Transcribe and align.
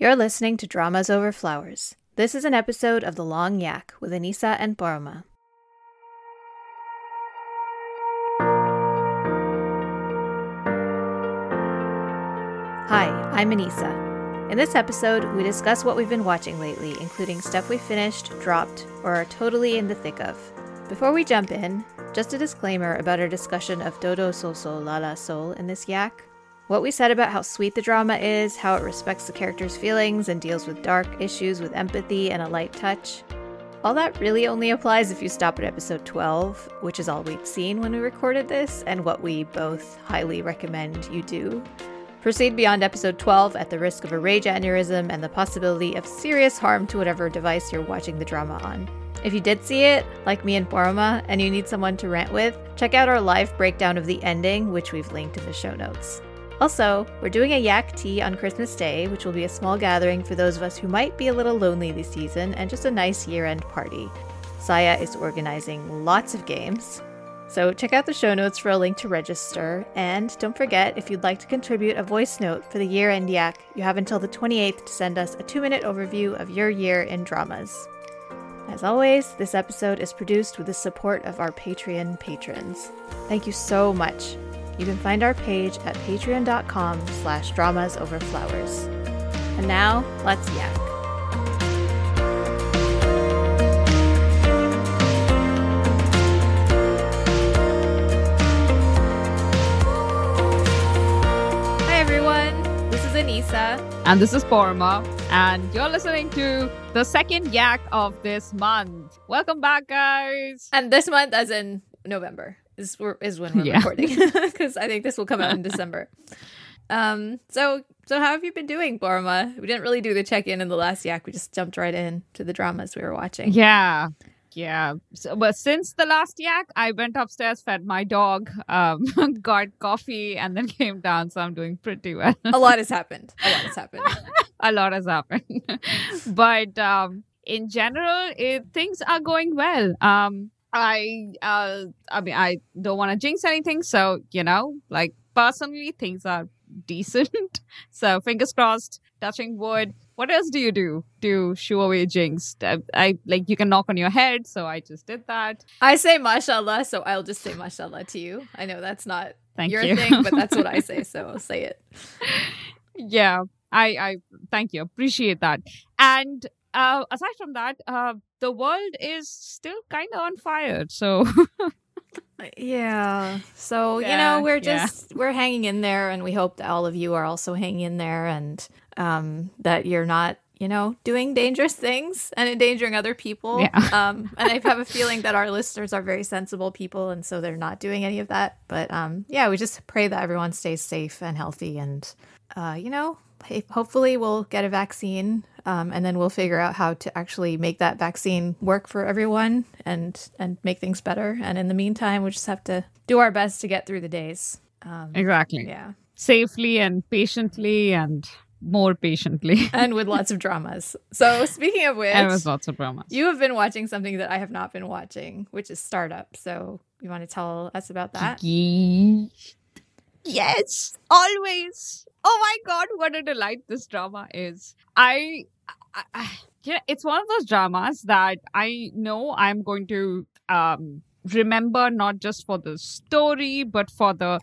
You're 0.00 0.14
listening 0.14 0.56
to 0.58 0.66
Dramas 0.68 1.10
Over 1.10 1.32
Flowers. 1.32 1.96
This 2.14 2.36
is 2.36 2.44
an 2.44 2.54
episode 2.54 3.02
of 3.02 3.16
The 3.16 3.24
Long 3.24 3.60
Yak 3.60 3.94
with 3.98 4.12
Anisa 4.12 4.56
and 4.60 4.78
Paroma. 4.78 5.24
Hi, 12.88 13.08
I'm 13.32 13.50
Anisa. 13.50 14.52
In 14.52 14.56
this 14.56 14.76
episode, 14.76 15.24
we 15.34 15.42
discuss 15.42 15.84
what 15.84 15.96
we've 15.96 16.08
been 16.08 16.24
watching 16.24 16.60
lately, 16.60 16.92
including 17.00 17.40
stuff 17.40 17.68
we 17.68 17.76
finished, 17.76 18.30
dropped, 18.38 18.86
or 19.02 19.16
are 19.16 19.24
totally 19.24 19.78
in 19.78 19.88
the 19.88 19.96
thick 19.96 20.20
of. 20.20 20.38
Before 20.88 21.12
we 21.12 21.24
jump 21.24 21.50
in, 21.50 21.84
just 22.14 22.32
a 22.34 22.38
disclaimer 22.38 22.94
about 22.98 23.18
our 23.18 23.26
discussion 23.26 23.82
of 23.82 23.98
Dodo 23.98 24.30
Sol 24.30 24.54
Sol 24.54 24.80
La 24.80 24.98
La 24.98 25.14
Sol 25.14 25.54
in 25.54 25.66
this 25.66 25.88
yak. 25.88 26.22
What 26.68 26.82
we 26.82 26.90
said 26.90 27.10
about 27.10 27.30
how 27.30 27.40
sweet 27.40 27.74
the 27.74 27.80
drama 27.80 28.16
is, 28.16 28.58
how 28.58 28.74
it 28.76 28.82
respects 28.82 29.26
the 29.26 29.32
character's 29.32 29.74
feelings 29.74 30.28
and 30.28 30.38
deals 30.38 30.66
with 30.66 30.82
dark 30.82 31.06
issues 31.18 31.62
with 31.62 31.72
empathy 31.72 32.30
and 32.30 32.42
a 32.42 32.48
light 32.48 32.74
touch. 32.74 33.22
All 33.82 33.94
that 33.94 34.20
really 34.20 34.46
only 34.46 34.68
applies 34.68 35.10
if 35.10 35.22
you 35.22 35.30
stop 35.30 35.58
at 35.58 35.64
episode 35.64 36.04
12, 36.04 36.68
which 36.82 37.00
is 37.00 37.08
all 37.08 37.22
we'd 37.22 37.46
seen 37.46 37.80
when 37.80 37.92
we 37.92 37.98
recorded 38.00 38.48
this, 38.48 38.84
and 38.86 39.02
what 39.02 39.22
we 39.22 39.44
both 39.44 39.96
highly 40.04 40.42
recommend 40.42 41.08
you 41.10 41.22
do. 41.22 41.64
Proceed 42.20 42.54
beyond 42.54 42.82
episode 42.82 43.18
12 43.18 43.56
at 43.56 43.70
the 43.70 43.78
risk 43.78 44.04
of 44.04 44.12
a 44.12 44.18
rage 44.18 44.44
aneurysm 44.44 45.06
and 45.08 45.24
the 45.24 45.28
possibility 45.30 45.94
of 45.94 46.04
serious 46.04 46.58
harm 46.58 46.86
to 46.88 46.98
whatever 46.98 47.30
device 47.30 47.72
you're 47.72 47.80
watching 47.80 48.18
the 48.18 48.26
drama 48.26 48.60
on. 48.62 48.86
If 49.24 49.32
you 49.32 49.40
did 49.40 49.64
see 49.64 49.84
it, 49.84 50.04
like 50.26 50.44
me 50.44 50.56
and 50.56 50.68
Paroma, 50.68 51.24
and 51.28 51.40
you 51.40 51.48
need 51.48 51.66
someone 51.66 51.96
to 51.96 52.10
rant 52.10 52.30
with, 52.30 52.58
check 52.76 52.92
out 52.92 53.08
our 53.08 53.22
live 53.22 53.56
breakdown 53.56 53.96
of 53.96 54.04
the 54.04 54.22
ending, 54.22 54.70
which 54.70 54.92
we've 54.92 55.10
linked 55.12 55.38
in 55.38 55.46
the 55.46 55.52
show 55.54 55.74
notes. 55.74 56.20
Also, 56.60 57.06
we're 57.22 57.28
doing 57.28 57.52
a 57.52 57.58
yak 57.58 57.94
tea 57.96 58.20
on 58.20 58.36
Christmas 58.36 58.74
Day, 58.74 59.06
which 59.08 59.24
will 59.24 59.32
be 59.32 59.44
a 59.44 59.48
small 59.48 59.78
gathering 59.78 60.24
for 60.24 60.34
those 60.34 60.56
of 60.56 60.62
us 60.62 60.76
who 60.76 60.88
might 60.88 61.16
be 61.16 61.28
a 61.28 61.34
little 61.34 61.56
lonely 61.56 61.92
this 61.92 62.10
season 62.10 62.54
and 62.54 62.68
just 62.68 62.84
a 62.84 62.90
nice 62.90 63.28
year 63.28 63.46
end 63.46 63.62
party. 63.62 64.10
Saya 64.58 64.98
is 65.00 65.14
organizing 65.14 66.04
lots 66.04 66.34
of 66.34 66.46
games, 66.46 67.00
so 67.48 67.72
check 67.72 67.94
out 67.94 68.04
the 68.04 68.12
show 68.12 68.34
notes 68.34 68.58
for 68.58 68.70
a 68.70 68.78
link 68.78 68.96
to 68.98 69.08
register. 69.08 69.86
And 69.94 70.36
don't 70.38 70.56
forget, 70.56 70.98
if 70.98 71.10
you'd 71.10 71.22
like 71.22 71.38
to 71.38 71.46
contribute 71.46 71.96
a 71.96 72.02
voice 72.02 72.40
note 72.40 72.70
for 72.70 72.78
the 72.78 72.86
year 72.86 73.10
end 73.10 73.30
yak, 73.30 73.58
you 73.74 73.82
have 73.82 73.96
until 73.96 74.18
the 74.18 74.28
28th 74.28 74.84
to 74.84 74.92
send 74.92 75.16
us 75.16 75.34
a 75.34 75.42
two 75.42 75.62
minute 75.62 75.82
overview 75.82 76.38
of 76.38 76.50
your 76.50 76.68
year 76.68 77.02
in 77.02 77.24
dramas. 77.24 77.88
As 78.68 78.84
always, 78.84 79.32
this 79.34 79.54
episode 79.54 79.98
is 79.98 80.12
produced 80.12 80.58
with 80.58 80.66
the 80.66 80.74
support 80.74 81.24
of 81.24 81.40
our 81.40 81.50
Patreon 81.50 82.20
patrons. 82.20 82.90
Thank 83.28 83.46
you 83.46 83.52
so 83.52 83.94
much. 83.94 84.36
You 84.78 84.86
can 84.86 84.96
find 84.96 85.24
our 85.24 85.34
page 85.34 85.76
at 85.78 85.96
patreon.com 86.06 87.04
slash 87.22 87.50
dramas 87.50 87.96
over 87.96 88.20
flowers. 88.20 88.84
And 89.58 89.66
now, 89.66 90.04
let's 90.24 90.48
yak. 90.54 90.72
Hi 101.82 101.98
everyone, 101.98 102.62
this 102.90 103.04
is 103.04 103.12
Anisa. 103.14 103.82
And 104.06 104.20
this 104.20 104.32
is 104.32 104.44
Paroma, 104.44 105.04
and 105.30 105.74
you're 105.74 105.88
listening 105.88 106.30
to 106.30 106.70
the 106.94 107.02
second 107.02 107.52
yak 107.52 107.80
of 107.90 108.14
this 108.22 108.54
month. 108.54 109.18
Welcome 109.26 109.60
back, 109.60 109.88
guys. 109.88 110.68
And 110.72 110.92
this 110.92 111.08
month, 111.08 111.34
as 111.34 111.50
in 111.50 111.82
November, 112.06 112.56
is, 112.78 112.96
is 113.20 113.40
when 113.40 113.54
we're 113.54 113.64
Yeah. 113.70 113.76
recording 113.78 114.08
because 114.32 114.76
I 114.76 114.86
think 114.88 115.04
this 115.04 115.18
will 115.18 115.26
come 115.26 115.40
out 115.40 115.52
in 115.54 115.62
December. 115.70 116.08
Um, 116.90 117.38
so 117.50 117.82
so 118.06 118.18
how 118.18 118.32
have 118.32 118.44
you 118.44 118.52
been 118.52 118.66
doing, 118.66 118.98
Paroma? 118.98 119.54
We 119.60 119.66
didn't 119.66 119.82
really 119.82 120.00
do 120.00 120.14
the 120.14 120.24
check 120.24 120.46
in 120.46 120.60
in 120.62 120.68
the 120.68 120.76
last 120.76 121.04
yak. 121.04 121.26
We 121.26 121.32
just 121.32 121.52
jumped 121.52 121.76
right 121.76 121.94
in 121.94 122.22
to 122.34 122.44
the 122.44 122.54
dramas 122.54 122.96
we 122.96 123.02
were 123.02 123.12
watching. 123.12 123.52
Yeah, 123.52 124.08
yeah. 124.52 124.94
So, 125.12 125.36
but 125.36 125.54
since 125.56 125.92
the 125.92 126.06
last 126.06 126.36
yak, 126.38 126.68
I 126.76 126.92
went 126.92 127.14
upstairs, 127.16 127.60
fed 127.60 127.84
my 127.84 128.04
dog, 128.04 128.50
um, 128.70 129.04
got 129.42 129.78
coffee, 129.80 130.38
and 130.38 130.56
then 130.56 130.66
came 130.66 131.00
down. 131.00 131.28
So 131.28 131.42
I'm 131.42 131.52
doing 131.52 131.76
pretty 131.76 132.14
well. 132.14 132.34
A 132.46 132.58
lot 132.58 132.78
has 132.78 132.88
happened. 132.88 133.34
A 133.44 133.50
lot 133.50 133.60
has 133.66 133.76
happened. 133.76 134.02
a 134.60 134.72
lot 134.72 134.92
has 134.94 135.04
happened, 135.06 135.44
but 136.26 136.78
um, 136.78 137.24
in 137.44 137.68
general, 137.68 138.32
it, 138.38 138.64
things 138.72 139.02
are 139.02 139.20
going 139.20 139.54
well. 139.54 139.92
Um, 140.00 140.50
I, 140.72 141.32
uh, 141.42 141.84
I 142.10 142.20
mean, 142.20 142.34
I 142.34 142.58
don't 142.80 142.98
want 142.98 143.10
to 143.12 143.16
jinx 143.16 143.44
anything, 143.44 143.82
so 143.82 144.20
you 144.30 144.44
know, 144.44 144.74
like 144.90 145.14
personally, 145.34 145.92
things 145.98 146.26
are 146.26 146.48
decent. 146.86 147.60
so 147.90 148.20
fingers 148.20 148.52
crossed. 148.52 149.00
Touching 149.20 149.58
wood. 149.58 149.94
What 150.14 150.30
else 150.30 150.48
do 150.48 150.60
you 150.60 150.70
do 150.70 151.04
to 151.22 151.52
shoo 151.56 151.80
away 151.80 152.06
jinx? 152.06 152.54
I, 152.62 152.78
I 152.94 153.18
like 153.26 153.48
you 153.48 153.56
can 153.56 153.68
knock 153.68 153.86
on 153.88 153.96
your 153.96 154.10
head, 154.10 154.46
so 154.46 154.64
I 154.64 154.78
just 154.78 155.06
did 155.06 155.26
that. 155.26 155.64
I 155.80 155.96
say 155.96 156.18
mashallah, 156.18 156.84
so 156.84 157.00
I'll 157.02 157.24
just 157.24 157.40
say 157.42 157.54
mashallah 157.54 158.04
to 158.04 158.18
you. 158.20 158.46
I 158.54 158.66
know 158.66 158.80
that's 158.80 159.06
not 159.06 159.32
Thank 159.56 159.72
your 159.72 159.82
you. 159.82 159.96
thing, 159.96 160.22
but 160.22 160.30
that's 160.36 160.54
what 160.54 160.66
I 160.68 160.78
say, 160.90 161.02
so 161.02 161.26
I'll 161.26 161.40
say 161.40 161.64
it. 161.64 161.82
yeah, 162.96 163.42
I, 163.72 163.86
I 163.96 164.16
thank 164.52 164.72
you, 164.72 164.82
appreciate 164.82 165.40
that. 165.40 165.60
And 165.98 166.46
uh, 166.74 167.04
aside 167.10 167.34
from 167.38 167.54
that, 167.54 167.76
uh, 167.86 168.14
the 168.40 168.50
world 168.52 168.94
is 169.00 169.28
still 169.28 169.80
kind 169.90 170.08
of 170.14 170.20
on 170.20 170.36
fire. 170.36 170.86
So 170.88 171.24
Yeah. 172.56 173.40
So, 173.54 173.98
you 173.98 174.06
know, 174.06 174.40
we're 174.42 174.56
yeah. 174.56 174.86
just 174.86 175.14
we're 175.14 175.32
hanging 175.32 175.64
in 175.64 175.80
there 175.80 176.10
and 176.10 176.22
we 176.22 176.32
hope 176.32 176.58
that 176.58 176.70
all 176.70 176.86
of 176.86 176.94
you 176.94 177.14
are 177.14 177.24
also 177.24 177.54
hanging 177.54 177.80
in 177.80 177.96
there 177.96 178.26
and 178.26 178.66
um 178.96 179.50
that 179.58 179.86
you're 179.86 180.06
not, 180.06 180.38
you 180.60 180.68
know, 180.68 180.94
doing 181.02 181.34
dangerous 181.34 181.74
things 181.74 182.32
and 182.36 182.48
endangering 182.48 182.94
other 182.94 183.14
people. 183.14 183.60
Yeah. 183.60 183.70
Um 183.92 184.30
and 184.38 184.50
I 184.50 184.60
have 184.62 184.78
a 184.78 184.84
feeling 184.84 185.22
that 185.22 185.34
our 185.34 185.50
listeners 185.50 185.92
are 185.92 186.02
very 186.02 186.22
sensible 186.22 186.70
people 186.70 187.10
and 187.10 187.26
so 187.26 187.40
they're 187.40 187.56
not 187.56 187.80
doing 187.80 188.04
any 188.04 188.20
of 188.20 188.28
that. 188.28 188.58
But 188.68 188.92
um 188.92 189.24
yeah, 189.28 189.48
we 189.48 189.56
just 189.56 189.84
pray 189.88 190.06
that 190.06 190.22
everyone 190.22 190.52
stays 190.52 190.80
safe 190.80 191.20
and 191.22 191.36
healthy 191.36 191.78
and 191.78 192.08
uh 192.54 192.76
you 192.78 192.90
know, 192.90 193.18
hopefully 193.70 194.16
we'll 194.16 194.44
get 194.44 194.64
a 194.64 194.68
vaccine 194.68 195.44
um, 195.66 195.92
and 195.92 196.04
then 196.04 196.18
we'll 196.18 196.30
figure 196.30 196.58
out 196.58 196.74
how 196.74 196.94
to 196.94 197.18
actually 197.18 197.56
make 197.56 197.78
that 197.78 197.98
vaccine 197.98 198.56
work 198.60 198.88
for 198.88 199.04
everyone 199.06 199.64
and 199.84 200.30
and 200.38 200.56
make 200.62 200.78
things 200.80 201.00
better. 201.00 201.38
And 201.42 201.58
in 201.58 201.68
the 201.68 201.74
meantime 201.74 202.22
we 202.22 202.30
just 202.30 202.46
have 202.46 202.64
to 202.64 202.84
do 203.06 203.18
our 203.18 203.30
best 203.30 203.60
to 203.60 203.68
get 203.68 203.86
through 203.86 204.00
the 204.00 204.08
days. 204.08 204.60
Um, 204.82 205.12
exactly, 205.14 205.66
yeah. 205.66 205.92
Safely 206.14 206.78
and 206.78 207.08
patiently 207.10 207.92
and 207.92 208.28
more 208.60 208.94
patiently. 208.94 209.68
and 209.72 209.94
with 209.94 210.08
lots 210.08 210.30
of 210.30 210.38
dramas. 210.38 210.96
So 211.12 211.44
speaking 211.44 211.86
of 211.86 211.96
which 211.96 212.14
and 212.14 212.28
with 212.28 212.46
lots 212.46 212.66
of 212.66 212.76
dramas. 212.76 213.04
you 213.10 213.26
have 213.26 213.38
been 213.38 213.54
watching 213.54 213.86
something 213.86 214.18
that 214.18 214.30
i 214.30 214.38
have 214.38 214.50
not 214.50 214.72
been 214.72 214.88
watching 214.88 215.46
which 215.50 215.70
is 215.70 215.78
startup. 215.78 216.36
So 216.36 216.80
you 217.00 217.10
want 217.10 217.22
to 217.22 217.32
tell 217.32 217.70
us 217.74 217.90
about 217.90 218.14
that? 218.14 218.42
Yes, 220.24 220.96
always. 221.10 222.06
Oh 222.24 222.38
my 222.40 222.56
god, 222.66 222.86
what 222.96 223.16
a 223.16 223.22
delight 223.22 223.60
this 223.68 223.86
drama 223.86 224.28
is. 224.34 224.74
I, 224.96 225.44
I, 225.94 226.02
I 226.14 226.30
yeah, 226.62 226.80
it's 226.88 227.04
one 227.04 227.20
of 227.20 227.28
those 227.28 227.46
dramas 227.46 228.02
that 228.02 228.38
I 228.54 228.90
know 228.94 229.34
I'm 229.36 229.62
going 229.62 229.86
to 229.88 230.26
um 230.48 231.02
remember 231.34 231.90
not 231.90 232.18
just 232.20 232.46
for 232.46 232.56
the 232.58 232.78
story 232.78 233.62
but 233.62 233.90
for 233.90 234.14
the 234.14 234.40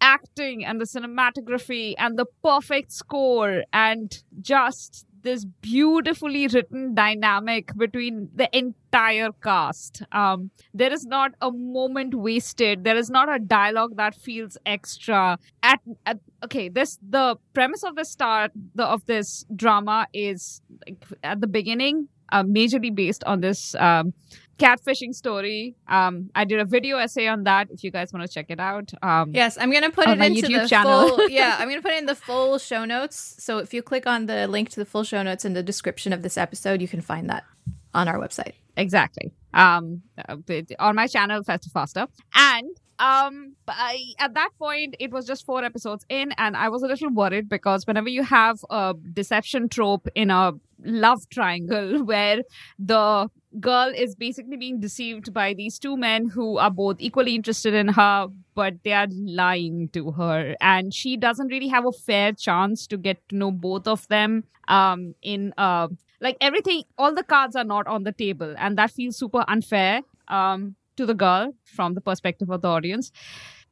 acting 0.00 0.64
and 0.64 0.80
the 0.80 0.84
cinematography 0.84 1.94
and 1.98 2.18
the 2.18 2.26
perfect 2.44 2.92
score 2.92 3.64
and 3.72 4.22
just 4.42 5.06
this 5.22 5.44
beautifully 5.44 6.46
written 6.46 6.94
dynamic 6.94 7.74
between 7.76 8.28
the 8.34 8.48
entire 8.56 9.30
cast. 9.42 10.02
Um, 10.12 10.50
there 10.72 10.92
is 10.92 11.04
not 11.04 11.32
a 11.40 11.50
moment 11.50 12.14
wasted. 12.14 12.84
There 12.84 12.96
is 12.96 13.10
not 13.10 13.34
a 13.34 13.38
dialogue 13.40 13.96
that 13.96 14.14
feels 14.14 14.56
extra. 14.64 15.38
At, 15.62 15.80
at 16.04 16.18
okay, 16.46 16.68
this 16.68 16.98
the 17.02 17.36
premise 17.54 17.82
of 17.82 17.94
the 17.96 18.04
start 18.04 18.50
the, 18.74 18.84
of 18.84 19.04
this 19.06 19.44
drama 19.54 20.06
is 20.12 20.60
like, 20.86 21.04
at 21.22 21.40
the 21.40 21.46
beginning, 21.46 22.08
uh, 22.32 22.42
majorly 22.42 22.94
based 22.94 23.22
on 23.24 23.40
this 23.40 23.74
um, 23.76 24.12
catfishing 24.58 25.14
story. 25.14 25.76
Um, 25.88 26.30
I 26.34 26.44
did 26.44 26.60
a 26.60 26.64
video 26.64 26.96
essay 26.98 27.26
on 27.26 27.44
that. 27.44 27.68
If 27.70 27.84
you 27.84 27.90
guys 27.90 28.12
want 28.12 28.26
to 28.26 28.32
check 28.32 28.46
it 28.48 28.60
out, 28.60 28.92
um, 29.02 29.32
yes 29.34 29.58
i'm 29.58 29.70
gonna 29.72 29.90
put 29.90 30.08
it 30.08 30.18
into 30.20 30.42
YouTube 30.42 30.62
the 30.62 30.68
channel. 30.68 31.08
full 31.08 31.28
yeah 31.40 31.56
i'm 31.58 31.68
gonna 31.68 31.82
put 31.82 31.92
it 31.92 31.98
in 31.98 32.06
the 32.06 32.14
full 32.14 32.58
show 32.58 32.84
notes 32.84 33.36
so 33.38 33.58
if 33.58 33.74
you 33.74 33.82
click 33.82 34.06
on 34.06 34.26
the 34.26 34.46
link 34.48 34.70
to 34.70 34.80
the 34.80 34.84
full 34.84 35.04
show 35.04 35.22
notes 35.22 35.44
in 35.44 35.52
the 35.52 35.62
description 35.62 36.12
of 36.12 36.22
this 36.22 36.36
episode 36.38 36.80
you 36.80 36.88
can 36.88 37.00
find 37.00 37.28
that 37.28 37.44
on 37.92 38.08
our 38.08 38.18
website 38.18 38.54
exactly 38.76 39.32
um 39.54 40.02
uh, 40.28 40.36
on 40.78 40.94
my 40.94 41.06
channel 41.06 41.42
faster 41.42 41.70
faster 41.70 42.06
and 42.34 42.70
um 42.98 43.54
I, 43.68 43.98
at 44.18 44.34
that 44.34 44.50
point 44.58 44.96
it 44.98 45.10
was 45.10 45.26
just 45.26 45.44
four 45.44 45.64
episodes 45.64 46.04
in 46.08 46.32
and 46.38 46.56
i 46.56 46.68
was 46.68 46.82
a 46.82 46.86
little 46.86 47.10
worried 47.10 47.48
because 47.48 47.86
whenever 47.86 48.08
you 48.08 48.22
have 48.22 48.58
a 48.70 48.94
deception 49.12 49.68
trope 49.68 50.08
in 50.14 50.30
a 50.30 50.52
love 50.84 51.28
triangle 51.28 52.04
where 52.10 52.42
the 52.78 53.28
girl 53.60 53.92
is 53.94 54.14
basically 54.14 54.56
being 54.56 54.80
deceived 54.80 55.32
by 55.32 55.54
these 55.54 55.78
two 55.78 55.96
men 55.96 56.28
who 56.28 56.58
are 56.58 56.70
both 56.70 56.96
equally 56.98 57.34
interested 57.34 57.74
in 57.74 57.88
her, 57.88 58.28
but 58.54 58.74
they 58.84 58.92
are 58.92 59.06
lying 59.10 59.88
to 59.92 60.12
her. 60.12 60.56
And 60.60 60.92
she 60.92 61.16
doesn't 61.16 61.48
really 61.48 61.68
have 61.68 61.86
a 61.86 61.92
fair 61.92 62.32
chance 62.32 62.86
to 62.88 62.96
get 62.96 63.26
to 63.28 63.36
know 63.36 63.50
both 63.50 63.86
of 63.86 64.06
them 64.08 64.44
um, 64.68 65.14
in 65.22 65.54
uh, 65.56 65.88
like 66.20 66.36
everything, 66.40 66.82
all 66.98 67.14
the 67.14 67.22
cards 67.22 67.56
are 67.56 67.64
not 67.64 67.86
on 67.86 68.04
the 68.04 68.12
table. 68.12 68.54
And 68.58 68.76
that 68.78 68.90
feels 68.90 69.16
super 69.16 69.44
unfair 69.48 70.02
um, 70.28 70.76
to 70.96 71.06
the 71.06 71.14
girl 71.14 71.52
from 71.64 71.94
the 71.94 72.00
perspective 72.00 72.50
of 72.50 72.62
the 72.62 72.68
audience. 72.68 73.12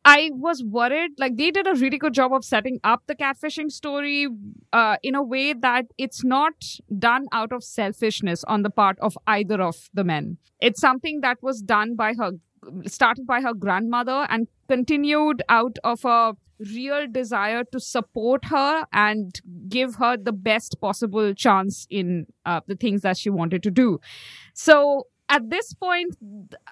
I 0.05 0.31
was 0.35 0.63
worried. 0.63 1.13
Like 1.19 1.37
they 1.37 1.51
did 1.51 1.67
a 1.67 1.75
really 1.75 1.97
good 1.97 2.13
job 2.13 2.33
of 2.33 2.45
setting 2.45 2.79
up 2.85 3.05
the 3.07 3.15
catfishing 3.15 3.71
story 3.71 4.29
uh, 4.73 4.97
in 5.03 5.15
a 5.15 5.23
way 5.23 5.55
that 5.55 5.87
it's 5.97 6.23
not 6.23 6.53
done 6.99 7.27
out 7.33 7.53
of 7.53 7.65
selfishness 7.65 8.45
on 8.45 8.63
the 8.63 8.71
part 8.71 8.99
of 9.01 9.17
either 9.27 9.63
of 9.63 9.89
the 9.95 10.05
men. 10.05 10.37
It's 10.61 10.81
something 10.81 11.23
that 11.23 11.39
was 11.43 11.63
done 11.63 11.97
by 11.97 12.13
her, 12.15 12.33
started 12.87 13.27
by 13.27 13.41
her 13.41 13.55
grandmother 13.55 14.27
and 14.29 14.47
continued 14.69 15.43
out 15.49 15.79
of 15.85 16.05
a 16.05 16.35
real 16.61 17.07
desire 17.11 17.65
to 17.73 17.81
support 17.81 18.47
her 18.47 18.85
and 18.93 19.41
give 19.69 19.97
her 19.97 20.17
the 20.17 20.33
best 20.33 20.81
possible 20.81 21.35
chance 21.35 21.87
in 21.91 22.27
uh, 22.45 22.61
the 22.67 22.77
things 22.77 23.01
that 23.03 23.17
she 23.17 23.31
wanted 23.31 23.63
to 23.63 23.71
do. 23.71 23.99
So 24.55 25.07
at 25.29 25.49
this 25.51 25.73
point, 25.75 26.17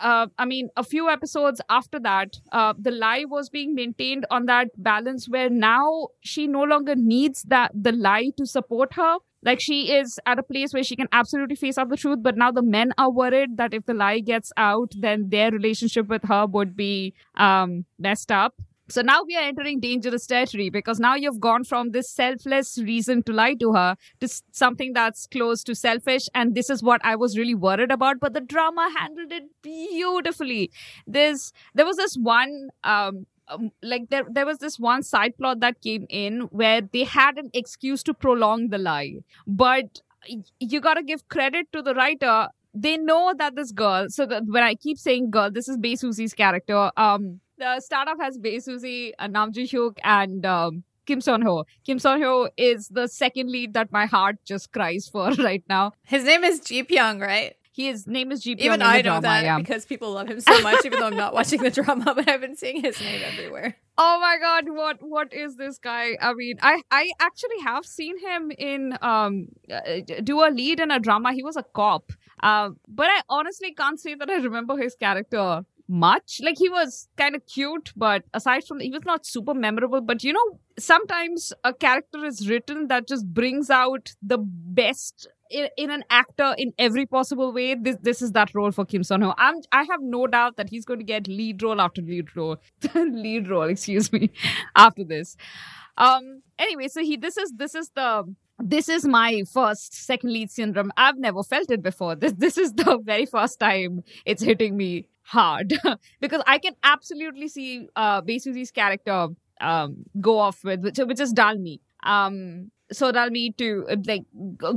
uh, 0.00 0.26
I 0.38 0.44
mean, 0.44 0.68
a 0.76 0.84
few 0.84 1.08
episodes 1.08 1.60
after 1.70 1.98
that, 2.00 2.36
uh, 2.52 2.74
the 2.78 2.90
lie 2.90 3.24
was 3.26 3.48
being 3.48 3.74
maintained 3.74 4.26
on 4.30 4.46
that 4.46 4.68
balance 4.76 5.28
where 5.28 5.48
now 5.48 6.08
she 6.20 6.46
no 6.46 6.62
longer 6.62 6.94
needs 6.94 7.42
that 7.44 7.72
the 7.74 7.92
lie 7.92 8.30
to 8.36 8.46
support 8.46 8.94
her. 8.94 9.16
Like 9.44 9.60
she 9.60 9.92
is 9.92 10.20
at 10.26 10.38
a 10.38 10.42
place 10.42 10.72
where 10.72 10.84
she 10.84 10.94
can 10.94 11.08
absolutely 11.10 11.56
face 11.56 11.76
up 11.76 11.88
the 11.88 11.96
truth, 11.96 12.18
but 12.22 12.36
now 12.36 12.52
the 12.52 12.62
men 12.62 12.92
are 12.98 13.10
worried 13.10 13.56
that 13.56 13.74
if 13.74 13.86
the 13.86 13.94
lie 13.94 14.20
gets 14.20 14.52
out, 14.56 14.92
then 14.96 15.30
their 15.30 15.50
relationship 15.50 16.06
with 16.06 16.22
her 16.24 16.46
would 16.46 16.76
be 16.76 17.14
um, 17.36 17.84
messed 17.98 18.30
up. 18.30 18.54
So 18.92 19.00
now 19.00 19.22
we 19.22 19.36
are 19.36 19.42
entering 19.42 19.80
dangerous 19.80 20.26
territory 20.26 20.68
because 20.68 21.00
now 21.00 21.14
you've 21.14 21.40
gone 21.40 21.64
from 21.64 21.92
this 21.92 22.10
selfless 22.10 22.76
reason 22.76 23.22
to 23.22 23.32
lie 23.32 23.54
to 23.54 23.72
her 23.72 23.96
to 24.20 24.28
something 24.50 24.92
that's 24.92 25.26
close 25.26 25.64
to 25.64 25.74
selfish. 25.74 26.28
And 26.34 26.54
this 26.54 26.68
is 26.68 26.82
what 26.82 27.00
I 27.02 27.16
was 27.16 27.38
really 27.38 27.54
worried 27.54 27.90
about. 27.90 28.20
But 28.20 28.34
the 28.34 28.42
drama 28.42 28.90
handled 28.98 29.32
it 29.32 29.44
beautifully. 29.62 30.70
There's, 31.06 31.54
there 31.74 31.86
was 31.86 31.96
this 31.96 32.16
one, 32.16 32.68
um, 32.84 33.26
um, 33.48 33.72
like 33.82 34.10
there 34.10 34.24
there 34.30 34.46
was 34.46 34.58
this 34.58 34.78
one 34.78 35.02
side 35.02 35.36
plot 35.38 35.60
that 35.60 35.80
came 35.80 36.06
in 36.10 36.42
where 36.52 36.82
they 36.82 37.04
had 37.04 37.38
an 37.38 37.50
excuse 37.52 38.02
to 38.04 38.14
prolong 38.14 38.68
the 38.68 38.78
lie 38.78 39.16
but 39.48 40.00
you 40.60 40.80
got 40.80 40.94
to 40.94 41.02
give 41.02 41.26
credit 41.28 41.66
to 41.72 41.82
the 41.82 41.92
writer 41.92 42.46
they 42.72 42.96
know 42.96 43.34
that 43.36 43.56
this 43.56 43.72
girl 43.72 44.06
so 44.08 44.24
that 44.24 44.44
when 44.46 44.62
i 44.62 44.76
keep 44.76 44.96
saying 44.96 45.28
girl 45.28 45.50
this 45.50 45.68
is 45.68 45.76
Bae 45.76 45.94
Suzy's 45.94 46.32
character 46.34 46.92
um 46.96 47.40
the 47.62 47.80
startup 47.80 48.18
has 48.20 48.38
Bae 48.38 48.58
Suzy, 48.58 49.14
uh, 49.18 49.28
Nam 49.28 49.52
Joo 49.52 49.62
Hyuk, 49.62 49.98
and 50.02 50.44
um, 50.44 50.82
Kim 51.06 51.20
Seon 51.20 51.42
Ho. 51.44 51.64
Kim 51.86 51.98
Seon 51.98 52.22
Ho 52.22 52.48
is 52.56 52.88
the 52.88 53.06
second 53.06 53.50
lead 53.50 53.74
that 53.74 53.92
my 53.92 54.06
heart 54.06 54.36
just 54.44 54.72
cries 54.72 55.08
for 55.08 55.30
right 55.48 55.64
now. 55.68 55.92
His 56.02 56.24
name 56.24 56.44
is 56.44 56.60
Ji 56.60 56.82
Pyeong, 56.82 57.20
right? 57.20 57.54
His 57.74 58.06
name 58.06 58.32
is 58.32 58.42
Ji 58.42 58.56
Pyeong. 58.56 58.64
Even 58.64 58.82
I 58.82 58.96
know 58.96 59.02
drama, 59.02 59.20
that 59.22 59.44
yeah. 59.44 59.58
because 59.58 59.86
people 59.86 60.12
love 60.12 60.28
him 60.28 60.40
so 60.40 60.60
much, 60.60 60.84
even 60.84 60.98
though 60.98 61.06
I'm 61.06 61.16
not 61.16 61.34
watching 61.34 61.62
the 61.62 61.70
drama, 61.78 62.14
but 62.16 62.28
I've 62.28 62.40
been 62.40 62.56
seeing 62.56 62.82
his 62.82 63.00
name 63.00 63.22
everywhere. 63.32 63.76
Oh 63.96 64.18
my 64.20 64.36
god, 64.40 64.64
what 64.68 64.98
what 65.00 65.32
is 65.32 65.56
this 65.56 65.78
guy? 65.78 66.16
I 66.20 66.34
mean, 66.34 66.58
I 66.62 66.82
I 66.90 67.12
actually 67.20 67.60
have 67.64 67.86
seen 67.86 68.18
him 68.18 68.50
in 68.58 68.98
um 69.00 69.48
uh, 69.72 70.00
do 70.22 70.40
a 70.40 70.50
lead 70.50 70.80
in 70.80 70.90
a 70.90 70.98
drama. 70.98 71.32
He 71.32 71.42
was 71.42 71.56
a 71.56 71.62
cop. 71.62 72.12
Uh, 72.42 72.70
but 72.88 73.06
I 73.06 73.20
honestly 73.28 73.72
can't 73.72 74.00
say 74.00 74.16
that 74.16 74.28
I 74.28 74.38
remember 74.38 74.76
his 74.76 74.96
character 74.96 75.64
much. 75.92 76.40
Like 76.42 76.56
he 76.58 76.68
was 76.70 77.08
kind 77.16 77.36
of 77.36 77.46
cute, 77.46 77.92
but 77.94 78.24
aside 78.32 78.64
from 78.64 78.80
he 78.80 78.90
was 78.90 79.04
not 79.04 79.26
super 79.26 79.54
memorable. 79.54 80.00
But 80.00 80.24
you 80.24 80.32
know, 80.32 80.58
sometimes 80.78 81.52
a 81.64 81.74
character 81.74 82.24
is 82.24 82.48
written 82.48 82.88
that 82.88 83.06
just 83.06 83.26
brings 83.26 83.68
out 83.68 84.12
the 84.22 84.38
best 84.38 85.28
in, 85.50 85.68
in, 85.76 85.90
an 85.90 86.02
actor 86.08 86.54
in 86.56 86.72
every 86.78 87.04
possible 87.04 87.52
way. 87.52 87.74
This 87.74 87.98
this 88.00 88.22
is 88.22 88.32
that 88.32 88.54
role 88.54 88.72
for 88.72 88.86
Kim 88.86 89.02
Seon 89.02 89.22
Ho. 89.22 89.34
I'm 89.36 89.56
I 89.70 89.84
have 89.84 90.00
no 90.00 90.26
doubt 90.26 90.56
that 90.56 90.70
he's 90.70 90.86
going 90.86 91.00
to 91.00 91.04
get 91.04 91.28
lead 91.28 91.62
role 91.62 91.80
after 91.80 92.00
lead 92.00 92.34
role, 92.34 92.56
lead 92.94 93.48
role. 93.48 93.68
Excuse 93.68 94.12
me, 94.12 94.30
after 94.76 95.04
this. 95.04 95.36
Um. 95.98 96.42
Anyway, 96.58 96.88
so 96.88 97.02
he 97.02 97.16
this 97.16 97.36
is 97.36 97.52
this 97.54 97.74
is 97.74 97.90
the 97.94 98.34
this 98.58 98.88
is 98.88 99.04
my 99.04 99.42
first 99.52 99.94
second 99.94 100.32
lead 100.32 100.50
syndrome. 100.50 100.92
I've 100.96 101.18
never 101.18 101.42
felt 101.42 101.70
it 101.70 101.82
before. 101.82 102.14
This 102.14 102.32
this 102.32 102.56
is 102.56 102.72
the 102.72 102.98
very 103.04 103.26
first 103.26 103.60
time 103.60 104.04
it's 104.24 104.42
hitting 104.42 104.76
me 104.76 105.06
hard 105.22 105.72
because 106.20 106.42
I 106.46 106.58
can 106.58 106.74
absolutely 106.82 107.48
see 107.48 107.88
uh 107.96 108.20
Bae 108.20 108.38
Suzy's 108.38 108.70
character 108.70 109.28
um 109.60 109.96
go 110.20 110.38
off 110.38 110.64
with 110.64 110.80
which, 110.80 110.98
which 110.98 111.20
is 111.20 111.32
Dalmi. 111.32 111.80
Um 112.04 112.70
so 112.92 113.10
Dalmi 113.12 113.56
to 113.56 113.86
uh, 113.90 113.96
like 114.06 114.24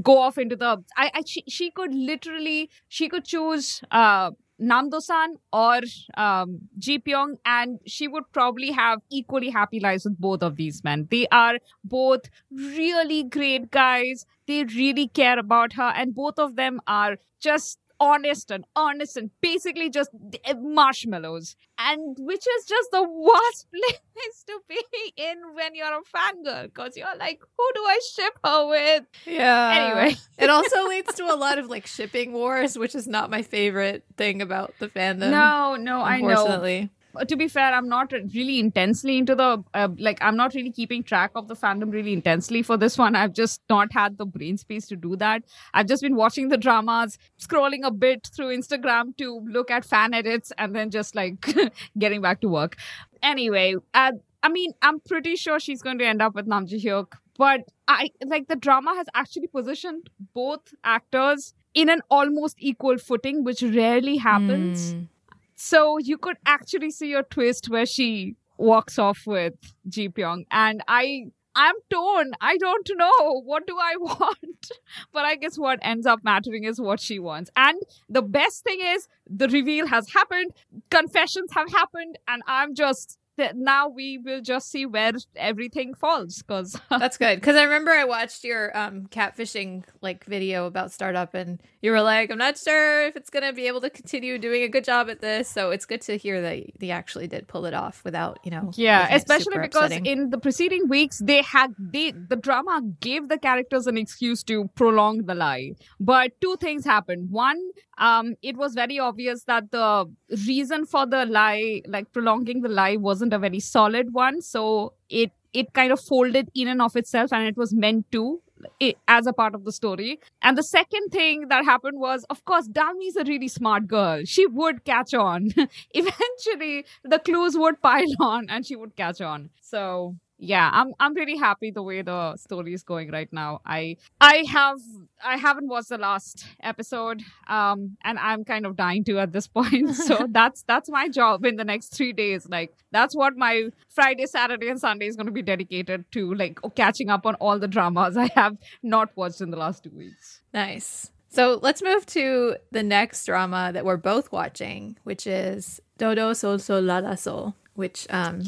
go 0.01 0.19
off 0.19 0.38
into 0.38 0.56
the 0.56 0.83
I, 0.95 1.12
I 1.13 1.21
she, 1.25 1.44
she 1.47 1.71
could 1.71 1.94
literally 1.94 2.69
she 2.88 3.09
could 3.09 3.25
choose 3.25 3.81
uh 3.92 4.31
Nam 4.57 4.89
Do-san 4.89 5.36
or 5.51 5.81
um, 6.15 6.59
Ji 6.80 6.97
Pyeong, 7.00 7.36
and 7.45 7.77
she 7.86 8.07
would 8.07 8.24
probably 8.31 8.71
have 8.71 9.00
equally 9.12 9.50
happy 9.50 9.81
lives 9.81 10.06
with 10.06 10.18
both 10.18 10.42
of 10.42 10.56
these 10.56 10.81
men. 10.81 11.09
They 11.12 11.27
are 11.27 11.57
both 11.83 12.21
really 12.51 13.25
great 13.25 13.69
guys. 13.69 14.25
They 14.47 14.63
really 14.63 15.09
care 15.09 15.38
about 15.38 15.74
her, 15.74 15.92
and 15.94 16.15
both 16.15 16.39
of 16.39 16.56
them 16.56 16.80
are 16.88 17.18
just 17.42 17.80
honest 18.00 18.51
and 18.51 18.65
honest 18.75 19.18
and 19.18 19.31
basically 19.42 19.89
just 19.89 20.09
eh, 20.44 20.53
marshmallows. 20.53 21.56
And 21.77 22.18
which 22.19 22.45
is 22.57 22.65
just 22.65 22.89
the 22.92 23.03
worst 23.03 23.68
place 23.71 24.44
to 24.47 24.59
be 24.68 24.81
in 25.18 25.38
when 25.53 25.75
you're 25.75 25.88
a 25.88 26.01
fangirl 26.01 26.63
because 26.65 26.95
you're 26.95 27.15
like 27.18 27.42
who 27.57 27.65
do 27.74 27.81
i 27.81 28.00
ship 28.15 28.33
her 28.44 28.68
with? 28.68 29.03
Yeah. 29.25 29.94
Anyway. 29.95 30.18
It 30.38 30.50
also 30.57 30.88
leads 30.88 31.13
to 31.15 31.24
a 31.24 31.36
lot 31.36 31.57
of 31.59 31.68
like 31.68 31.86
shipping 31.86 32.33
wars 32.33 32.77
which 32.77 32.95
is 32.95 33.07
not 33.07 33.30
my 33.30 33.42
favorite 33.42 34.03
thing 34.18 34.42
about 34.42 34.74
the 34.80 34.88
fandom. 34.88 35.31
No 35.31 35.75
no 35.75 36.01
i 36.01 36.21
know 36.21 36.83
to 37.28 37.36
be 37.36 37.48
fair, 37.48 37.74
I'm 37.74 37.88
not 37.88 38.12
really 38.12 38.60
intensely 38.60 39.18
into 39.18 39.36
the 39.36 39.64
uh, 39.74 39.90
like. 39.98 40.18
I'm 40.22 40.36
not 40.36 40.54
really 40.54 40.72
keeping 40.72 41.04
track 41.04 41.32
of 41.36 41.48
the 41.48 41.56
fandom 41.56 41.92
really 41.92 42.14
intensely 42.14 42.62
for 42.62 42.78
this 42.78 42.98
one. 42.98 43.16
I've 43.16 43.34
just 43.34 43.62
not 43.70 43.92
had 43.94 44.18
the 44.18 44.26
brain 44.26 44.58
space 44.58 44.88
to 44.88 44.96
do 44.96 45.16
that. 45.18 45.44
I've 45.74 45.88
just 45.88 46.02
been 46.02 46.16
watching 46.16 46.50
the 46.50 46.58
dramas, 46.58 47.18
scrolling 47.40 47.86
a 47.86 47.92
bit 47.92 48.30
through 48.36 48.56
Instagram 48.58 49.16
to 49.18 49.40
look 49.48 49.72
at 49.72 49.86
fan 49.86 50.14
edits, 50.14 50.52
and 50.58 50.76
then 50.76 50.92
just 50.92 51.16
like 51.16 51.56
getting 51.98 52.22
back 52.22 52.42
to 52.42 52.50
work. 52.50 52.78
Anyway, 53.24 53.76
uh, 53.94 54.12
I 54.44 54.50
mean, 54.50 54.74
I'm 54.82 55.00
pretty 55.00 55.36
sure 55.36 55.60
she's 55.60 55.82
going 55.82 55.98
to 56.00 56.06
end 56.06 56.22
up 56.22 56.36
with 56.36 56.48
Nam 56.48 56.68
Joo 56.68 56.78
Hyuk, 56.78 57.14
but 57.38 57.62
I 57.88 58.10
like 58.26 58.48
the 58.48 58.56
drama 58.56 58.94
has 58.96 59.08
actually 59.14 59.48
positioned 59.48 60.10
both 60.34 60.74
actors 60.84 61.54
in 61.74 61.90
an 61.90 62.02
almost 62.10 62.56
equal 62.60 62.98
footing, 62.98 63.44
which 63.44 63.62
rarely 63.62 64.18
happens. 64.18 64.94
Mm 64.94 65.07
so 65.56 65.97
you 65.97 66.18
could 66.18 66.38
actually 66.45 66.92
see 66.92 67.14
a 67.14 67.24
twist 67.24 67.69
where 67.69 67.85
she 67.85 68.35
walks 68.57 68.97
off 69.00 69.24
with 69.26 69.54
Ji 69.88 70.09
Pyeong. 70.09 70.45
And 70.52 70.81
I 70.88 71.26
I'm 71.56 71.76
torn. 71.90 72.33
I 72.42 72.57
don't 72.57 72.90
know. 72.95 73.42
What 73.45 73.66
do 73.66 73.78
I 73.80 73.95
want? 74.00 74.71
but 75.14 75.26
I 75.26 75.35
guess 75.35 75.57
what 75.57 75.80
ends 75.81 76.06
up 76.06 76.19
mattering 76.24 76.66
is 76.66 76.81
what 76.81 77.00
she 77.00 77.18
wants. 77.18 77.50
And 77.56 77.81
the 78.09 78.21
best 78.21 78.64
thing 78.64 78.80
is 78.81 79.07
the 79.30 79.47
reveal 79.47 79.88
has 79.88 80.09
happened, 80.09 80.52
confessions 80.90 81.52
have 81.54 81.71
happened, 81.71 82.18
and 82.28 82.44
I'm 82.47 82.76
just 82.76 83.18
now 83.56 83.87
we 83.87 84.18
will 84.18 84.42
just 84.42 84.69
see 84.69 84.85
where 84.85 85.13
everything 85.35 85.94
falls 85.94 86.42
because 86.42 86.80
that's 86.89 87.18
good. 87.18 87.39
Because 87.39 87.56
i 87.56 87.63
remember 87.63 87.92
i 87.92 88.04
watched 88.04 88.44
your 88.44 88.75
um 88.77 89.07
catfishing 89.07 89.83
like 90.01 90.25
video 90.25 90.65
about 90.65 90.92
startup 90.92 91.33
and 91.33 91.61
you 91.81 91.92
were 91.92 92.01
like 92.01 92.31
i'm 92.31 92.37
not 92.37 92.57
sure 92.57 93.06
if 93.07 93.15
it's 93.15 93.30
gonna 93.30 93.54
be 93.54 93.68
able 93.68 93.81
to 93.81 93.89
continue 93.89 94.37
doing 94.37 94.63
a 94.63 94.68
good 94.68 94.83
job 94.83 95.09
at 95.09 95.21
this. 95.21 95.49
So 95.49 95.71
it's 95.71 95.85
good 95.85 96.01
to 96.01 96.18
hear 96.18 96.42
that 96.42 96.63
they 96.80 96.92
actually 96.92 97.27
did 97.27 97.47
pull 97.47 97.65
it 97.65 97.73
off 97.73 98.04
without 98.04 98.39
you 98.44 98.51
know 98.51 98.71
yeah 98.75 99.13
especially 99.13 99.57
because 99.59 99.92
upsetting. 99.92 100.06
in 100.06 100.30
the 100.30 100.37
preceding 100.37 100.87
weeks 100.87 101.19
they 101.23 101.42
had 101.42 101.73
they 101.77 102.11
the 102.11 102.35
drama 102.35 102.81
gave 102.99 103.30
the 103.30 103.37
characters 103.37 103.87
an 103.87 103.97
excuse 103.97 104.44
to 104.44 104.69
prolong 104.75 105.25
the 105.25 105.35
lie. 105.35 105.71
But 105.99 106.39
two 106.42 106.56
things 106.57 106.85
happened. 106.85 107.31
One 107.31 107.59
um 107.97 108.35
it 108.42 108.57
was 108.57 108.73
very 108.73 108.99
obvious 108.99 109.44
that 109.44 109.71
the 109.71 110.06
reason 110.47 110.85
for 110.85 111.06
the 111.06 111.25
lie 111.25 111.81
like 111.87 112.11
prolonging 112.11 112.61
the 112.61 112.69
lie 112.69 112.97
wasn't 112.97 113.25
a 113.34 113.40
very 113.40 113.60
solid 113.60 114.14
one 114.14 114.42
so 114.42 114.94
it 115.10 115.32
it 115.54 115.74
kind 115.74 115.92
of 115.92 116.00
folded 116.00 116.50
in 116.54 116.68
and 116.68 116.82
of 116.82 116.96
itself 116.96 117.32
and 117.32 117.48
it 117.48 117.56
was 117.56 117.74
meant 117.74 118.12
to 118.12 118.42
it, 118.80 118.98
as 119.08 119.28
a 119.28 119.34
part 119.34 119.56
of 119.56 119.64
the 119.64 119.72
story. 119.72 120.20
And 120.42 120.58
the 120.58 120.64
second 120.64 121.10
thing 121.12 121.48
that 121.50 121.66
happened 121.66 122.00
was, 122.00 122.26
of 122.30 122.44
course, 122.46 122.68
Dalmi's 122.68 123.16
a 123.16 123.24
really 123.24 123.48
smart 123.48 123.88
girl. 123.88 124.22
She 124.26 124.46
would 124.48 124.86
catch 124.86 125.14
on. 125.14 125.50
Eventually, 125.94 126.86
the 127.04 127.20
clues 127.20 127.58
would 127.58 127.82
pile 127.82 128.04
on 128.20 128.50
and 128.50 128.66
she 128.66 128.76
would 128.76 128.96
catch 128.96 129.22
on. 129.22 129.50
So 129.62 130.16
yeah 130.37 130.69
i'm 130.73 130.94
i'm 130.99 131.13
pretty 131.13 131.37
happy 131.37 131.71
the 131.71 131.81
way 131.81 132.01
the 132.01 132.35
story 132.35 132.73
is 132.73 132.83
going 132.83 133.11
right 133.11 133.31
now. 133.31 133.61
I 133.65 133.97
i 134.19 134.45
have 134.49 134.80
i 135.23 135.37
haven't 135.37 135.68
watched 135.68 135.89
the 135.89 135.97
last 135.97 136.45
episode 136.61 137.21
um 137.47 137.97
and 138.04 138.19
i'm 138.19 138.44
kind 138.44 138.65
of 138.65 138.75
dying 138.75 139.04
to 139.06 139.19
at 139.19 139.31
this 139.31 139.47
point. 139.59 139.95
So 139.95 140.27
that's 140.30 140.63
that's 140.63 140.89
my 140.89 141.07
job 141.09 141.45
in 141.45 141.56
the 141.56 141.63
next 141.63 141.95
three 141.95 142.13
days. 142.13 142.47
Like 142.49 142.73
that's 142.92 143.15
what 143.15 143.35
my 143.37 143.69
friday 143.89 144.25
saturday 144.25 144.69
and 144.69 144.80
sunday 144.80 145.07
is 145.07 145.15
going 145.15 145.25
to 145.25 145.31
be 145.31 145.42
dedicated 145.42 146.06
to 146.11 146.33
like 146.33 146.59
catching 146.75 147.09
up 147.09 147.25
on 147.25 147.35
all 147.35 147.57
the 147.59 147.68
dramas 147.68 148.18
i 148.25 148.30
have 148.35 148.57
not 148.83 149.15
watched 149.15 149.42
in 149.42 149.51
the 149.51 149.57
last 149.57 149.83
two 149.83 149.92
weeks. 149.92 150.42
Nice. 150.54 151.11
So 151.30 151.59
let's 151.61 151.81
move 151.83 152.06
to 152.07 152.56
the 152.71 152.81
next 152.81 153.25
drama 153.25 153.71
that 153.73 153.83
we're 153.83 153.97
both 153.97 154.31
watching, 154.31 154.97
which 155.04 155.27
is 155.27 155.81
Dodo 155.97 156.31
Sol 156.31 156.59
Sol 156.59 156.81
La 156.81 156.99
La 156.99 157.15
Sol, 157.15 157.54
which 157.73 158.07
um 158.09 158.42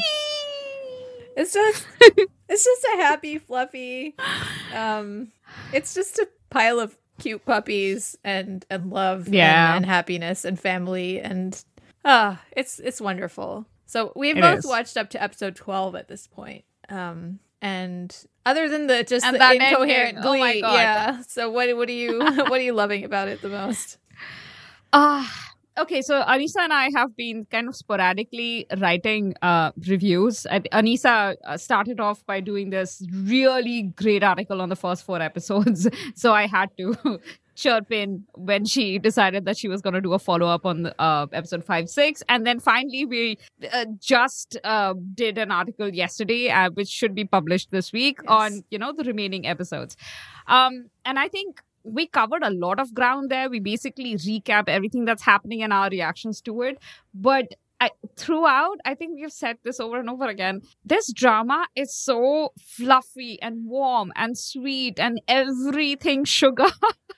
it's 1.37 1.53
just 1.53 1.87
it's 2.49 2.65
just 2.65 2.83
a 2.93 2.97
happy, 2.97 3.37
fluffy 3.37 4.15
um 4.75 5.31
it's 5.71 5.93
just 5.93 6.17
a 6.19 6.27
pile 6.49 6.79
of 6.79 6.97
cute 7.19 7.45
puppies 7.45 8.17
and 8.23 8.65
and 8.69 8.89
love 8.91 9.27
Yeah. 9.29 9.69
and, 9.69 9.77
and 9.77 9.85
happiness 9.85 10.43
and 10.45 10.59
family 10.59 11.19
and 11.21 11.63
ah 12.03 12.41
it's 12.51 12.79
it's 12.79 12.99
wonderful. 12.99 13.65
So 13.85 14.11
we've 14.17 14.37
It 14.37 14.41
both 14.41 14.59
is. 14.59 14.65
watched 14.67 14.97
up 14.97 15.09
to 15.11 15.23
episode 15.23 15.55
12 15.55 15.95
at 15.95 16.07
this 16.09 16.27
point. 16.27 16.65
Um 16.89 17.39
and 17.61 18.15
other 18.45 18.69
than 18.69 18.85
the 18.87 19.03
just 19.03 19.25
And 19.25 19.35
the 19.35 19.51
incoherent 19.53 20.17
ending, 20.17 20.23
oh 20.23 20.37
my 20.37 20.51
glee, 20.53 20.61
God. 20.61 20.73
yeah. 20.73 21.21
So 21.27 21.49
what 21.49 21.75
what 21.75 21.89
are 21.89 21.93
you 21.93 22.19
what 22.19 22.51
are 22.51 22.61
you 22.63 22.73
loving 22.73 23.03
about 23.03 23.27
it 23.29 23.41
the 23.41 23.49
most? 23.49 23.97
Ah, 24.93 25.53
okay. 25.77 26.01
So 26.01 26.21
Anisa 26.23 26.57
and 26.59 26.73
I 26.73 26.89
have 26.95 27.15
been 27.15 27.45
kind 27.45 27.67
of 27.67 27.75
sporadically 27.75 28.65
writing 28.79 29.35
uh, 29.41 29.71
reviews. 29.87 30.45
And 30.45 30.67
Anisa 30.71 31.35
uh, 31.45 31.57
started 31.57 31.99
off 31.99 32.25
by 32.25 32.39
doing 32.39 32.69
this 32.69 33.05
really 33.13 33.83
great 33.95 34.23
article 34.23 34.61
on 34.61 34.69
the 34.69 34.75
first 34.75 35.05
four 35.05 35.21
episodes. 35.21 35.87
So 36.15 36.33
I 36.33 36.47
had 36.47 36.69
to 36.77 37.19
chirp 37.55 37.91
in 37.91 38.23
when 38.35 38.65
she 38.65 38.99
decided 38.99 39.45
that 39.45 39.57
she 39.57 39.67
was 39.67 39.81
going 39.81 39.93
to 39.93 40.01
do 40.01 40.13
a 40.13 40.19
follow 40.19 40.47
up 40.47 40.65
on 40.65 40.91
uh, 40.99 41.25
episode 41.33 41.63
five, 41.63 41.89
six. 41.89 42.23
And 42.29 42.45
then 42.45 42.59
finally, 42.59 43.05
we 43.05 43.37
uh, 43.73 43.85
just 43.99 44.57
uh, 44.63 44.93
did 45.13 45.37
an 45.37 45.51
article 45.51 45.89
yesterday, 45.93 46.49
uh, 46.49 46.69
which 46.71 46.87
should 46.87 47.15
be 47.15 47.25
published 47.25 47.71
this 47.71 47.91
week 47.91 48.19
Yes. 48.23 48.29
on, 48.31 48.63
you 48.69 48.77
know, 48.77 48.93
the 48.93 49.03
remaining 49.03 49.47
episodes. 49.47 49.97
Um, 50.47 50.89
and 51.05 51.17
I 51.19 51.27
think 51.27 51.61
we 51.87 52.07
covered 52.07 52.43
a 52.43 52.49
lot 52.49 52.79
of 52.79 52.93
ground 52.93 53.29
there. 53.29 53.49
We 53.49 53.59
basically 53.59 54.15
recap 54.15 54.67
everything 54.67 55.05
that's 55.05 55.23
happening 55.23 55.63
and 55.63 55.73
our 55.73 55.89
reactions 55.89 56.41
to 56.41 56.61
it. 56.63 56.77
But 57.13 57.53
I, 57.79 57.91
throughout, 58.15 58.77
I 58.85 58.95
think 58.95 59.19
we've 59.19 59.31
said 59.31 59.57
this 59.63 59.79
over 59.79 59.99
and 59.99 60.09
over 60.09 60.27
again. 60.27 60.61
This 60.83 61.11
drama 61.13 61.67
is 61.75 61.93
so 61.93 62.53
fluffy 62.59 63.39
and 63.41 63.65
warm 63.65 64.11
and 64.15 64.37
sweet 64.37 64.99
and 64.99 65.21
everything 65.27 66.25
sugar, 66.25 66.67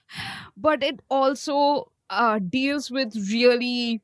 but 0.58 0.84
it 0.84 1.00
also 1.10 1.92
uh, 2.10 2.40
deals 2.40 2.92
with 2.92 3.16
really 3.32 4.02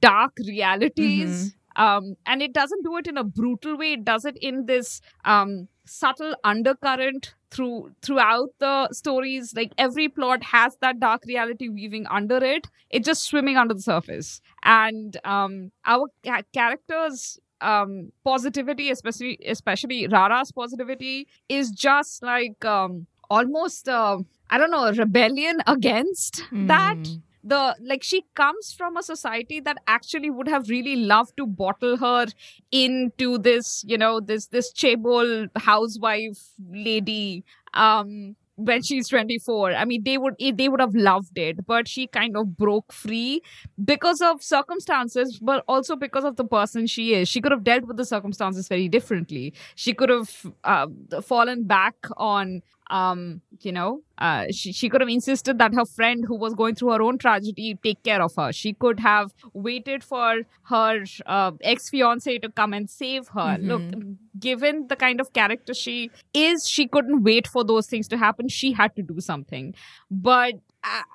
dark 0.00 0.32
realities. 0.46 1.54
Um, 1.76 2.16
and 2.26 2.40
it 2.42 2.52
doesn't 2.52 2.84
do 2.84 2.96
it 2.98 3.06
in 3.08 3.16
a 3.16 3.24
brutal 3.24 3.76
way. 3.76 3.94
It 3.94 4.04
does 4.04 4.24
it 4.24 4.36
in 4.40 4.66
this 4.66 5.00
um, 5.24 5.68
subtle 5.86 6.34
undercurrent 6.44 7.34
through 7.50 7.92
throughout 8.02 8.50
the 8.58 8.88
stories. 8.92 9.54
Like 9.54 9.72
every 9.78 10.08
plot 10.08 10.42
has 10.44 10.76
that 10.80 10.98
dark 11.00 11.22
reality 11.26 11.68
weaving 11.68 12.06
under 12.08 12.36
it. 12.36 12.66
It's 12.90 13.06
just 13.06 13.22
swimming 13.24 13.56
under 13.56 13.74
the 13.74 13.82
surface. 13.82 14.40
And 14.62 15.16
um, 15.24 15.70
our 15.84 16.08
ca- 16.24 16.42
characters 16.52 17.38
um 17.60 18.10
positivity 18.24 18.90
especially 18.90 19.38
especially 19.46 20.08
rara's 20.08 20.50
positivity 20.50 21.26
is 21.48 21.70
just 21.70 22.20
like 22.22 22.64
um 22.64 23.06
almost 23.30 23.88
uh, 23.88 24.18
i 24.50 24.58
don't 24.58 24.72
know 24.72 24.90
rebellion 24.92 25.58
against 25.66 26.42
that 26.52 26.96
Mm. 27.04 27.20
The 27.44 27.76
like 27.82 28.02
she 28.02 28.24
comes 28.34 28.72
from 28.72 28.96
a 28.96 29.02
society 29.02 29.60
that 29.60 29.76
actually 29.86 30.30
would 30.30 30.48
have 30.48 30.68
really 30.68 30.96
loved 30.96 31.36
to 31.36 31.46
bottle 31.46 31.96
her 31.98 32.26
into 32.72 33.38
this 33.38 33.84
you 33.86 33.98
know 33.98 34.20
this 34.20 34.46
this 34.46 34.72
chaebol 34.72 35.48
housewife 35.56 36.38
lady 36.70 37.44
um 37.74 38.34
when 38.56 38.80
she's 38.82 39.08
24 39.08 39.72
i 39.74 39.84
mean 39.84 40.02
they 40.04 40.16
would 40.16 40.34
they 40.54 40.68
would 40.68 40.80
have 40.80 40.94
loved 40.94 41.36
it 41.36 41.66
but 41.66 41.88
she 41.88 42.06
kind 42.06 42.36
of 42.36 42.56
broke 42.56 42.92
free 42.92 43.42
because 43.84 44.20
of 44.20 44.42
circumstances 44.42 45.38
but 45.42 45.64
also 45.68 45.96
because 45.96 46.24
of 46.24 46.36
the 46.36 46.44
person 46.44 46.86
she 46.86 47.14
is. 47.14 47.28
She 47.28 47.40
could 47.40 47.52
have 47.52 47.64
dealt 47.64 47.84
with 47.84 47.96
the 47.96 48.04
circumstances 48.04 48.68
very 48.68 48.88
differently. 48.88 49.52
She 49.74 49.92
could 49.92 50.08
have 50.08 50.46
uh, 50.64 50.86
fallen 51.22 51.64
back 51.64 51.96
on 52.16 52.62
um 52.90 53.40
you 53.60 53.72
know 53.72 54.02
uh, 54.18 54.44
she, 54.52 54.72
she 54.72 54.88
could 54.88 55.00
have 55.00 55.10
insisted 55.10 55.58
that 55.58 55.74
her 55.74 55.84
friend 55.84 56.24
who 56.28 56.36
was 56.36 56.54
going 56.54 56.74
through 56.74 56.90
her 56.90 57.02
own 57.02 57.18
tragedy 57.18 57.76
take 57.82 58.00
care 58.04 58.22
of 58.22 58.32
her. 58.36 58.52
She 58.52 58.72
could 58.72 59.00
have 59.00 59.32
waited 59.52 60.04
for 60.04 60.42
her 60.68 61.04
uh, 61.26 61.50
ex-fiance 61.62 62.38
to 62.38 62.48
come 62.48 62.72
and 62.72 62.88
save 62.88 63.26
her. 63.28 63.56
Mhm. 63.58 63.66
look 63.66 63.82
given 64.38 64.86
the 64.88 64.96
kind 64.96 65.20
of 65.20 65.32
character 65.32 65.74
she 65.74 66.10
is 66.32 66.68
she 66.68 66.86
couldn't 66.86 67.22
wait 67.24 67.46
for 67.48 67.64
those 67.64 67.86
things 67.88 68.06
to 68.08 68.16
happen. 68.16 68.48
She 68.48 68.72
had 68.72 68.94
to 68.96 69.02
do 69.02 69.20
something. 69.20 69.74
But 70.10 70.54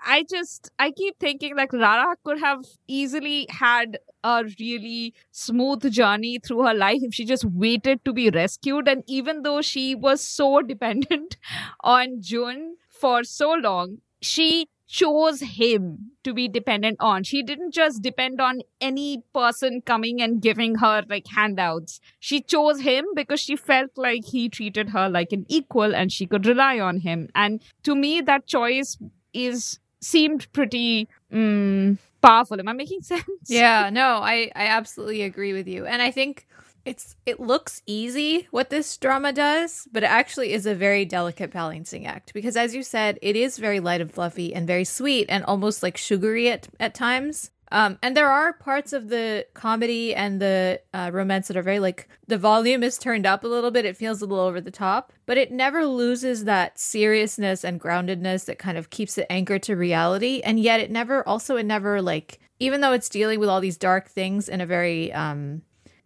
I, 0.05 0.25
just 0.29 0.71
I 0.79 0.91
keep 0.91 1.19
thinking 1.19 1.55
like 1.55 1.73
Rara 1.73 2.15
could 2.23 2.39
have 2.39 2.65
easily 2.87 3.45
had 3.49 3.99
a 4.23 4.43
really 4.59 5.13
smooth 5.31 5.91
journey 5.91 6.39
through 6.39 6.63
her 6.63 6.73
life 6.73 6.99
if 7.01 7.13
she 7.13 7.23
just 7.25 7.45
waited 7.45 8.03
to 8.05 8.13
be 8.13 8.29
rescued. 8.29 8.87
And 8.87 9.03
even 9.07 9.43
though 9.43 9.61
she 9.61 9.95
was 9.95 10.21
so 10.21 10.61
dependent 10.73 11.37
on 11.83 12.21
Jun 12.21 12.75
for 12.89 13.23
so 13.23 13.53
long, 13.53 13.99
she 14.21 14.67
chose 14.87 15.41
him 15.41 16.11
to 16.23 16.33
be 16.33 16.47
dependent 16.47 16.97
on. 16.99 17.23
She 17.23 17.43
didn't 17.43 17.75
just 17.75 18.01
depend 18.01 18.41
on 18.41 18.61
any 18.81 19.21
person 19.35 19.81
coming 19.85 20.19
and 20.19 20.41
giving 20.41 20.75
her 20.75 21.03
like 21.07 21.27
handouts. 21.27 21.99
She 22.19 22.41
chose 22.41 22.81
him 22.81 23.05
because 23.15 23.39
she 23.39 23.55
felt 23.55 23.91
like 23.95 24.25
he 24.25 24.49
treated 24.49 24.89
her 24.89 25.07
like 25.07 25.31
an 25.31 25.45
equal 25.47 25.93
and 25.93 26.11
she 26.11 26.25
could 26.25 26.47
rely 26.47 26.79
on 26.79 27.01
him. 27.01 27.29
And 27.35 27.61
to 27.83 27.93
me, 27.93 28.19
that 28.21 28.47
choice 28.47 28.97
is 29.33 29.79
seemed 30.01 30.51
pretty 30.53 31.09
mm, 31.31 31.97
powerful. 32.21 32.59
Am 32.59 32.67
I 32.67 32.73
making 32.73 33.01
sense? 33.03 33.25
Yeah, 33.47 33.89
no, 33.89 34.15
I 34.15 34.51
I 34.55 34.67
absolutely 34.67 35.23
agree 35.23 35.53
with 35.53 35.67
you. 35.67 35.85
And 35.85 36.01
I 36.01 36.11
think 36.11 36.47
it's 36.85 37.15
it 37.25 37.39
looks 37.39 37.81
easy 37.85 38.47
what 38.51 38.69
this 38.69 38.97
drama 38.97 39.33
does, 39.33 39.87
but 39.91 40.03
it 40.03 40.09
actually 40.09 40.53
is 40.53 40.65
a 40.65 40.75
very 40.75 41.05
delicate 41.05 41.51
balancing 41.51 42.05
act 42.05 42.33
because 42.33 42.55
as 42.55 42.73
you 42.73 42.83
said, 42.83 43.19
it 43.21 43.35
is 43.35 43.57
very 43.57 43.79
light 43.79 44.01
and 44.01 44.11
fluffy 44.11 44.53
and 44.53 44.65
very 44.65 44.85
sweet 44.85 45.27
and 45.29 45.43
almost 45.45 45.83
like 45.83 45.97
sugary 45.97 46.49
at 46.49 46.67
at 46.79 46.93
times. 46.93 47.51
Um, 47.71 47.99
and 48.01 48.17
there 48.17 48.29
are 48.29 48.53
parts 48.53 48.93
of 48.93 49.09
the 49.09 49.45
comedy 49.53 50.15
and 50.15 50.41
the 50.41 50.81
uh, 50.93 51.11
romance 51.13 51.47
that 51.47 51.57
are 51.57 51.61
very 51.61 51.79
like 51.79 52.07
the 52.27 52.37
volume 52.37 52.83
is 52.83 52.97
turned 52.97 53.25
up 53.25 53.43
a 53.43 53.47
little 53.47 53.71
bit. 53.71 53.85
It 53.85 53.97
feels 53.97 54.21
a 54.21 54.25
little 54.25 54.43
over 54.43 54.59
the 54.59 54.71
top, 54.71 55.13
but 55.25 55.37
it 55.37 55.51
never 55.51 55.85
loses 55.85 56.45
that 56.45 56.79
seriousness 56.79 57.63
and 57.63 57.79
groundedness 57.79 58.45
that 58.45 58.57
kind 58.57 58.77
of 58.77 58.89
keeps 58.89 59.17
it 59.17 59.27
anchored 59.29 59.63
to 59.63 59.75
reality. 59.75 60.41
And 60.43 60.59
yet, 60.59 60.79
it 60.79 60.89
never 60.89 61.27
also 61.27 61.57
it 61.57 61.65
never 61.65 62.01
like 62.01 62.39
even 62.59 62.81
though 62.81 62.91
it's 62.91 63.09
dealing 63.09 63.39
with 63.39 63.49
all 63.49 63.61
these 63.61 63.77
dark 63.77 64.09
things 64.09 64.49
in 64.49 64.61
a 64.61 64.65
very 64.65 65.13
um, 65.13 65.61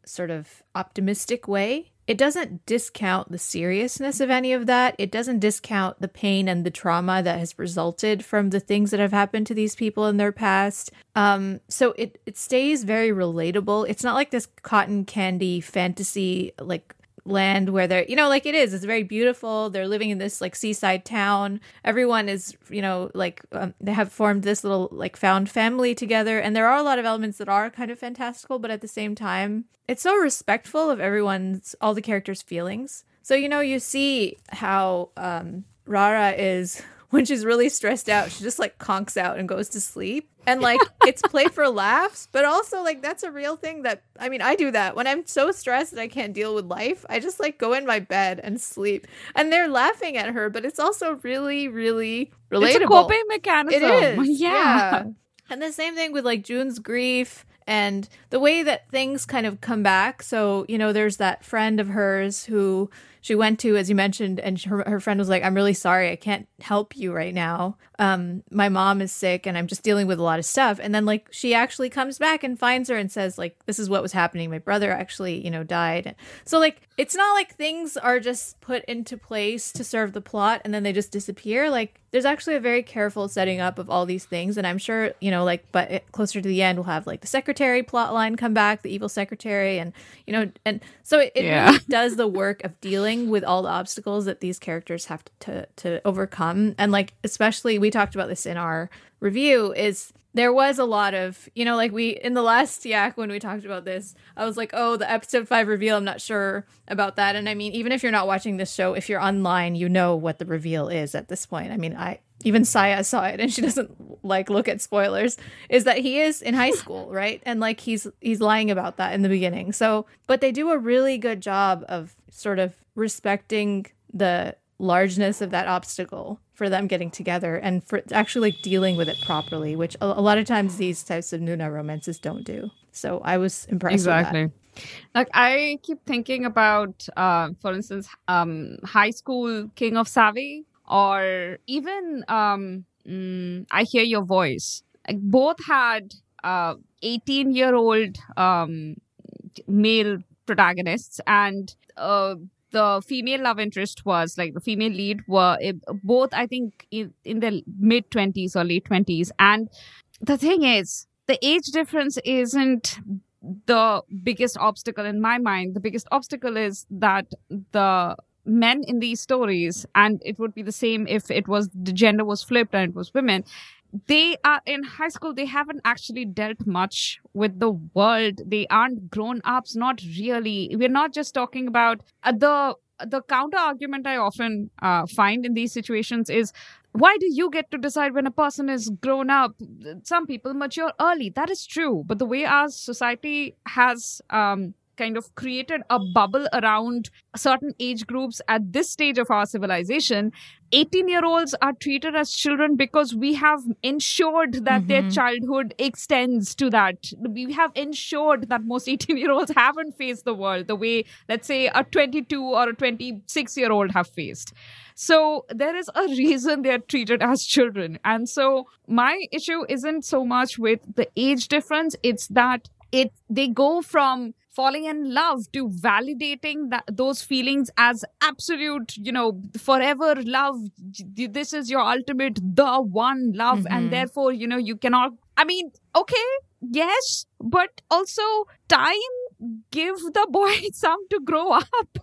sort 0.06 0.30
of 0.30 0.62
optimistic 0.76 1.48
way, 1.48 1.93
it 2.06 2.18
doesn't 2.18 2.66
discount 2.66 3.32
the 3.32 3.38
seriousness 3.38 4.20
of 4.20 4.30
any 4.30 4.52
of 4.52 4.66
that. 4.66 4.96
It 4.98 5.12
doesn't 5.12 5.40
discount 5.40 6.02
the 6.02 6.08
pain 6.08 6.50
and 6.50 6.66
the 6.66 6.72
trauma 6.72 7.24
that 7.24 7.40
has 7.40 7.58
resulted 7.58 8.26
from 8.26 8.50
the 8.50 8.60
things 8.60 8.92
that 8.92 9.00
have 9.00 9.14
happened 9.14 9.48
to 9.48 9.54
these 9.54 9.76
people 9.76 10.08
in 10.08 10.18
their 10.18 10.34
past. 10.34 10.92
Um, 11.16 11.62
so 11.70 11.94
it 11.98 12.20
it 12.26 12.38
stays 12.38 12.84
very 12.84 13.12
relatable. 13.12 13.88
It's 13.88 14.04
not 14.04 14.16
like 14.16 14.32
this 14.32 14.48
cotton 14.64 15.06
candy 15.06 15.62
fantasy 15.62 16.52
like 16.60 16.94
land 17.26 17.70
where 17.70 17.88
they're 17.88 18.06
you 18.10 18.16
know 18.16 18.28
like 18.28 18.46
it 18.46 18.56
is 18.56 18.74
it's 18.74 18.86
very 18.86 19.04
beautiful. 19.04 19.70
They're 19.70 19.88
living 19.88 20.10
in 20.10 20.18
this 20.18 20.42
like 20.42 20.56
seaside 20.56 21.06
town. 21.06 21.62
Everyone 21.86 22.30
is 22.30 22.56
you 22.70 22.82
know 22.82 23.10
like 23.14 23.42
um, 23.52 23.74
they 23.80 23.94
have 23.94 24.12
formed 24.12 24.44
this 24.44 24.64
little 24.64 24.90
like 24.92 25.16
found 25.16 25.50
family 25.50 25.96
together. 25.96 26.40
And 26.40 26.56
there 26.56 26.68
are 26.68 26.78
a 26.78 26.84
lot 26.84 27.00
of 27.00 27.06
elements 27.06 27.38
that 27.38 27.50
are 27.50 27.70
kind 27.70 27.92
of 27.92 28.00
fantastical 28.00 28.60
but 28.60 28.72
at 28.72 28.82
the 28.82 28.88
same 28.88 29.16
time 29.16 29.66
it's 29.88 30.04
so 30.04 30.16
respectful 30.16 30.90
of 30.90 31.00
everyone's 31.00 31.76
all 31.82 31.94
the 31.94 32.02
characters 32.02 32.42
feelings. 32.42 33.04
So 33.22 33.36
you 33.36 33.48
know 33.50 33.62
you 33.62 33.80
see 33.80 34.38
how 34.50 35.10
um 35.18 35.66
rara 35.86 36.32
is 36.32 36.82
when 37.14 37.26
she's 37.26 37.46
really 37.46 37.70
stressed 37.70 38.10
out 38.10 38.32
she 38.32 38.44
just 38.44 38.58
like 38.58 38.78
conks 38.80 39.18
out 39.18 39.38
and 39.38 39.48
goes 39.48 39.70
to 39.70 39.80
sleep. 39.80 40.30
And 40.48 40.62
like 40.62 40.82
it's 41.06 41.22
play 41.22 41.46
for 41.46 41.70
laughs 41.70 42.28
but 42.32 42.44
also 42.44 42.84
like 42.84 43.02
that's 43.02 43.24
a 43.24 43.32
real 43.32 43.56
thing 43.56 43.84
that 43.84 44.02
i 44.20 44.30
mean 44.30 44.42
i 44.42 44.56
do 44.56 44.72
that. 44.72 44.96
When 44.96 45.06
i'm 45.08 45.26
so 45.28 45.52
stressed 45.52 45.92
that 45.94 46.02
i 46.02 46.08
can't 46.08 46.34
deal 46.34 46.54
with 46.56 46.66
life 46.66 47.06
i 47.10 47.20
just 47.20 47.40
like 47.40 47.58
go 47.60 47.74
in 47.74 47.86
my 47.86 48.00
bed 48.00 48.42
and 48.44 48.60
sleep. 48.60 49.06
And 49.36 49.52
they're 49.54 49.70
laughing 49.70 50.18
at 50.18 50.34
her 50.34 50.50
but 50.50 50.66
it's 50.66 50.80
also 50.80 51.20
really 51.24 51.68
really 51.68 52.32
relatable 52.52 52.68
It's 52.76 52.84
a 52.84 52.88
coping 52.88 53.24
mechanism. 53.28 53.84
it 53.84 54.20
is. 54.20 54.40
Yeah. 54.42 55.04
and 55.50 55.62
the 55.62 55.72
same 55.72 55.94
thing 55.96 56.12
with 56.14 56.26
like 56.26 56.44
june's 56.44 56.80
grief 56.80 57.46
and 57.66 58.10
the 58.30 58.40
way 58.40 58.64
that 58.64 58.90
things 58.90 59.26
kind 59.26 59.46
of 59.46 59.62
come 59.62 59.84
back. 59.84 60.22
So, 60.22 60.66
you 60.68 60.78
know, 60.78 60.92
there's 60.92 61.16
that 61.18 61.46
friend 61.46 61.80
of 61.80 61.88
hers 61.88 62.44
who 62.44 62.90
she 63.24 63.36
went 63.36 63.58
to, 63.62 63.78
as 63.78 63.90
you 63.90 63.96
mentioned, 63.96 64.42
and 64.42 64.62
her, 64.64 64.84
her 64.86 65.00
friend 65.00 65.18
was 65.18 65.30
like, 65.30 65.44
I'm 65.44 65.56
really 65.56 65.74
sorry. 65.74 66.12
I 66.12 66.18
can't 66.18 66.46
help 66.60 66.98
you 66.98 67.14
right 67.14 67.34
now. 67.34 67.78
Um, 67.98 68.44
my 68.52 68.68
mom 68.68 69.02
is 69.02 69.14
sick 69.14 69.48
and 69.48 69.58
I'm 69.58 69.68
just 69.68 69.82
dealing 69.82 70.08
with 70.08 70.20
a 70.20 70.24
lot 70.24 70.40
of 70.40 70.46
stuff. 70.46 70.78
And 70.84 70.94
then, 70.94 71.06
like, 71.06 71.30
she 71.32 71.54
actually 71.54 71.90
comes 71.90 72.20
back 72.20 72.44
and 72.44 72.60
finds 72.60 72.90
her 72.90 72.98
and 72.98 73.10
says, 73.10 73.38
like, 73.38 73.66
this 73.66 73.80
is 73.80 73.90
what 73.90 74.02
was 74.02 74.12
happening. 74.12 74.50
My 74.50 74.60
brother 74.60 74.92
actually, 74.92 75.42
you 75.42 75.50
know, 75.50 75.64
died. 75.64 76.16
So, 76.44 76.60
like, 76.60 76.82
it's 76.98 77.16
not 77.16 77.34
like 77.34 77.56
things 77.56 77.96
are 77.96 78.20
just 78.20 78.60
put 78.60 78.84
into 78.86 79.16
place 79.16 79.72
to 79.72 79.86
serve 79.86 80.12
the 80.12 80.20
plot 80.20 80.62
and 80.66 80.74
then 80.74 80.84
they 80.84 80.92
just 80.92 81.12
disappear. 81.12 81.70
Like, 81.70 82.02
there's 82.12 82.26
actually 82.26 82.56
a 82.56 82.60
very 82.60 82.84
careful 82.84 83.28
setting 83.28 83.60
up 83.60 83.80
of 83.80 83.90
all 83.90 84.06
these 84.06 84.26
things. 84.26 84.58
And 84.58 84.68
I'm 84.68 84.78
sure, 84.78 85.14
you 85.20 85.32
know, 85.32 85.44
like, 85.44 85.66
but 85.72 86.04
closer 86.12 86.42
to 86.42 86.48
the 86.48 86.62
end, 86.62 86.78
we'll 86.78 86.84
have 86.84 87.08
like 87.08 87.22
the 87.22 87.28
secretary 87.28 87.82
plot 87.82 88.14
line 88.14 88.36
come 88.36 88.54
back, 88.54 88.84
the 88.84 88.94
evil 88.94 89.10
secretary. 89.10 89.80
And, 89.80 89.94
you 90.28 90.34
know, 90.34 90.52
and 90.64 90.82
so 91.02 91.20
it, 91.20 91.32
it 91.34 91.46
yeah. 91.46 91.66
really 91.66 91.80
does 91.90 92.16
the 92.16 92.28
work 92.28 92.64
of 92.64 92.80
dealing 92.82 93.13
with 93.30 93.44
all 93.44 93.62
the 93.62 93.70
obstacles 93.70 94.26
that 94.26 94.42
these 94.42 94.60
characters 94.60 95.06
have 95.06 95.24
to, 95.26 95.32
to, 95.40 95.66
to 95.78 96.02
overcome. 96.06 96.76
And 96.78 96.92
like, 96.92 97.14
especially, 97.24 97.80
we 97.80 97.90
talked 97.90 98.16
about 98.16 98.28
this 98.28 98.46
in 98.46 98.58
our 98.58 98.90
review, 99.20 99.74
is 99.74 100.14
there 100.34 100.52
was 100.52 100.80
a 100.80 100.86
lot 100.86 101.14
of 101.14 101.48
you 101.54 101.64
know 101.64 101.76
like 101.76 101.92
we 101.92 102.10
in 102.10 102.34
the 102.34 102.42
last 102.42 102.86
yak 102.86 103.18
when 103.18 103.30
we 103.30 103.40
talked 103.40 103.66
about 103.66 103.86
this 103.86 104.16
i 104.36 104.46
was 104.46 104.58
like 104.58 104.72
oh 104.74 104.98
the 104.98 105.10
episode 105.10 105.48
5 105.48 105.68
reveal 105.68 105.98
i'm 105.98 106.04
not 106.04 106.20
sure 106.20 106.66
about 106.88 107.16
that 107.16 107.36
and 107.36 107.48
i 107.48 107.54
mean 107.54 107.72
even 107.74 107.92
if 107.92 108.02
you're 108.02 108.12
not 108.12 108.28
watching 108.28 108.58
this 108.58 108.74
show 108.74 108.94
if 108.94 109.10
you're 109.10 109.22
online 109.22 109.76
you 109.76 109.88
know 109.88 110.16
what 110.16 110.40
the 110.40 110.46
reveal 110.46 110.90
is 110.90 111.16
at 111.16 111.28
this 111.28 111.46
point 111.46 111.72
i 111.72 111.78
mean 111.78 111.96
i 111.96 112.20
even 112.44 112.66
saya 112.66 113.04
saw 113.04 113.24
it 113.26 113.40
and 113.40 113.52
she 113.52 113.62
doesn't 113.62 113.92
like 114.24 114.50
look 114.50 114.68
at 114.68 114.82
spoilers 114.82 115.38
is 115.70 115.84
that 115.84 115.98
he 115.98 116.20
is 116.20 116.42
in 116.42 116.54
high 116.54 116.72
school 116.72 117.10
right 117.12 117.42
and 117.46 117.60
like 117.60 117.80
he's 117.80 118.08
he's 118.22 118.40
lying 118.40 118.72
about 118.72 118.98
that 118.98 119.14
in 119.14 119.22
the 119.22 119.30
beginning 119.30 119.72
so 119.72 120.06
but 120.28 120.42
they 120.42 120.52
do 120.52 120.70
a 120.72 120.78
really 120.78 121.18
good 121.18 121.42
job 121.42 121.84
of 121.88 122.16
sort 122.30 122.60
of 122.60 122.74
respecting 122.96 123.86
the 124.14 124.56
largeness 124.80 125.42
of 125.42 125.50
that 125.52 125.68
obstacle 125.68 126.40
for 126.54 126.70
them 126.70 126.88
getting 126.88 127.10
together 127.10 127.56
and 127.56 127.84
for 127.84 128.04
actually 128.12 128.52
like 128.52 128.62
dealing 128.62 128.96
with 128.96 129.10
it 129.10 129.18
properly, 129.22 129.76
which 129.76 129.96
a, 130.02 130.06
a 130.06 130.22
lot 130.22 130.38
of 130.38 130.46
times 130.46 130.78
these 130.78 131.04
types 131.04 131.34
of 131.34 131.42
Nuna 131.42 131.72
romances 131.72 132.20
don't 132.20 132.44
do. 132.44 132.70
So 132.92 133.22
I 133.24 133.38
was 133.38 133.66
impressed. 133.66 133.94
Exactly. 133.94 134.52
Like 135.16 135.30
I 135.34 135.80
keep 135.84 136.04
thinking 136.06 136.46
about, 136.46 137.08
uh, 137.16 137.50
for 137.62 137.74
instance, 137.74 138.08
um, 138.28 138.78
High 138.84 139.12
School 139.12 139.70
King 139.76 139.98
of 139.98 140.08
Savvy, 140.08 140.66
or 140.94 141.58
even 141.68 142.24
um, 142.30 142.86
mm, 143.08 143.66
I 143.72 143.84
Hear 143.84 144.04
Your 144.04 144.24
Voice. 144.24 144.84
Like 145.08 145.20
both 145.20 145.58
had 145.66 146.14
uh, 146.44 146.76
18 147.02 147.54
year 147.54 147.76
old 147.76 148.18
um, 148.38 148.96
male 149.68 150.20
protagonists 150.46 151.20
and 151.28 151.76
uh, 151.98 152.36
the 152.72 153.02
female 153.06 153.42
love 153.44 153.60
interest 153.60 154.06
was 154.06 154.38
like 154.38 154.54
the 154.54 154.60
female 154.60 154.92
lead 154.92 155.22
were 155.28 155.58
eh, 155.62 155.74
both 156.04 156.34
i 156.34 156.48
think 156.48 156.88
in, 156.92 157.14
in 157.24 157.40
their 157.40 157.54
mid 157.80 158.10
20s 158.10 158.56
or 158.56 158.64
late 158.64 158.84
20s 158.86 159.32
and 159.40 159.70
the 160.22 160.38
thing 160.38 160.64
is 160.64 161.08
the 161.28 161.38
age 161.46 161.68
difference 161.72 162.18
isn't 162.26 162.98
the 163.68 164.02
biggest 164.24 164.58
obstacle 164.58 165.06
in 165.06 165.22
my 165.22 165.38
mind 165.38 165.76
the 165.76 165.80
biggest 165.80 166.08
obstacle 166.12 166.58
is 166.58 166.86
that 166.90 167.28
the 167.74 168.16
men 168.46 168.84
in 168.88 169.00
these 169.00 169.22
stories 169.22 169.86
and 169.96 170.22
it 170.26 170.38
would 170.40 170.54
be 170.54 170.62
the 170.62 170.72
same 170.72 171.08
if 171.08 171.32
it 171.32 171.48
was 171.48 171.70
the 171.74 171.94
gender 171.94 172.26
was 172.26 172.44
flipped 172.44 172.76
and 172.76 172.90
it 172.90 172.96
was 172.96 173.14
women 173.14 173.44
they 174.08 174.36
are 174.44 174.62
in 174.66 174.84
high 174.84 175.08
school 175.10 175.34
they 175.34 175.46
haven't 175.46 175.82
actually 175.86 176.26
dealt 176.26 176.66
much 176.66 177.20
with 177.34 177.60
the 177.60 177.70
world. 177.94 178.42
They 178.46 178.66
aren't 178.68 179.12
grown 179.12 179.42
ups 179.44 179.76
not 179.76 180.02
really. 180.18 180.76
We're 180.76 180.90
not 180.90 181.14
just 181.14 181.34
talking 181.34 181.68
about 181.68 182.02
uh, 182.24 182.32
the 182.32 182.76
the 183.06 183.22
counter 183.24 183.58
argument 183.58 184.06
i 184.08 184.16
often 184.16 184.70
uh, 184.82 185.06
find 185.08 185.46
in 185.46 185.56
these 185.56 185.74
situations 185.74 186.30
is 186.30 186.54
why 186.94 187.18
do 187.20 187.28
you 187.30 187.50
get 187.50 187.70
to 187.72 187.78
decide 187.78 188.14
when 188.14 188.28
a 188.28 188.32
person 188.32 188.70
is 188.70 188.88
grown 189.02 189.32
up? 189.32 189.56
Some 190.04 190.28
people 190.28 190.54
mature 190.54 190.92
early. 191.02 191.30
That 191.32 191.50
is 191.50 191.66
true. 191.66 192.04
But 192.06 192.20
the 192.20 192.26
way 192.26 192.46
our 192.46 192.70
society 192.70 193.56
has 193.68 194.22
um, 194.30 194.76
kind 194.98 195.18
of 195.18 195.34
created 195.36 195.82
a 195.90 196.00
bubble 196.14 196.48
around 196.54 197.10
certain 197.36 197.74
age 197.80 198.06
groups 198.06 198.42
at 198.48 198.74
this 198.74 198.90
stage 198.90 199.18
of 199.18 199.30
our 199.30 199.46
civilization. 199.46 200.32
18 200.72 201.08
year 201.08 201.24
olds 201.24 201.54
are 201.62 201.74
treated 201.74 202.16
as 202.16 202.32
children 202.32 202.76
because 202.76 203.14
we 203.14 203.36
have 203.36 203.62
ensured 203.84 204.66
that 204.66 204.82
mm-hmm. 204.82 204.88
their 204.88 205.10
childhood 205.12 205.74
extends 205.78 206.56
to 206.56 206.70
that. 206.72 207.12
We 207.20 207.54
have 207.54 207.72
ensured 207.76 208.50
that 208.50 208.64
most 208.64 208.88
18 208.88 209.18
year 209.18 209.32
olds 209.32 209.52
haven't 209.56 209.96
faced 209.98 210.26
the 210.26 210.34
world 210.34 210.68
the 210.68 210.76
way 210.76 211.06
let's 211.30 211.48
say 211.48 211.68
a 211.68 211.84
22 211.84 212.42
or 212.42 212.70
a 212.70 212.74
26 212.74 213.58
year 213.58 213.72
old 213.72 213.92
have 213.92 214.08
faced. 214.08 214.54
So 214.96 215.46
there 215.50 215.76
is 215.76 215.90
a 215.94 216.08
reason 216.08 216.62
they're 216.62 216.80
treated 216.80 217.22
as 217.22 217.46
children. 217.46 218.00
And 218.04 218.28
so 218.28 218.68
my 218.88 219.28
issue 219.32 219.66
isn't 219.70 220.06
so 220.06 220.26
much 220.26 220.58
with 220.58 220.80
the 220.96 221.08
age 221.16 221.48
difference. 221.48 221.96
It's 222.04 222.28
that 222.30 222.70
it 222.92 223.12
they 223.30 223.48
go 223.48 223.82
from 223.82 224.34
falling 224.56 224.86
in 224.86 225.14
love 225.14 225.52
to 225.52 225.68
validating 225.70 226.70
that 226.70 226.84
those 226.92 227.22
feelings 227.22 227.72
as 227.78 228.06
absolute 228.22 228.96
you 228.98 229.12
know 229.12 229.42
forever 229.58 230.16
love. 230.24 230.58
This 230.78 231.54
is 231.54 231.70
your 231.70 231.82
ultimate 231.82 232.40
the 232.44 232.82
one 232.82 233.32
love 233.34 233.60
mm-hmm. 233.60 233.74
and 233.74 233.92
therefore 233.92 234.32
you 234.32 234.48
know 234.48 234.58
you 234.58 234.76
cannot 234.76 235.12
i 235.36 235.44
mean 235.44 235.72
okay 235.96 236.26
yes 236.62 237.26
but 237.40 237.82
also 237.90 238.22
time 238.68 239.14
give 239.72 239.98
the 239.98 240.28
boy 240.30 240.54
some 240.74 241.08
to 241.10 241.20
grow 241.20 241.52
up. 241.52 241.98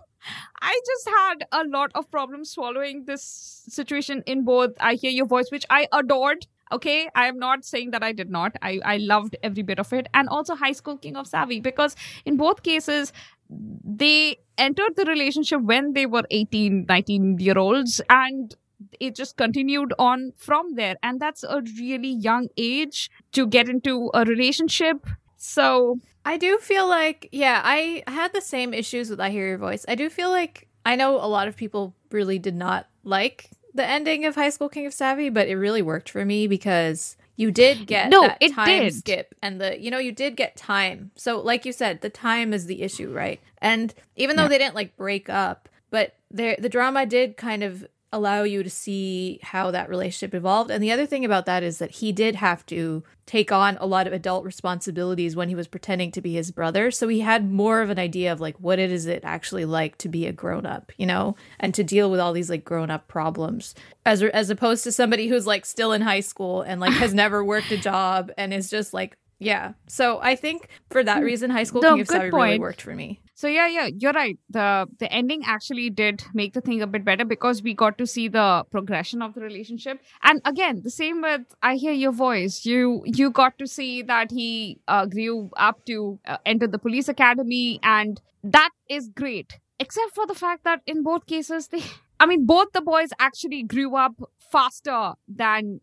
I 0.61 0.79
just 0.85 1.09
had 1.09 1.47
a 1.51 1.63
lot 1.67 1.91
of 1.95 2.11
problems 2.11 2.51
swallowing 2.51 3.05
this 3.05 3.23
situation 3.67 4.23
in 4.27 4.45
both 4.45 4.71
I 4.79 4.93
Hear 4.93 5.09
Your 5.09 5.25
Voice, 5.25 5.47
which 5.51 5.65
I 5.69 5.87
adored 5.91 6.45
okay 6.71 7.09
i 7.15 7.27
am 7.27 7.37
not 7.39 7.65
saying 7.65 7.91
that 7.91 8.03
i 8.03 8.11
did 8.11 8.29
not. 8.29 8.55
I 8.61 8.79
i 8.85 8.97
loved 8.97 9.35
every 9.43 9.63
bit 9.63 9.79
of 9.79 9.91
it. 9.93 10.07
And 10.13 10.29
also 10.29 10.55
high 10.55 10.71
school 10.71 10.97
king 10.97 11.15
of 11.15 11.27
savvy 11.27 11.59
because 11.59 11.95
in 12.25 12.37
both 12.37 12.63
cases 12.63 13.13
they 13.49 14.37
entered 14.57 14.95
the 14.95 15.05
relationship 15.05 15.61
when 15.61 15.93
they 15.93 16.05
were 16.05 16.23
18 16.31 16.85
19 16.87 17.37
year 17.39 17.57
olds 17.57 18.01
and 18.09 18.55
it 18.99 19.15
just 19.15 19.37
continued 19.37 19.93
on 19.99 20.33
from 20.35 20.73
there. 20.75 20.95
And 21.03 21.19
that's 21.19 21.43
a 21.43 21.61
really 21.79 22.09
young 22.09 22.47
age 22.57 23.11
to 23.33 23.45
get 23.45 23.69
into 23.69 24.09
a 24.13 24.23
relationship. 24.25 25.05
So 25.37 25.99
i 26.23 26.37
do 26.37 26.57
feel 26.59 26.87
like 26.87 27.27
yeah 27.31 27.61
i 27.63 28.03
had 28.05 28.31
the 28.31 28.41
same 28.41 28.75
issues 28.75 29.09
with 29.09 29.19
i 29.19 29.29
hear 29.29 29.47
your 29.47 29.57
voice. 29.57 29.85
I 29.87 29.95
do 29.95 30.09
feel 30.09 30.29
like 30.29 30.67
i 30.85 30.95
know 30.95 31.15
a 31.15 31.29
lot 31.35 31.47
of 31.47 31.55
people 31.55 31.95
really 32.11 32.37
did 32.39 32.55
not 32.55 32.87
like 33.03 33.49
the 33.73 33.85
ending 33.85 34.25
of 34.25 34.35
High 34.35 34.49
School 34.49 34.69
King 34.69 34.85
of 34.85 34.93
Savvy, 34.93 35.29
but 35.29 35.47
it 35.47 35.55
really 35.55 35.81
worked 35.81 36.09
for 36.09 36.25
me 36.25 36.47
because 36.47 37.15
you 37.35 37.51
did 37.51 37.87
get 37.87 38.09
no, 38.09 38.21
that 38.21 38.37
it 38.39 38.53
time 38.53 38.83
did. 38.83 38.93
skip 38.93 39.35
and 39.41 39.59
the 39.59 39.79
you 39.79 39.89
know 39.89 39.97
you 39.97 40.11
did 40.11 40.35
get 40.35 40.55
time. 40.55 41.11
So 41.15 41.39
like 41.39 41.65
you 41.65 41.71
said, 41.71 42.01
the 42.01 42.09
time 42.09 42.53
is 42.53 42.65
the 42.65 42.81
issue, 42.81 43.11
right? 43.11 43.39
And 43.59 43.93
even 44.15 44.35
though 44.35 44.43
yeah. 44.43 44.49
they 44.49 44.57
didn't 44.57 44.75
like 44.75 44.95
break 44.95 45.29
up, 45.29 45.69
but 45.89 46.15
the 46.29 46.55
the 46.59 46.69
drama 46.69 47.05
did 47.05 47.37
kind 47.37 47.63
of 47.63 47.87
allow 48.13 48.43
you 48.43 48.61
to 48.61 48.69
see 48.69 49.39
how 49.41 49.71
that 49.71 49.89
relationship 49.89 50.33
evolved. 50.33 50.69
And 50.69 50.83
the 50.83 50.91
other 50.91 51.05
thing 51.05 51.23
about 51.23 51.45
that 51.45 51.63
is 51.63 51.77
that 51.77 51.91
he 51.91 52.11
did 52.11 52.35
have 52.35 52.65
to 52.67 53.03
take 53.25 53.51
on 53.51 53.77
a 53.79 53.85
lot 53.85 54.07
of 54.07 54.11
adult 54.11 54.43
responsibilities 54.43 55.35
when 55.35 55.47
he 55.47 55.55
was 55.55 55.67
pretending 55.67 56.11
to 56.11 56.21
be 56.21 56.33
his 56.33 56.51
brother. 56.51 56.91
So 56.91 57.07
he 57.07 57.21
had 57.21 57.49
more 57.49 57.81
of 57.81 57.89
an 57.89 57.99
idea 57.99 58.33
of 58.33 58.41
like 58.41 58.57
what 58.59 58.79
it 58.79 58.91
is 58.91 59.05
it 59.05 59.23
actually 59.23 59.63
like 59.63 59.97
to 59.99 60.09
be 60.09 60.25
a 60.27 60.33
grown 60.33 60.65
up, 60.65 60.91
you 60.97 61.05
know, 61.05 61.37
and 61.57 61.73
to 61.73 61.83
deal 61.83 62.11
with 62.11 62.19
all 62.19 62.33
these 62.33 62.49
like 62.49 62.65
grown 62.65 62.91
up 62.91 63.07
problems 63.07 63.73
as 64.05 64.21
as 64.23 64.49
opposed 64.49 64.83
to 64.83 64.91
somebody 64.91 65.27
who's 65.27 65.47
like 65.47 65.65
still 65.65 65.93
in 65.93 66.01
high 66.01 66.19
school 66.19 66.61
and 66.61 66.81
like 66.81 66.93
has 66.93 67.13
never 67.13 67.45
worked 67.45 67.71
a 67.71 67.77
job 67.77 68.31
and 68.37 68.53
is 68.53 68.69
just 68.69 68.93
like 68.93 69.17
yeah. 69.41 69.73
So 69.87 70.19
I 70.21 70.35
think 70.35 70.67
for 70.91 71.03
that 71.03 71.23
reason, 71.23 71.49
High 71.49 71.63
School 71.63 71.81
no, 71.81 71.93
King 71.93 72.01
of 72.01 72.07
Savvy 72.07 72.29
really 72.29 72.59
worked 72.59 72.81
for 72.81 72.95
me. 72.95 73.21
So 73.33 73.47
yeah, 73.47 73.67
yeah, 73.67 73.87
you're 73.87 74.13
right. 74.13 74.37
The 74.51 74.87
the 74.99 75.11
ending 75.11 75.41
actually 75.45 75.89
did 75.89 76.23
make 76.35 76.53
the 76.53 76.61
thing 76.61 76.81
a 76.83 76.87
bit 76.87 77.03
better 77.03 77.25
because 77.25 77.63
we 77.63 77.73
got 77.73 77.97
to 77.97 78.05
see 78.05 78.27
the 78.27 78.63
progression 78.69 79.23
of 79.23 79.33
the 79.33 79.41
relationship. 79.41 79.99
And 80.21 80.41
again, 80.45 80.81
the 80.83 80.91
same 80.91 81.21
with 81.21 81.41
I 81.63 81.75
hear 81.75 81.91
your 81.91 82.11
voice. 82.11 82.65
You 82.65 83.01
you 83.05 83.31
got 83.31 83.57
to 83.57 83.65
see 83.65 84.03
that 84.03 84.29
he 84.29 84.79
uh, 84.87 85.07
grew 85.07 85.49
up 85.57 85.83
to 85.85 86.19
uh, 86.27 86.37
enter 86.45 86.67
the 86.67 86.77
police 86.77 87.09
academy, 87.09 87.79
and 87.81 88.21
that 88.43 88.69
is 88.87 89.09
great. 89.09 89.59
Except 89.79 90.13
for 90.13 90.27
the 90.27 90.35
fact 90.35 90.63
that 90.65 90.81
in 90.85 91.01
both 91.01 91.25
cases 91.25 91.69
they 91.69 91.81
I 92.21 92.27
mean, 92.27 92.45
both 92.45 92.71
the 92.71 92.81
boys 92.81 93.09
actually 93.17 93.63
grew 93.63 93.95
up 93.95 94.13
faster 94.51 95.13
than 95.27 95.81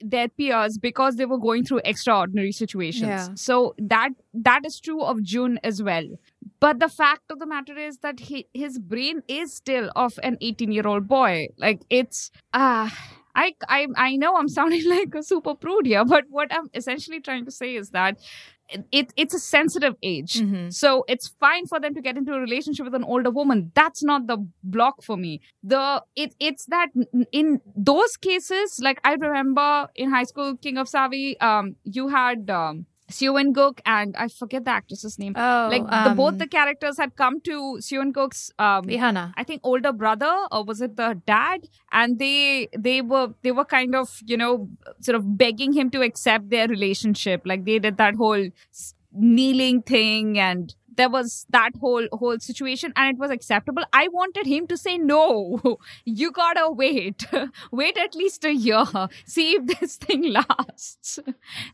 their 0.00 0.28
peers 0.28 0.78
because 0.78 1.16
they 1.16 1.26
were 1.26 1.38
going 1.38 1.64
through 1.64 1.80
extraordinary 1.84 2.52
situations. 2.52 3.02
Yeah. 3.02 3.28
So 3.34 3.74
that 3.78 4.10
that 4.34 4.64
is 4.64 4.78
true 4.78 5.02
of 5.02 5.20
June 5.24 5.58
as 5.64 5.82
well. 5.82 6.06
But 6.60 6.78
the 6.78 6.88
fact 6.88 7.22
of 7.30 7.40
the 7.40 7.46
matter 7.46 7.76
is 7.76 7.98
that 7.98 8.20
he, 8.20 8.46
his 8.54 8.78
brain 8.78 9.22
is 9.26 9.52
still 9.52 9.90
of 9.96 10.16
an 10.22 10.38
18 10.40 10.70
year 10.70 10.86
old 10.86 11.08
boy. 11.08 11.48
Like 11.58 11.82
it's 11.90 12.30
ah. 12.52 12.86
Uh, 12.86 13.20
I, 13.36 13.52
I 13.68 13.88
I 13.96 14.14
know 14.14 14.36
I'm 14.36 14.48
sounding 14.48 14.88
like 14.88 15.12
a 15.12 15.22
super 15.24 15.56
prude 15.56 15.86
here, 15.86 16.04
but 16.04 16.26
what 16.30 16.54
I'm 16.54 16.70
essentially 16.72 17.20
trying 17.20 17.44
to 17.46 17.50
say 17.50 17.74
is 17.74 17.90
that 17.90 18.18
it, 18.90 19.12
it's 19.16 19.34
a 19.34 19.38
sensitive 19.38 19.94
age. 20.02 20.34
Mhm. 20.34 20.72
So 20.72 21.04
it's 21.08 21.28
fine 21.28 21.66
for 21.66 21.78
them 21.78 21.94
to 21.94 22.00
get 22.00 22.16
into 22.16 22.32
a 22.32 22.40
relationship 22.40 22.84
with 22.84 22.94
an 22.94 23.04
older 23.04 23.30
woman. 23.30 23.72
That's 23.74 24.02
not 24.02 24.26
the 24.26 24.38
block 24.62 25.02
for 25.02 25.16
me. 25.16 25.40
The 25.62 26.02
it 26.16 26.34
it's 26.40 26.64
that 26.66 26.88
in 27.32 27.60
those 27.76 28.16
cases, 28.16 28.80
like 28.82 29.00
I 29.04 29.14
remember 29.14 29.88
in 29.94 30.10
high 30.10 30.24
school, 30.24 30.56
King 30.56 30.78
of 30.78 30.88
Savi, 30.88 31.40
um, 31.42 31.76
you 31.84 32.08
had 32.08 32.50
um, 32.50 32.86
Seo 33.10 33.38
In 33.40 33.52
Guk 33.52 33.80
and 33.84 34.16
I 34.16 34.28
forget 34.28 34.64
the 34.64 34.70
actress's 34.70 35.18
name. 35.18 35.34
Oh, 35.36 35.68
like 35.70 35.82
the 35.82 36.14
both 36.14 36.38
the 36.38 36.46
characters 36.46 36.96
had 36.96 37.16
come 37.16 37.40
to 37.42 37.78
Seo 37.80 38.00
In 38.00 38.12
Guk's 38.12 38.50
um, 38.58 38.84
Ihana. 38.84 39.32
I 39.36 39.44
think 39.44 39.60
older 39.62 39.92
brother 39.92 40.34
or 40.50 40.64
was 40.64 40.80
it 40.80 40.96
the 40.96 41.20
dad 41.26 41.68
and 41.92 42.18
they 42.18 42.68
they 42.76 43.02
were 43.02 43.34
they 43.42 43.52
were 43.52 43.64
kind 43.64 43.94
of 43.94 44.20
you 44.24 44.36
know 44.36 44.68
sort 45.00 45.16
of 45.16 45.36
begging 45.36 45.72
him 45.72 45.90
to 45.90 46.02
accept 46.02 46.50
their 46.50 46.66
relationship 46.66 47.42
like 47.44 47.64
they 47.64 47.78
did 47.78 47.98
that 47.98 48.14
whole 48.14 48.48
kneeling 49.12 49.82
thing 49.82 50.38
and 50.38 50.74
there 50.96 51.08
was 51.08 51.46
that 51.50 51.70
whole 51.80 52.06
whole 52.12 52.38
situation 52.38 52.92
and 52.96 53.16
it 53.16 53.20
was 53.20 53.30
acceptable. 53.30 53.84
I 53.92 54.08
wanted 54.08 54.46
him 54.46 54.66
to 54.68 54.76
say 54.76 54.98
no 54.98 55.78
you 56.04 56.30
gotta 56.32 56.70
wait. 56.70 57.26
Wait 57.70 57.96
at 57.96 58.14
least 58.14 58.44
a 58.44 58.54
year. 58.54 58.84
See 59.26 59.52
if 59.52 59.78
this 59.78 59.96
thing 59.96 60.32
lasts. 60.32 61.18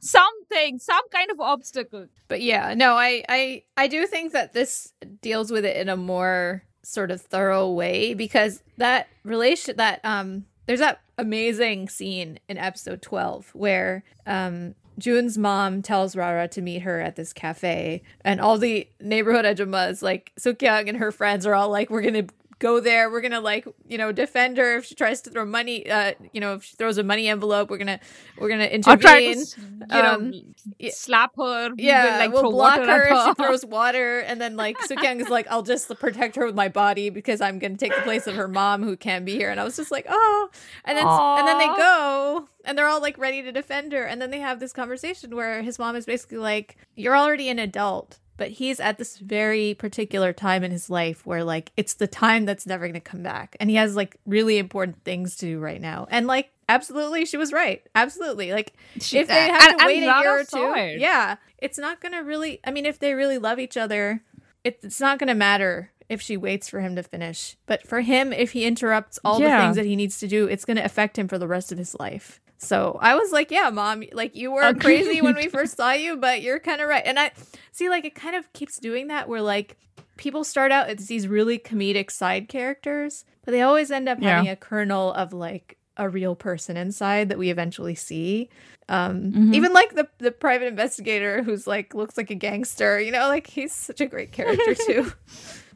Something 0.00 0.78
some 0.78 1.08
kind 1.10 1.30
of 1.30 1.40
obstacle. 1.40 2.06
But 2.28 2.40
yeah, 2.42 2.74
no, 2.74 2.94
I, 2.94 3.24
I 3.28 3.62
I 3.76 3.86
do 3.86 4.06
think 4.06 4.32
that 4.32 4.52
this 4.52 4.92
deals 5.20 5.50
with 5.50 5.64
it 5.64 5.76
in 5.76 5.88
a 5.88 5.96
more 5.96 6.64
sort 6.82 7.10
of 7.10 7.20
thorough 7.20 7.70
way 7.70 8.14
because 8.14 8.62
that 8.78 9.08
relation 9.24 9.76
that 9.76 10.00
um 10.04 10.46
there's 10.66 10.80
that 10.80 11.00
amazing 11.18 11.88
scene 11.88 12.38
in 12.48 12.56
episode 12.56 13.02
12 13.02 13.50
where 13.54 14.02
um 14.26 14.74
June's 15.00 15.36
mom 15.36 15.82
tells 15.82 16.14
Rara 16.14 16.46
to 16.48 16.62
meet 16.62 16.82
her 16.82 17.00
at 17.00 17.16
this 17.16 17.32
cafe, 17.32 18.02
and 18.24 18.40
all 18.40 18.58
the 18.58 18.86
neighborhood 19.00 19.44
ajumas, 19.44 20.02
like 20.02 20.32
Sukyung 20.38 20.88
and 20.88 20.98
her 20.98 21.10
friends, 21.10 21.46
are 21.46 21.54
all 21.54 21.70
like, 21.70 21.90
"We're 21.90 22.02
gonna 22.02 22.26
go 22.60 22.80
there. 22.80 23.10
We're 23.10 23.22
gonna 23.22 23.40
like, 23.40 23.66
you 23.88 23.98
know, 23.98 24.12
defend 24.12 24.58
her 24.58 24.76
if 24.78 24.86
she 24.86 24.94
tries 24.94 25.22
to 25.22 25.30
throw 25.30 25.44
money. 25.46 25.90
Uh, 25.90 26.14
you 26.32 26.40
know, 26.40 26.54
if 26.54 26.64
she 26.64 26.76
throws 26.76 26.98
a 26.98 27.04
money 27.04 27.28
envelope, 27.28 27.70
we're 27.70 27.78
gonna, 27.78 28.00
we're 28.38 28.50
gonna 28.50 28.68
try 28.98 29.20
to 29.22 29.34
intervene. 29.34 29.46
you 29.90 30.02
know 30.02 30.14
Um, 30.14 30.54
slap 30.88 31.32
her 31.36 31.70
we 31.74 31.82
Yeah, 31.84 32.02
will, 32.02 32.16
like 32.16 32.32
we'll 32.32 32.44
block 32.44 32.86
her 32.86 33.08
if 33.12 33.20
she 33.20 33.32
throws 33.32 33.64
water, 33.64 34.20
and 34.20 34.40
then 34.40 34.56
like 34.56 34.80
Sukyung 34.80 35.20
is 35.20 35.30
like, 35.30 35.46
"I'll 35.50 35.62
just 35.62 35.88
protect 35.98 36.36
her 36.36 36.46
with 36.46 36.54
my 36.54 36.68
body 36.68 37.10
because 37.10 37.40
I'm 37.40 37.58
gonna 37.58 37.76
take 37.76 37.96
the 37.96 38.02
place 38.02 38.26
of 38.26 38.34
her 38.36 38.48
mom 38.48 38.82
who 38.84 38.96
can't 38.96 39.24
be 39.24 39.36
here." 39.36 39.50
And 39.50 39.60
I 39.60 39.64
was 39.64 39.76
just 39.76 39.90
like, 39.90 40.06
"Oh," 40.08 40.50
and 40.84 40.96
then 40.98 41.12
and 41.36 41.46
then 41.46 41.58
they 41.58 41.70
go, 41.70 42.48
and 42.64 42.76
they're 42.78 42.86
all 42.88 43.00
like 43.00 43.18
ready 43.18 43.42
to 43.42 43.52
defend 43.52 43.92
her, 43.92 44.04
and 44.04 44.20
then 44.20 44.30
they 44.30 44.40
have 44.40 44.60
this 44.60 44.72
conversation 44.72 45.34
where 45.36 45.62
his 45.62 45.78
mom 45.78 45.96
is 45.96 46.06
basically 46.06 46.38
like, 46.38 46.76
"You're 46.96 47.16
already 47.16 47.48
an 47.48 47.58
adult." 47.58 48.18
But 48.40 48.52
he's 48.52 48.80
at 48.80 48.96
this 48.96 49.18
very 49.18 49.74
particular 49.74 50.32
time 50.32 50.64
in 50.64 50.70
his 50.70 50.88
life 50.88 51.26
where, 51.26 51.44
like, 51.44 51.72
it's 51.76 51.92
the 51.92 52.06
time 52.06 52.46
that's 52.46 52.66
never 52.66 52.86
going 52.86 52.94
to 52.94 53.00
come 53.00 53.22
back. 53.22 53.54
And 53.60 53.68
he 53.68 53.76
has, 53.76 53.94
like, 53.94 54.16
really 54.24 54.56
important 54.56 55.04
things 55.04 55.36
to 55.36 55.46
do 55.46 55.58
right 55.58 55.78
now. 55.78 56.06
And, 56.10 56.26
like, 56.26 56.50
absolutely, 56.66 57.26
she 57.26 57.36
was 57.36 57.52
right. 57.52 57.82
Absolutely. 57.94 58.52
Like, 58.52 58.72
She- 58.98 59.18
if 59.18 59.28
they 59.28 59.34
had 59.50 59.76
to 59.76 59.84
wait 59.86 60.02
a 60.04 60.06
year 60.22 60.40
or 60.40 60.44
two, 60.44 60.56
yeah, 61.00 61.36
it's 61.58 61.76
not 61.76 62.00
gonna 62.00 62.22
really. 62.22 62.60
I 62.64 62.70
mean, 62.70 62.86
if 62.86 62.98
they 62.98 63.12
really 63.12 63.36
love 63.36 63.58
each 63.58 63.76
other, 63.76 64.22
it, 64.64 64.78
it's 64.82 65.00
not 65.02 65.18
gonna 65.18 65.34
matter 65.34 65.92
if 66.10 66.20
she 66.20 66.36
waits 66.36 66.68
for 66.68 66.80
him 66.80 66.94
to 66.96 67.02
finish. 67.02 67.56
But 67.66 67.86
for 67.86 68.02
him, 68.02 68.32
if 68.34 68.52
he 68.52 68.64
interrupts 68.66 69.18
all 69.24 69.38
the 69.38 69.48
things 69.48 69.76
that 69.76 69.86
he 69.86 69.96
needs 69.96 70.18
to 70.20 70.28
do, 70.28 70.46
it's 70.46 70.66
gonna 70.66 70.82
affect 70.84 71.18
him 71.18 71.28
for 71.28 71.38
the 71.38 71.48
rest 71.48 71.72
of 71.72 71.78
his 71.78 71.94
life. 71.98 72.40
So 72.58 72.98
I 73.00 73.14
was 73.14 73.32
like, 73.32 73.50
yeah, 73.50 73.70
mom, 73.70 74.02
like 74.12 74.36
you 74.36 74.50
were 74.52 74.60
Agreed. 74.62 75.04
crazy 75.04 75.22
when 75.22 75.34
we 75.36 75.48
first 75.48 75.78
saw 75.78 75.92
you, 75.92 76.18
but 76.18 76.42
you're 76.42 76.58
kind 76.58 76.82
of 76.82 76.88
right. 76.90 77.02
And 77.06 77.18
I 77.18 77.30
see, 77.72 77.88
like, 77.88 78.04
it 78.04 78.14
kind 78.14 78.36
of 78.36 78.52
keeps 78.52 78.78
doing 78.78 79.08
that 79.08 79.28
where 79.30 79.40
like 79.40 79.78
people 80.18 80.44
start 80.44 80.70
out 80.70 80.88
as 80.90 81.06
these 81.06 81.26
really 81.26 81.58
comedic 81.58 82.10
side 82.10 82.48
characters, 82.48 83.24
but 83.46 83.52
they 83.52 83.62
always 83.62 83.90
end 83.90 84.08
up 84.10 84.18
Yeah. 84.20 84.34
having 84.36 84.50
a 84.50 84.56
kernel 84.56 85.12
of 85.14 85.32
like 85.32 85.78
a 85.96 86.08
real 86.08 86.34
person 86.34 86.76
inside 86.76 87.28
that 87.30 87.38
we 87.38 87.48
eventually 87.50 87.94
see. 87.94 88.50
Um, 88.90 89.32
Mhm. 89.32 89.54
Even 89.54 89.72
like 89.72 89.94
the 89.94 90.08
the 90.18 90.30
private 90.32 90.66
investigator 90.66 91.42
who's 91.42 91.66
like 91.66 91.94
looks 91.94 92.16
like 92.18 92.30
a 92.30 92.34
gangster, 92.34 93.00
you 93.00 93.12
know, 93.12 93.28
like 93.28 93.46
he's 93.46 93.72
such 93.72 94.00
a 94.02 94.06
great 94.06 94.32
character 94.32 94.74
too. 94.86 95.12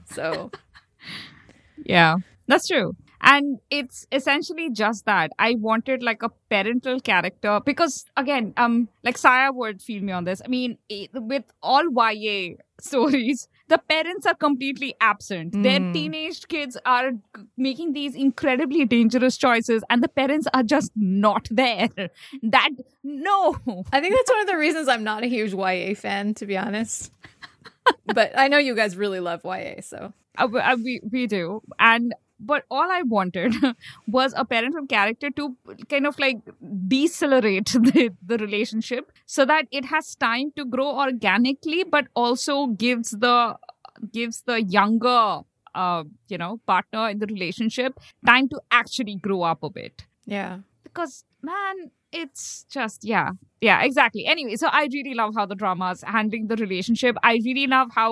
So 0.05 0.51
Yeah, 1.85 2.17
that's 2.47 2.67
true. 2.69 2.97
And 3.27 3.59
it's 3.71 4.07
essentially 4.13 4.69
just 4.71 5.07
that. 5.07 5.31
I 5.39 5.55
wanted 5.59 6.03
like 6.03 6.23
a 6.23 6.29
parental 6.51 7.01
character 7.01 7.59
because 7.65 8.05
again, 8.19 8.53
um, 8.59 8.89
like 9.03 9.17
Saya 9.17 9.51
would 9.51 9.81
feel 9.81 10.03
me 10.03 10.13
on 10.13 10.25
this. 10.25 10.43
I 10.45 10.49
mean, 10.49 10.77
it, 10.91 11.09
with 11.15 11.45
all 11.63 11.85
YA 11.91 12.57
stories, 12.81 13.49
the 13.69 13.79
parents 13.79 14.27
are 14.27 14.35
completely 14.35 14.95
absent. 15.01 15.55
Their 15.63 15.81
Mm. 15.81 15.93
teenage 15.95 16.47
kids 16.49 16.77
are 16.85 17.13
making 17.57 17.95
these 17.95 18.15
incredibly 18.15 18.85
dangerous 18.85 19.39
choices, 19.39 19.83
and 19.89 20.03
the 20.03 20.09
parents 20.09 20.47
are 20.53 20.63
just 20.63 20.93
not 20.95 21.49
there. 21.51 21.89
That 22.43 22.71
no, 23.03 23.57
I 23.91 24.01
think 24.03 24.15
that's 24.17 24.31
one 24.31 24.41
of 24.43 24.47
the 24.49 24.59
reasons 24.59 24.87
I'm 24.87 25.03
not 25.05 25.23
a 25.23 25.29
huge 25.29 25.55
YA 25.55 25.95
fan, 25.95 26.35
to 26.35 26.45
be 26.47 26.59
honest. 26.59 27.11
But 28.07 28.33
I 28.37 28.49
know 28.49 28.59
you 28.59 28.75
guys 28.75 28.97
really 28.97 29.21
love 29.21 29.43
YA, 29.45 29.81
so. 29.81 30.13
Uh, 30.37 30.49
we- 30.51 30.61
uh, 30.61 30.77
we 30.77 31.01
we 31.11 31.27
do. 31.27 31.63
And 31.79 32.15
but 32.41 32.65
all 32.69 32.91
i 32.91 33.01
wanted 33.03 33.55
was 34.09 34.35
a 34.37 34.45
parental 34.45 34.85
character 34.89 35.31
to 35.31 35.57
kind 35.89 36.05
of 36.05 36.19
like 36.19 36.39
decelerate 36.89 37.67
the, 37.73 38.11
the 38.27 38.37
relationship 38.39 39.13
so 39.25 39.45
that 39.45 39.67
it 39.71 39.85
has 39.85 40.17
time 40.17 40.51
to 40.57 40.65
grow 40.65 40.99
organically 40.99 41.85
but 41.85 42.07
also 42.17 42.67
gives 42.67 43.11
the 43.13 43.57
gives 44.13 44.43
the 44.43 44.61
younger 44.63 45.41
uh 45.77 46.03
you 46.29 46.37
know 46.37 46.61
partner 46.67 47.09
in 47.09 47.19
the 47.21 47.27
relationship 47.27 47.99
time 48.27 48.49
to 48.49 48.61
actually 48.71 49.15
grow 49.17 49.43
up 49.43 49.63
a 49.63 49.71
bit. 49.71 50.05
Yeah. 50.27 50.59
because 50.83 51.25
man 51.43 51.91
it's 52.13 52.65
just 52.71 53.05
yeah 53.05 53.31
yeah 53.69 53.83
exactly. 53.89 54.25
Anyway 54.35 54.57
so 54.63 54.69
i 54.79 54.83
really 54.95 55.15
love 55.21 55.35
how 55.39 55.47
the 55.53 55.59
drama 55.63 55.91
is 55.97 56.03
handling 56.17 56.47
the 56.53 56.57
relationship. 56.65 57.17
I 57.29 57.33
really 57.45 57.67
love 57.73 57.89
how 57.99 58.09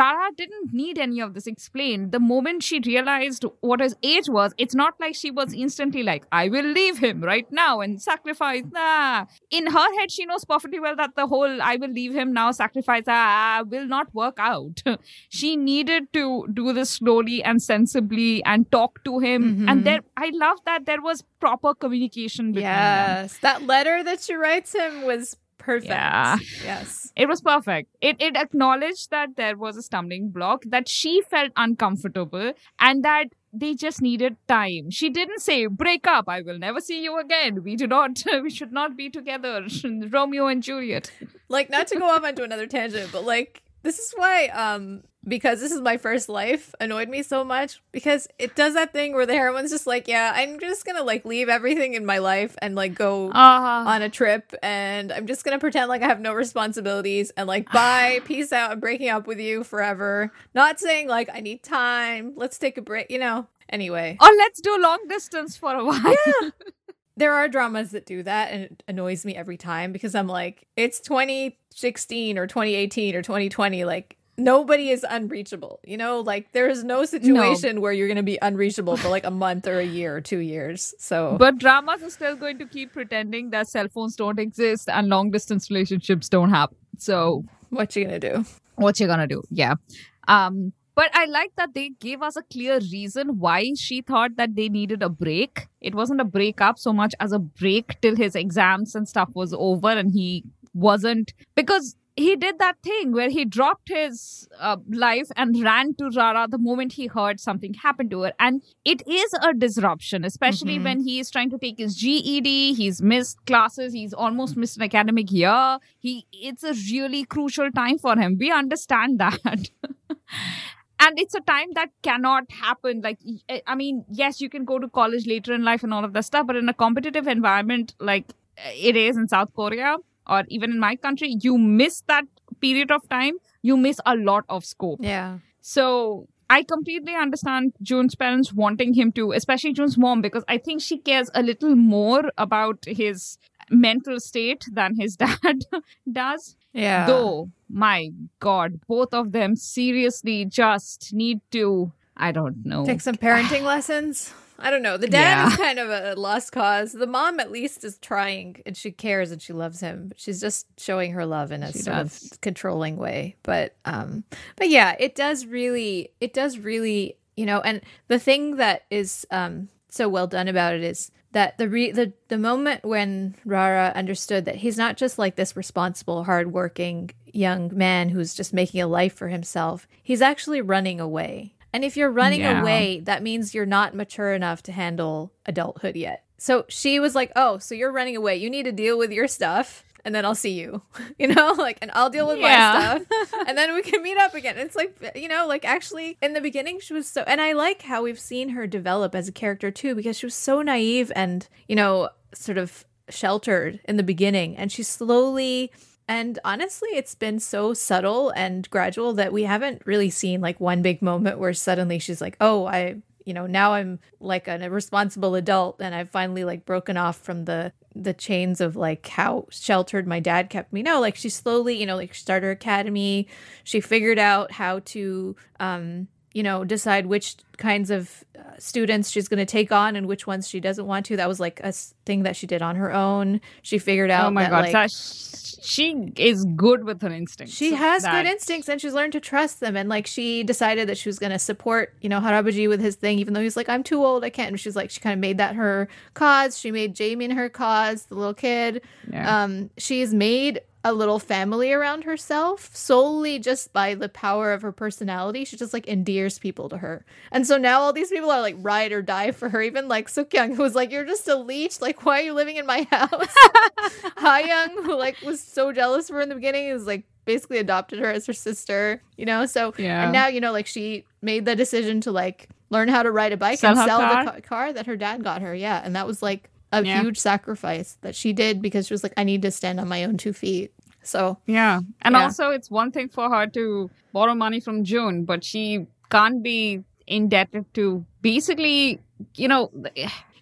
rara 0.00 0.28
didn't 0.40 0.72
need 0.82 0.98
any 1.06 1.20
of 1.26 1.34
this 1.34 1.46
explained. 1.52 2.12
The 2.16 2.20
moment 2.28 2.62
she 2.68 2.80
realized 2.86 3.46
what 3.70 3.80
his 3.86 3.96
age 4.12 4.28
was 4.36 4.54
it's 4.66 4.78
not 4.82 4.94
like 5.04 5.14
she 5.22 5.30
was 5.40 5.54
instantly 5.66 6.02
like 6.08 6.24
i 6.40 6.42
will 6.54 6.68
leave 6.78 6.98
him 7.06 7.20
right 7.30 7.50
now 7.60 7.72
and 7.86 8.00
sacrifice 8.06 8.64
nah. 8.78 9.26
In 9.60 9.66
her 9.76 9.86
head 9.98 10.10
she 10.16 10.26
knows 10.30 10.44
perfectly 10.54 10.80
well 10.86 10.96
that 11.02 11.14
the 11.20 11.26
whole 11.34 11.62
i 11.72 11.74
will 11.84 11.94
leave 12.00 12.14
him 12.20 12.32
now 12.40 12.46
sacrifice 12.62 13.04
ah, 13.18 13.62
will 13.74 13.86
not 13.96 14.14
work 14.22 14.38
out. 14.52 14.82
She 15.40 15.50
needed 15.56 16.04
to 16.18 16.24
do 16.60 16.72
this 16.80 16.90
slowly 16.98 17.38
and 17.52 17.62
sensibly 17.70 18.32
and 18.54 18.70
talk 18.78 19.02
to 19.08 19.18
him. 19.28 19.42
Mhm. 19.46 19.70
and 19.70 19.84
there 19.90 20.00
i 20.26 20.30
love 20.44 20.58
that 20.70 20.86
there 20.90 21.02
was 21.08 21.22
proper 21.44 21.70
communication 21.84 22.46
between 22.52 22.64
them. 22.64 23.16
Yes. 23.24 23.38
That 23.46 23.62
letter 23.72 23.96
that 24.08 24.22
she 24.26 24.34
writes 24.42 24.74
him 24.80 24.85
was 25.04 25.36
perfect. 25.58 25.86
Yeah. 25.90 26.36
Yes. 26.62 27.12
it 27.16 27.26
was 27.28 27.40
perfect 27.40 27.88
it 28.00 28.16
it 28.20 28.36
acknowledged 28.36 29.10
that 29.10 29.30
there 29.36 29.56
was 29.56 29.76
a 29.76 29.82
stumbling 29.82 30.28
block 30.28 30.62
that 30.66 30.88
she 30.88 31.22
felt 31.30 31.50
uncomfortable 31.56 32.52
and 32.78 33.02
that 33.04 33.24
they 33.52 33.74
just 33.74 34.02
needed 34.02 34.36
time 34.48 34.90
she 34.90 35.08
didn't 35.08 35.40
say 35.40 35.66
break 35.66 36.06
up 36.06 36.28
i 36.28 36.42
will 36.42 36.58
never 36.58 36.78
see 36.78 37.02
you 37.02 37.18
again 37.18 37.62
we 37.64 37.74
do 37.74 37.86
not 37.86 38.22
we 38.42 38.50
should 38.50 38.70
not 38.70 38.96
be 38.96 39.08
together 39.10 39.66
romeo 40.12 40.46
and 40.46 40.62
juliet 40.62 41.10
Like 41.48 41.70
not 41.70 41.86
to 41.88 41.98
go 41.98 42.10
off 42.10 42.24
onto 42.24 42.42
another 42.42 42.66
tangent, 42.66 43.10
but 43.12 43.24
like 43.24 43.62
this 43.86 43.98
is 43.98 44.12
why 44.16 44.48
um 44.48 45.02
because 45.28 45.60
this 45.60 45.72
is 45.72 45.80
my 45.80 45.96
first 45.96 46.28
life 46.28 46.74
annoyed 46.80 47.08
me 47.08 47.22
so 47.22 47.42
much 47.44 47.82
because 47.90 48.28
it 48.38 48.54
does 48.54 48.74
that 48.74 48.92
thing 48.92 49.12
where 49.12 49.26
the 49.26 49.32
heroine's 49.32 49.70
just 49.70 49.86
like, 49.86 50.06
yeah, 50.06 50.32
I'm 50.34 50.60
just 50.60 50.84
gonna 50.84 51.02
like 51.02 51.24
leave 51.24 51.48
everything 51.48 51.94
in 51.94 52.06
my 52.06 52.18
life 52.18 52.54
and 52.62 52.74
like 52.74 52.94
go 52.94 53.30
uh, 53.30 53.84
on 53.86 54.02
a 54.02 54.08
trip 54.08 54.54
and 54.62 55.10
I'm 55.12 55.26
just 55.26 55.44
gonna 55.44 55.58
pretend 55.58 55.88
like 55.88 56.02
I 56.02 56.06
have 56.06 56.20
no 56.20 56.32
responsibilities 56.32 57.32
and 57.36 57.48
like 57.48 57.70
bye, 57.72 58.20
peace 58.24 58.52
out, 58.52 58.70
I'm 58.70 58.80
breaking 58.80 59.08
up 59.08 59.26
with 59.26 59.40
you 59.40 59.64
forever. 59.64 60.32
Not 60.54 60.78
saying 60.78 61.08
like 61.08 61.28
I 61.32 61.40
need 61.40 61.62
time, 61.62 62.34
let's 62.36 62.58
take 62.58 62.78
a 62.78 62.82
break, 62.82 63.10
you 63.10 63.18
know. 63.18 63.48
Anyway. 63.68 64.16
or 64.20 64.28
let's 64.38 64.60
do 64.60 64.80
long 64.80 65.00
distance 65.08 65.56
for 65.56 65.74
a 65.74 65.84
while 65.84 66.14
There 67.16 67.32
are 67.32 67.48
dramas 67.48 67.92
that 67.92 68.06
do 68.06 68.22
that 68.22 68.52
and 68.52 68.64
it 68.64 68.82
annoys 68.88 69.24
me 69.24 69.34
every 69.34 69.56
time 69.56 69.92
because 69.92 70.14
I'm 70.14 70.26
like, 70.26 70.66
it's 70.76 71.00
2016 71.00 72.38
or 72.38 72.46
2018 72.46 73.14
or 73.14 73.22
2020, 73.22 73.84
like 73.84 74.16
nobody 74.38 74.90
is 74.90 75.04
unreachable. 75.08 75.80
You 75.84 75.96
know, 75.96 76.20
like 76.20 76.52
there 76.52 76.68
is 76.68 76.84
no 76.84 77.04
situation 77.04 77.80
where 77.80 77.92
you're 77.92 78.08
gonna 78.08 78.22
be 78.22 78.38
unreachable 78.42 78.96
for 78.96 79.08
like 79.08 79.24
a 79.24 79.30
month 79.30 79.66
or 79.66 79.78
a 79.78 79.84
year 79.84 80.16
or 80.16 80.20
two 80.20 80.38
years. 80.38 80.94
So 80.98 81.36
But 81.38 81.58
dramas 81.58 82.02
are 82.02 82.10
still 82.10 82.36
going 82.36 82.58
to 82.58 82.66
keep 82.66 82.92
pretending 82.92 83.50
that 83.50 83.68
cell 83.68 83.88
phones 83.88 84.16
don't 84.16 84.38
exist 84.38 84.88
and 84.88 85.08
long 85.08 85.30
distance 85.30 85.70
relationships 85.70 86.28
don't 86.28 86.50
happen. 86.50 86.76
So 86.98 87.44
what 87.70 87.96
you 87.96 88.04
gonna 88.04 88.18
do? 88.18 88.44
what 88.76 89.00
you 89.00 89.06
gonna 89.06 89.26
do? 89.26 89.42
Yeah. 89.50 89.74
Um 90.28 90.72
but 90.96 91.10
I 91.14 91.26
like 91.26 91.52
that 91.56 91.74
they 91.74 91.90
gave 92.00 92.22
us 92.22 92.36
a 92.36 92.42
clear 92.42 92.78
reason 92.80 93.38
why 93.38 93.72
she 93.76 94.00
thought 94.02 94.36
that 94.36 94.56
they 94.56 94.68
needed 94.68 95.02
a 95.02 95.08
break. 95.08 95.68
It 95.80 95.94
wasn't 95.94 96.20
a 96.22 96.24
breakup 96.24 96.78
so 96.78 96.92
much 96.92 97.14
as 97.20 97.32
a 97.32 97.38
break 97.38 98.00
till 98.00 98.16
his 98.16 98.34
exams 98.34 98.94
and 98.96 99.08
stuff 99.08 99.30
was 99.34 99.54
over 99.56 99.90
and 99.90 100.10
he 100.12 100.44
wasn't 100.74 101.32
because 101.54 101.96
he 102.18 102.34
did 102.34 102.58
that 102.58 102.76
thing 102.82 103.12
where 103.12 103.28
he 103.28 103.44
dropped 103.44 103.90
his 103.90 104.48
uh, 104.58 104.78
life 104.90 105.28
and 105.36 105.62
ran 105.62 105.94
to 105.96 106.08
Rara 106.16 106.46
the 106.50 106.56
moment 106.56 106.94
he 106.94 107.08
heard 107.08 107.40
something 107.40 107.74
happened 107.74 108.10
to 108.12 108.22
her. 108.22 108.32
And 108.40 108.62
it 108.86 109.02
is 109.06 109.34
a 109.42 109.52
disruption, 109.52 110.24
especially 110.24 110.78
Mhm. 110.78 110.84
when 110.84 111.00
he 111.08 111.18
is 111.18 111.30
trying 111.30 111.50
to 111.50 111.58
take 111.58 111.76
his 111.78 111.94
GED. 111.94 112.72
He's 112.72 113.02
missed 113.02 113.44
classes. 113.44 113.92
He's 113.92 114.14
almost 114.14 114.56
missed 114.56 114.78
an 114.78 114.84
academic 114.84 115.30
year. 115.30 115.78
He, 115.98 116.26
it's 116.32 116.64
a 116.64 116.72
really 116.90 117.24
crucial 117.24 117.70
time 117.70 117.98
for 117.98 118.16
him. 118.16 118.38
We 118.40 118.50
understand 118.50 119.20
that. 119.26 119.68
And 121.00 121.18
it's 121.18 121.34
a 121.34 121.40
time 121.40 121.68
that 121.74 121.90
cannot 122.02 122.44
happen 122.50 123.00
like 123.02 123.18
eh, 123.48 123.60
i 123.66 123.74
mean 123.74 124.04
yes 124.10 124.40
you 124.40 124.48
can 124.48 124.64
go 124.64 124.78
to 124.78 124.88
college 124.88 125.26
later 125.26 125.52
in 125.52 125.64
life 125.64 125.82
and 125.82 125.92
all 125.94 126.04
of 126.04 126.12
that 126.12 126.24
stuff 126.24 126.46
but 126.46 126.56
in 126.56 126.68
a 126.68 126.74
competitive 126.74 127.26
environment 127.26 127.94
like 128.00 128.32
eh, 128.58 128.72
it 128.90 128.96
is 128.96 129.16
in 129.16 129.28
south 129.28 129.52
korea 129.54 129.96
or 130.28 130.42
even 130.48 130.70
in 130.72 130.78
my 130.78 130.94
country 130.96 131.36
you 131.40 131.56
miss 131.58 132.02
that 132.08 132.24
period 132.60 132.90
of 132.90 133.08
time 133.08 133.34
you 133.62 133.76
miss 133.76 134.00
a 134.06 134.16
lot 134.16 134.44
of 134.48 134.64
scope 134.64 134.98
Yeah. 135.02 135.38
so 135.60 136.26
I 136.48 136.62
completely 136.62 137.12
understand 137.20 137.72
June's 137.82 138.14
parents 138.14 138.52
wanting 138.52 138.94
him 138.94 139.10
to, 139.14 139.32
especially 139.32 139.72
June's 139.72 139.98
mom, 139.98 140.20
because 140.22 140.44
I 140.46 140.58
think 140.58 140.80
she 140.80 140.96
cares 140.98 141.28
a 141.34 141.42
little 141.42 141.74
more 141.74 142.30
about 142.38 142.84
his 142.86 143.36
mental 143.68 144.20
state 144.20 144.64
than 144.72 144.94
his 144.94 145.16
dad 145.22 145.64
does. 146.20 146.54
Yeah. 146.76 147.06
Though, 147.06 147.50
my 147.68 148.10
God, 148.40 148.80
both 148.86 149.12
of 149.14 149.32
them 149.32 149.56
seriously 149.56 150.44
just 150.44 151.12
need 151.12 151.40
to, 151.52 151.92
I 152.16 152.32
don't 152.32 152.64
know. 152.64 152.84
Take 152.86 153.00
some 153.00 153.16
parenting 153.16 153.62
lessons. 153.74 154.32
I 154.58 154.70
don't 154.70 154.80
know. 154.82 154.96
The 154.96 155.06
dad 155.06 155.36
Yeah. 155.36 155.48
is 155.48 155.56
kind 155.56 155.78
of 155.78 155.90
a 155.90 156.14
lost 156.18 156.50
cause. 156.52 156.92
The 156.92 157.06
mom, 157.06 157.40
at 157.40 157.50
least, 157.52 157.84
is 157.84 157.98
trying 157.98 158.62
and 158.64 158.74
she 158.76 158.90
cares 158.90 159.30
and 159.30 159.40
she 159.42 159.52
loves 159.52 159.80
him. 159.80 160.12
She's 160.16 160.40
just 160.40 160.66
showing 160.78 161.12
her 161.12 161.26
love 161.26 161.52
in 161.52 161.62
a 161.62 161.72
She 161.72 161.80
sort 161.80 161.96
does. 161.96 162.32
of 162.32 162.40
controlling 162.40 162.96
way. 162.96 163.36
But, 163.42 163.76
um, 163.84 164.24
but 164.56 164.70
yeah, 164.70 164.96
it 164.98 165.14
does 165.14 165.44
really, 165.44 166.10
it 166.22 166.32
does 166.32 166.58
really, 166.58 167.18
you 167.36 167.44
know. 167.44 167.60
And 167.60 167.82
the 168.08 168.18
thing 168.18 168.56
that 168.56 168.84
is 168.90 169.26
um 169.30 169.68
so 169.90 170.08
well 170.08 170.26
done 170.26 170.48
about 170.48 170.74
it 170.74 170.82
is 170.82 171.10
that 171.36 171.58
the 171.58 171.68
re- 171.68 171.90
the 171.92 172.14
the 172.28 172.38
moment 172.38 172.82
when 172.82 173.34
Rara 173.44 173.92
understood 173.94 174.46
that 174.46 174.56
he's 174.56 174.78
not 174.78 174.96
just 174.96 175.18
like 175.18 175.36
this 175.36 175.54
responsible, 175.54 176.24
hardworking 176.24 177.10
young 177.26 177.70
man 177.76 178.08
who's 178.08 178.32
just 178.34 178.54
making 178.54 178.80
a 178.80 178.86
life 178.86 179.12
for 179.14 179.28
himself. 179.28 179.86
He's 180.02 180.22
actually 180.22 180.62
running 180.62 180.98
away. 180.98 181.52
And 181.74 181.84
if 181.84 181.94
you're 181.94 182.10
running 182.10 182.40
Yeah. 182.40 182.62
away, 182.62 183.00
that 183.00 183.22
means 183.22 183.54
you're 183.54 183.66
not 183.66 183.94
mature 183.94 184.32
enough 184.32 184.62
to 184.62 184.72
handle 184.72 185.30
adulthood 185.44 185.94
yet. 185.94 186.24
So 186.38 186.64
she 186.68 186.98
was 186.98 187.14
like, 187.14 187.32
"Oh, 187.36 187.58
so 187.58 187.74
you're 187.74 187.92
running 187.92 188.16
away. 188.16 188.36
You 188.36 188.48
need 188.48 188.62
to 188.64 188.72
deal 188.72 188.96
with 188.96 189.12
your 189.12 189.28
stuff." 189.28 189.84
And 190.06 190.14
then 190.14 190.24
I'll 190.24 190.36
see 190.36 190.52
you, 190.52 190.80
you 191.18 191.26
know, 191.26 191.52
like, 191.58 191.78
and 191.82 191.90
I'll 191.92 192.08
deal 192.10 192.28
with 192.28 192.38
Yeah. 192.38 192.72
my 192.98 193.04
stuff, 193.04 193.32
and 193.48 193.58
then 193.58 193.74
we 193.74 193.82
can 193.82 194.02
meet 194.02 194.16
up 194.16 194.34
again. 194.34 194.56
It's 194.56 194.76
like, 194.76 195.12
you 195.16 195.26
know, 195.26 195.46
like 195.48 195.64
actually 195.64 196.16
in 196.22 196.32
the 196.32 196.40
beginning, 196.40 196.78
she 196.80 196.92
was 196.94 197.08
so, 197.08 197.22
and 197.26 197.40
I 197.40 197.52
like 197.52 197.82
how 197.82 198.02
we've 198.04 198.18
seen 198.18 198.50
her 198.50 198.66
develop 198.68 199.14
as 199.16 199.26
a 199.28 199.32
character 199.32 199.72
too, 199.72 199.96
because 199.96 200.16
she 200.16 200.24
was 200.26 200.34
so 200.36 200.62
naive 200.62 201.10
and, 201.16 201.48
you 201.68 201.74
know, 201.74 202.08
sort 202.32 202.56
of 202.56 202.84
sheltered 203.10 203.80
in 203.84 203.96
the 203.96 204.02
beginning. 204.04 204.56
And 204.56 204.70
she 204.70 204.82
slowly, 204.84 205.72
and 206.08 206.38
honestly, 206.44 206.90
it's 206.90 207.16
been 207.16 207.40
so 207.40 207.74
subtle 207.74 208.30
and 208.30 208.70
gradual 208.70 209.12
that 209.14 209.32
we 209.32 209.42
haven't 209.42 209.82
really 209.86 210.10
seen 210.10 210.40
like 210.40 210.60
one 210.60 210.82
big 210.82 211.02
moment 211.02 211.40
where 211.40 211.52
suddenly 211.52 211.98
she's 211.98 212.20
like, 212.20 212.36
oh, 212.40 212.64
I, 212.66 212.96
you 213.26 213.34
know, 213.34 213.46
now 213.46 213.74
I'm 213.74 213.98
like 214.20 214.48
an, 214.48 214.62
a 214.62 214.70
responsible 214.70 215.34
adult 215.34 215.80
and 215.80 215.94
I've 215.94 216.10
finally 216.10 216.44
like 216.44 216.64
broken 216.64 216.96
off 216.96 217.18
from 217.18 217.44
the 217.44 217.72
the 217.94 218.14
chains 218.14 218.60
of 218.60 218.76
like 218.76 219.06
how 219.08 219.46
sheltered 219.50 220.06
my 220.06 220.20
dad 220.20 220.48
kept 220.48 220.72
me. 220.72 220.82
No, 220.82 221.00
like 221.00 221.16
she 221.16 221.28
slowly, 221.28 221.78
you 221.78 221.86
know, 221.86 221.96
like 221.96 222.14
started 222.14 222.46
her 222.46 222.52
academy. 222.52 223.26
She 223.64 223.80
figured 223.80 224.18
out 224.18 224.52
how 224.52 224.78
to 224.86 225.36
um 225.60 226.08
you 226.36 226.42
know, 226.42 226.64
decide 226.64 227.06
which 227.06 227.34
kinds 227.56 227.90
of 227.90 228.22
uh, 228.38 228.42
students 228.58 229.08
she's 229.08 229.26
going 229.26 229.38
to 229.38 229.46
take 229.46 229.72
on 229.72 229.96
and 229.96 230.06
which 230.06 230.26
ones 230.26 230.46
she 230.46 230.60
doesn't 230.60 230.84
want 230.86 231.06
to. 231.06 231.16
That 231.16 231.28
was 231.28 231.40
like 231.40 231.60
a 231.64 231.72
thing 231.72 232.24
that 232.24 232.36
she 232.36 232.46
did 232.46 232.60
on 232.60 232.76
her 232.76 232.92
own. 232.92 233.40
She 233.62 233.78
figured 233.78 234.10
out 234.10 234.26
oh 234.26 234.30
my 234.32 234.42
that 234.42 234.50
God. 234.50 234.74
like 234.74 234.90
she 234.90 236.12
is 236.16 236.44
good 236.54 236.84
with 236.84 237.00
her 237.00 237.08
instincts. 237.08 237.54
she 237.54 237.72
has 237.72 238.02
That- 238.02 238.12
good 238.22 238.30
instincts 238.30 238.68
and 238.68 238.78
she's 238.78 238.92
learned 238.92 239.14
to 239.14 239.20
trust 239.20 239.60
them. 239.60 239.78
And 239.78 239.88
like 239.88 240.06
she 240.06 240.42
decided 240.44 240.90
that 240.90 240.98
she 240.98 241.08
was 241.08 241.18
going 241.18 241.32
to 241.32 241.38
support, 241.38 241.94
you 242.02 242.10
know, 242.10 242.20
Harabaji 242.20 242.68
with 242.68 242.82
his 242.82 242.96
thing, 242.96 243.18
even 243.18 243.32
though 243.32 243.40
he's 243.40 243.56
like, 243.56 243.70
I'm 243.70 243.82
too 243.82 244.04
old, 244.04 244.22
I 244.22 244.28
can't. 244.28 244.50
And 244.50 244.60
she's 244.60 244.76
like, 244.76 244.90
she 244.90 245.00
kind 245.00 245.14
of 245.14 245.20
made 245.20 245.38
that 245.38 245.54
her 245.56 245.88
cause. 246.12 246.58
She 246.58 246.70
made 246.70 246.94
Jamie 246.94 247.32
her 247.32 247.48
cause, 247.48 248.04
the 248.04 248.14
little 248.14 248.34
kid. 248.34 248.82
Yeah. 249.10 249.44
Um, 249.44 249.70
she's 249.78 250.12
made 250.12 250.60
a 250.88 250.92
little 250.92 251.18
family 251.18 251.72
around 251.72 252.04
herself 252.04 252.70
solely 252.72 253.40
just 253.40 253.72
by 253.72 253.94
the 253.94 254.08
power 254.08 254.52
of 254.52 254.62
her 254.62 254.70
personality. 254.70 255.44
She 255.44 255.56
just 255.56 255.72
like 255.72 255.86
endears 255.88 256.38
people 256.38 256.68
to 256.68 256.78
her. 256.78 257.04
And 257.32 257.44
so 257.46 257.58
now 257.58 257.80
all 257.80 257.92
these 257.92 258.10
people 258.10 258.30
are 258.30 258.40
like 258.40 258.54
ride 258.60 258.92
or 258.92 259.02
die 259.02 259.32
for 259.32 259.48
her. 259.48 259.60
Even 259.62 259.88
like 259.88 260.08
Sukyung, 260.08 260.54
who 260.54 260.62
was 260.62 260.76
like, 260.76 260.92
You're 260.92 261.04
just 261.04 261.26
a 261.26 261.34
leech. 261.34 261.80
Like, 261.80 262.04
why 262.06 262.20
are 262.20 262.22
you 262.24 262.32
living 262.34 262.56
in 262.56 262.66
my 262.66 262.82
house? 262.92 263.34
Young, 264.46 264.84
who 264.84 264.94
like 264.96 265.20
was 265.22 265.40
so 265.40 265.72
jealous 265.72 266.08
of 266.08 266.14
her 266.14 266.20
in 266.22 266.28
the 266.28 266.34
beginning, 266.36 266.66
is 266.68 266.86
like 266.86 267.04
basically 267.24 267.58
adopted 267.58 267.98
her 267.98 268.10
as 268.10 268.26
her 268.26 268.32
sister, 268.32 269.02
you 269.16 269.26
know? 269.26 269.46
So 269.46 269.74
Yeah. 269.78 270.04
and 270.04 270.12
now, 270.12 270.28
you 270.28 270.40
know, 270.40 270.52
like 270.52 270.66
she 270.66 271.04
made 271.22 271.44
the 271.44 271.56
decision 271.56 272.00
to 272.02 272.12
like 272.12 272.48
learn 272.70 272.88
how 272.88 273.02
to 273.02 273.10
ride 273.10 273.32
a 273.32 273.36
bike 273.36 273.58
Sell 273.58 273.72
and 273.76 273.88
sell 273.88 273.98
car? 274.00 274.24
the 274.24 274.30
ca- 274.30 274.40
car 274.40 274.72
that 274.72 274.86
her 274.86 274.96
dad 274.96 275.24
got 275.24 275.42
her. 275.42 275.54
Yeah. 275.54 275.80
And 275.84 275.96
that 275.96 276.06
was 276.06 276.22
like 276.22 276.48
a 276.72 276.84
Yeah. 276.84 277.00
huge 277.02 277.18
sacrifice 277.18 277.96
that 278.02 278.14
she 278.14 278.32
did 278.32 278.60
because 278.62 278.86
she 278.88 278.94
was 278.94 279.02
like, 279.02 279.14
I 279.16 279.24
need 279.24 279.42
to 279.42 279.50
stand 279.50 279.80
on 279.80 279.88
my 279.88 280.04
own 280.04 280.16
two 280.16 280.32
feet. 280.32 280.72
So 281.06 281.38
Yeah. 281.46 281.80
And 282.02 282.14
Yeah. 282.14 282.22
also, 282.24 282.50
it's 282.50 282.70
one 282.70 282.90
thing 282.92 283.08
for 283.08 283.30
her 283.34 283.46
to 283.58 283.90
borrow 284.12 284.34
money 284.34 284.60
from 284.60 284.84
June, 284.84 285.24
but 285.24 285.44
she 285.44 285.86
can't 286.10 286.42
be 286.42 286.82
indebted 287.06 287.72
to 287.74 288.04
basically, 288.22 289.00
you 289.34 289.48
know, 289.48 289.70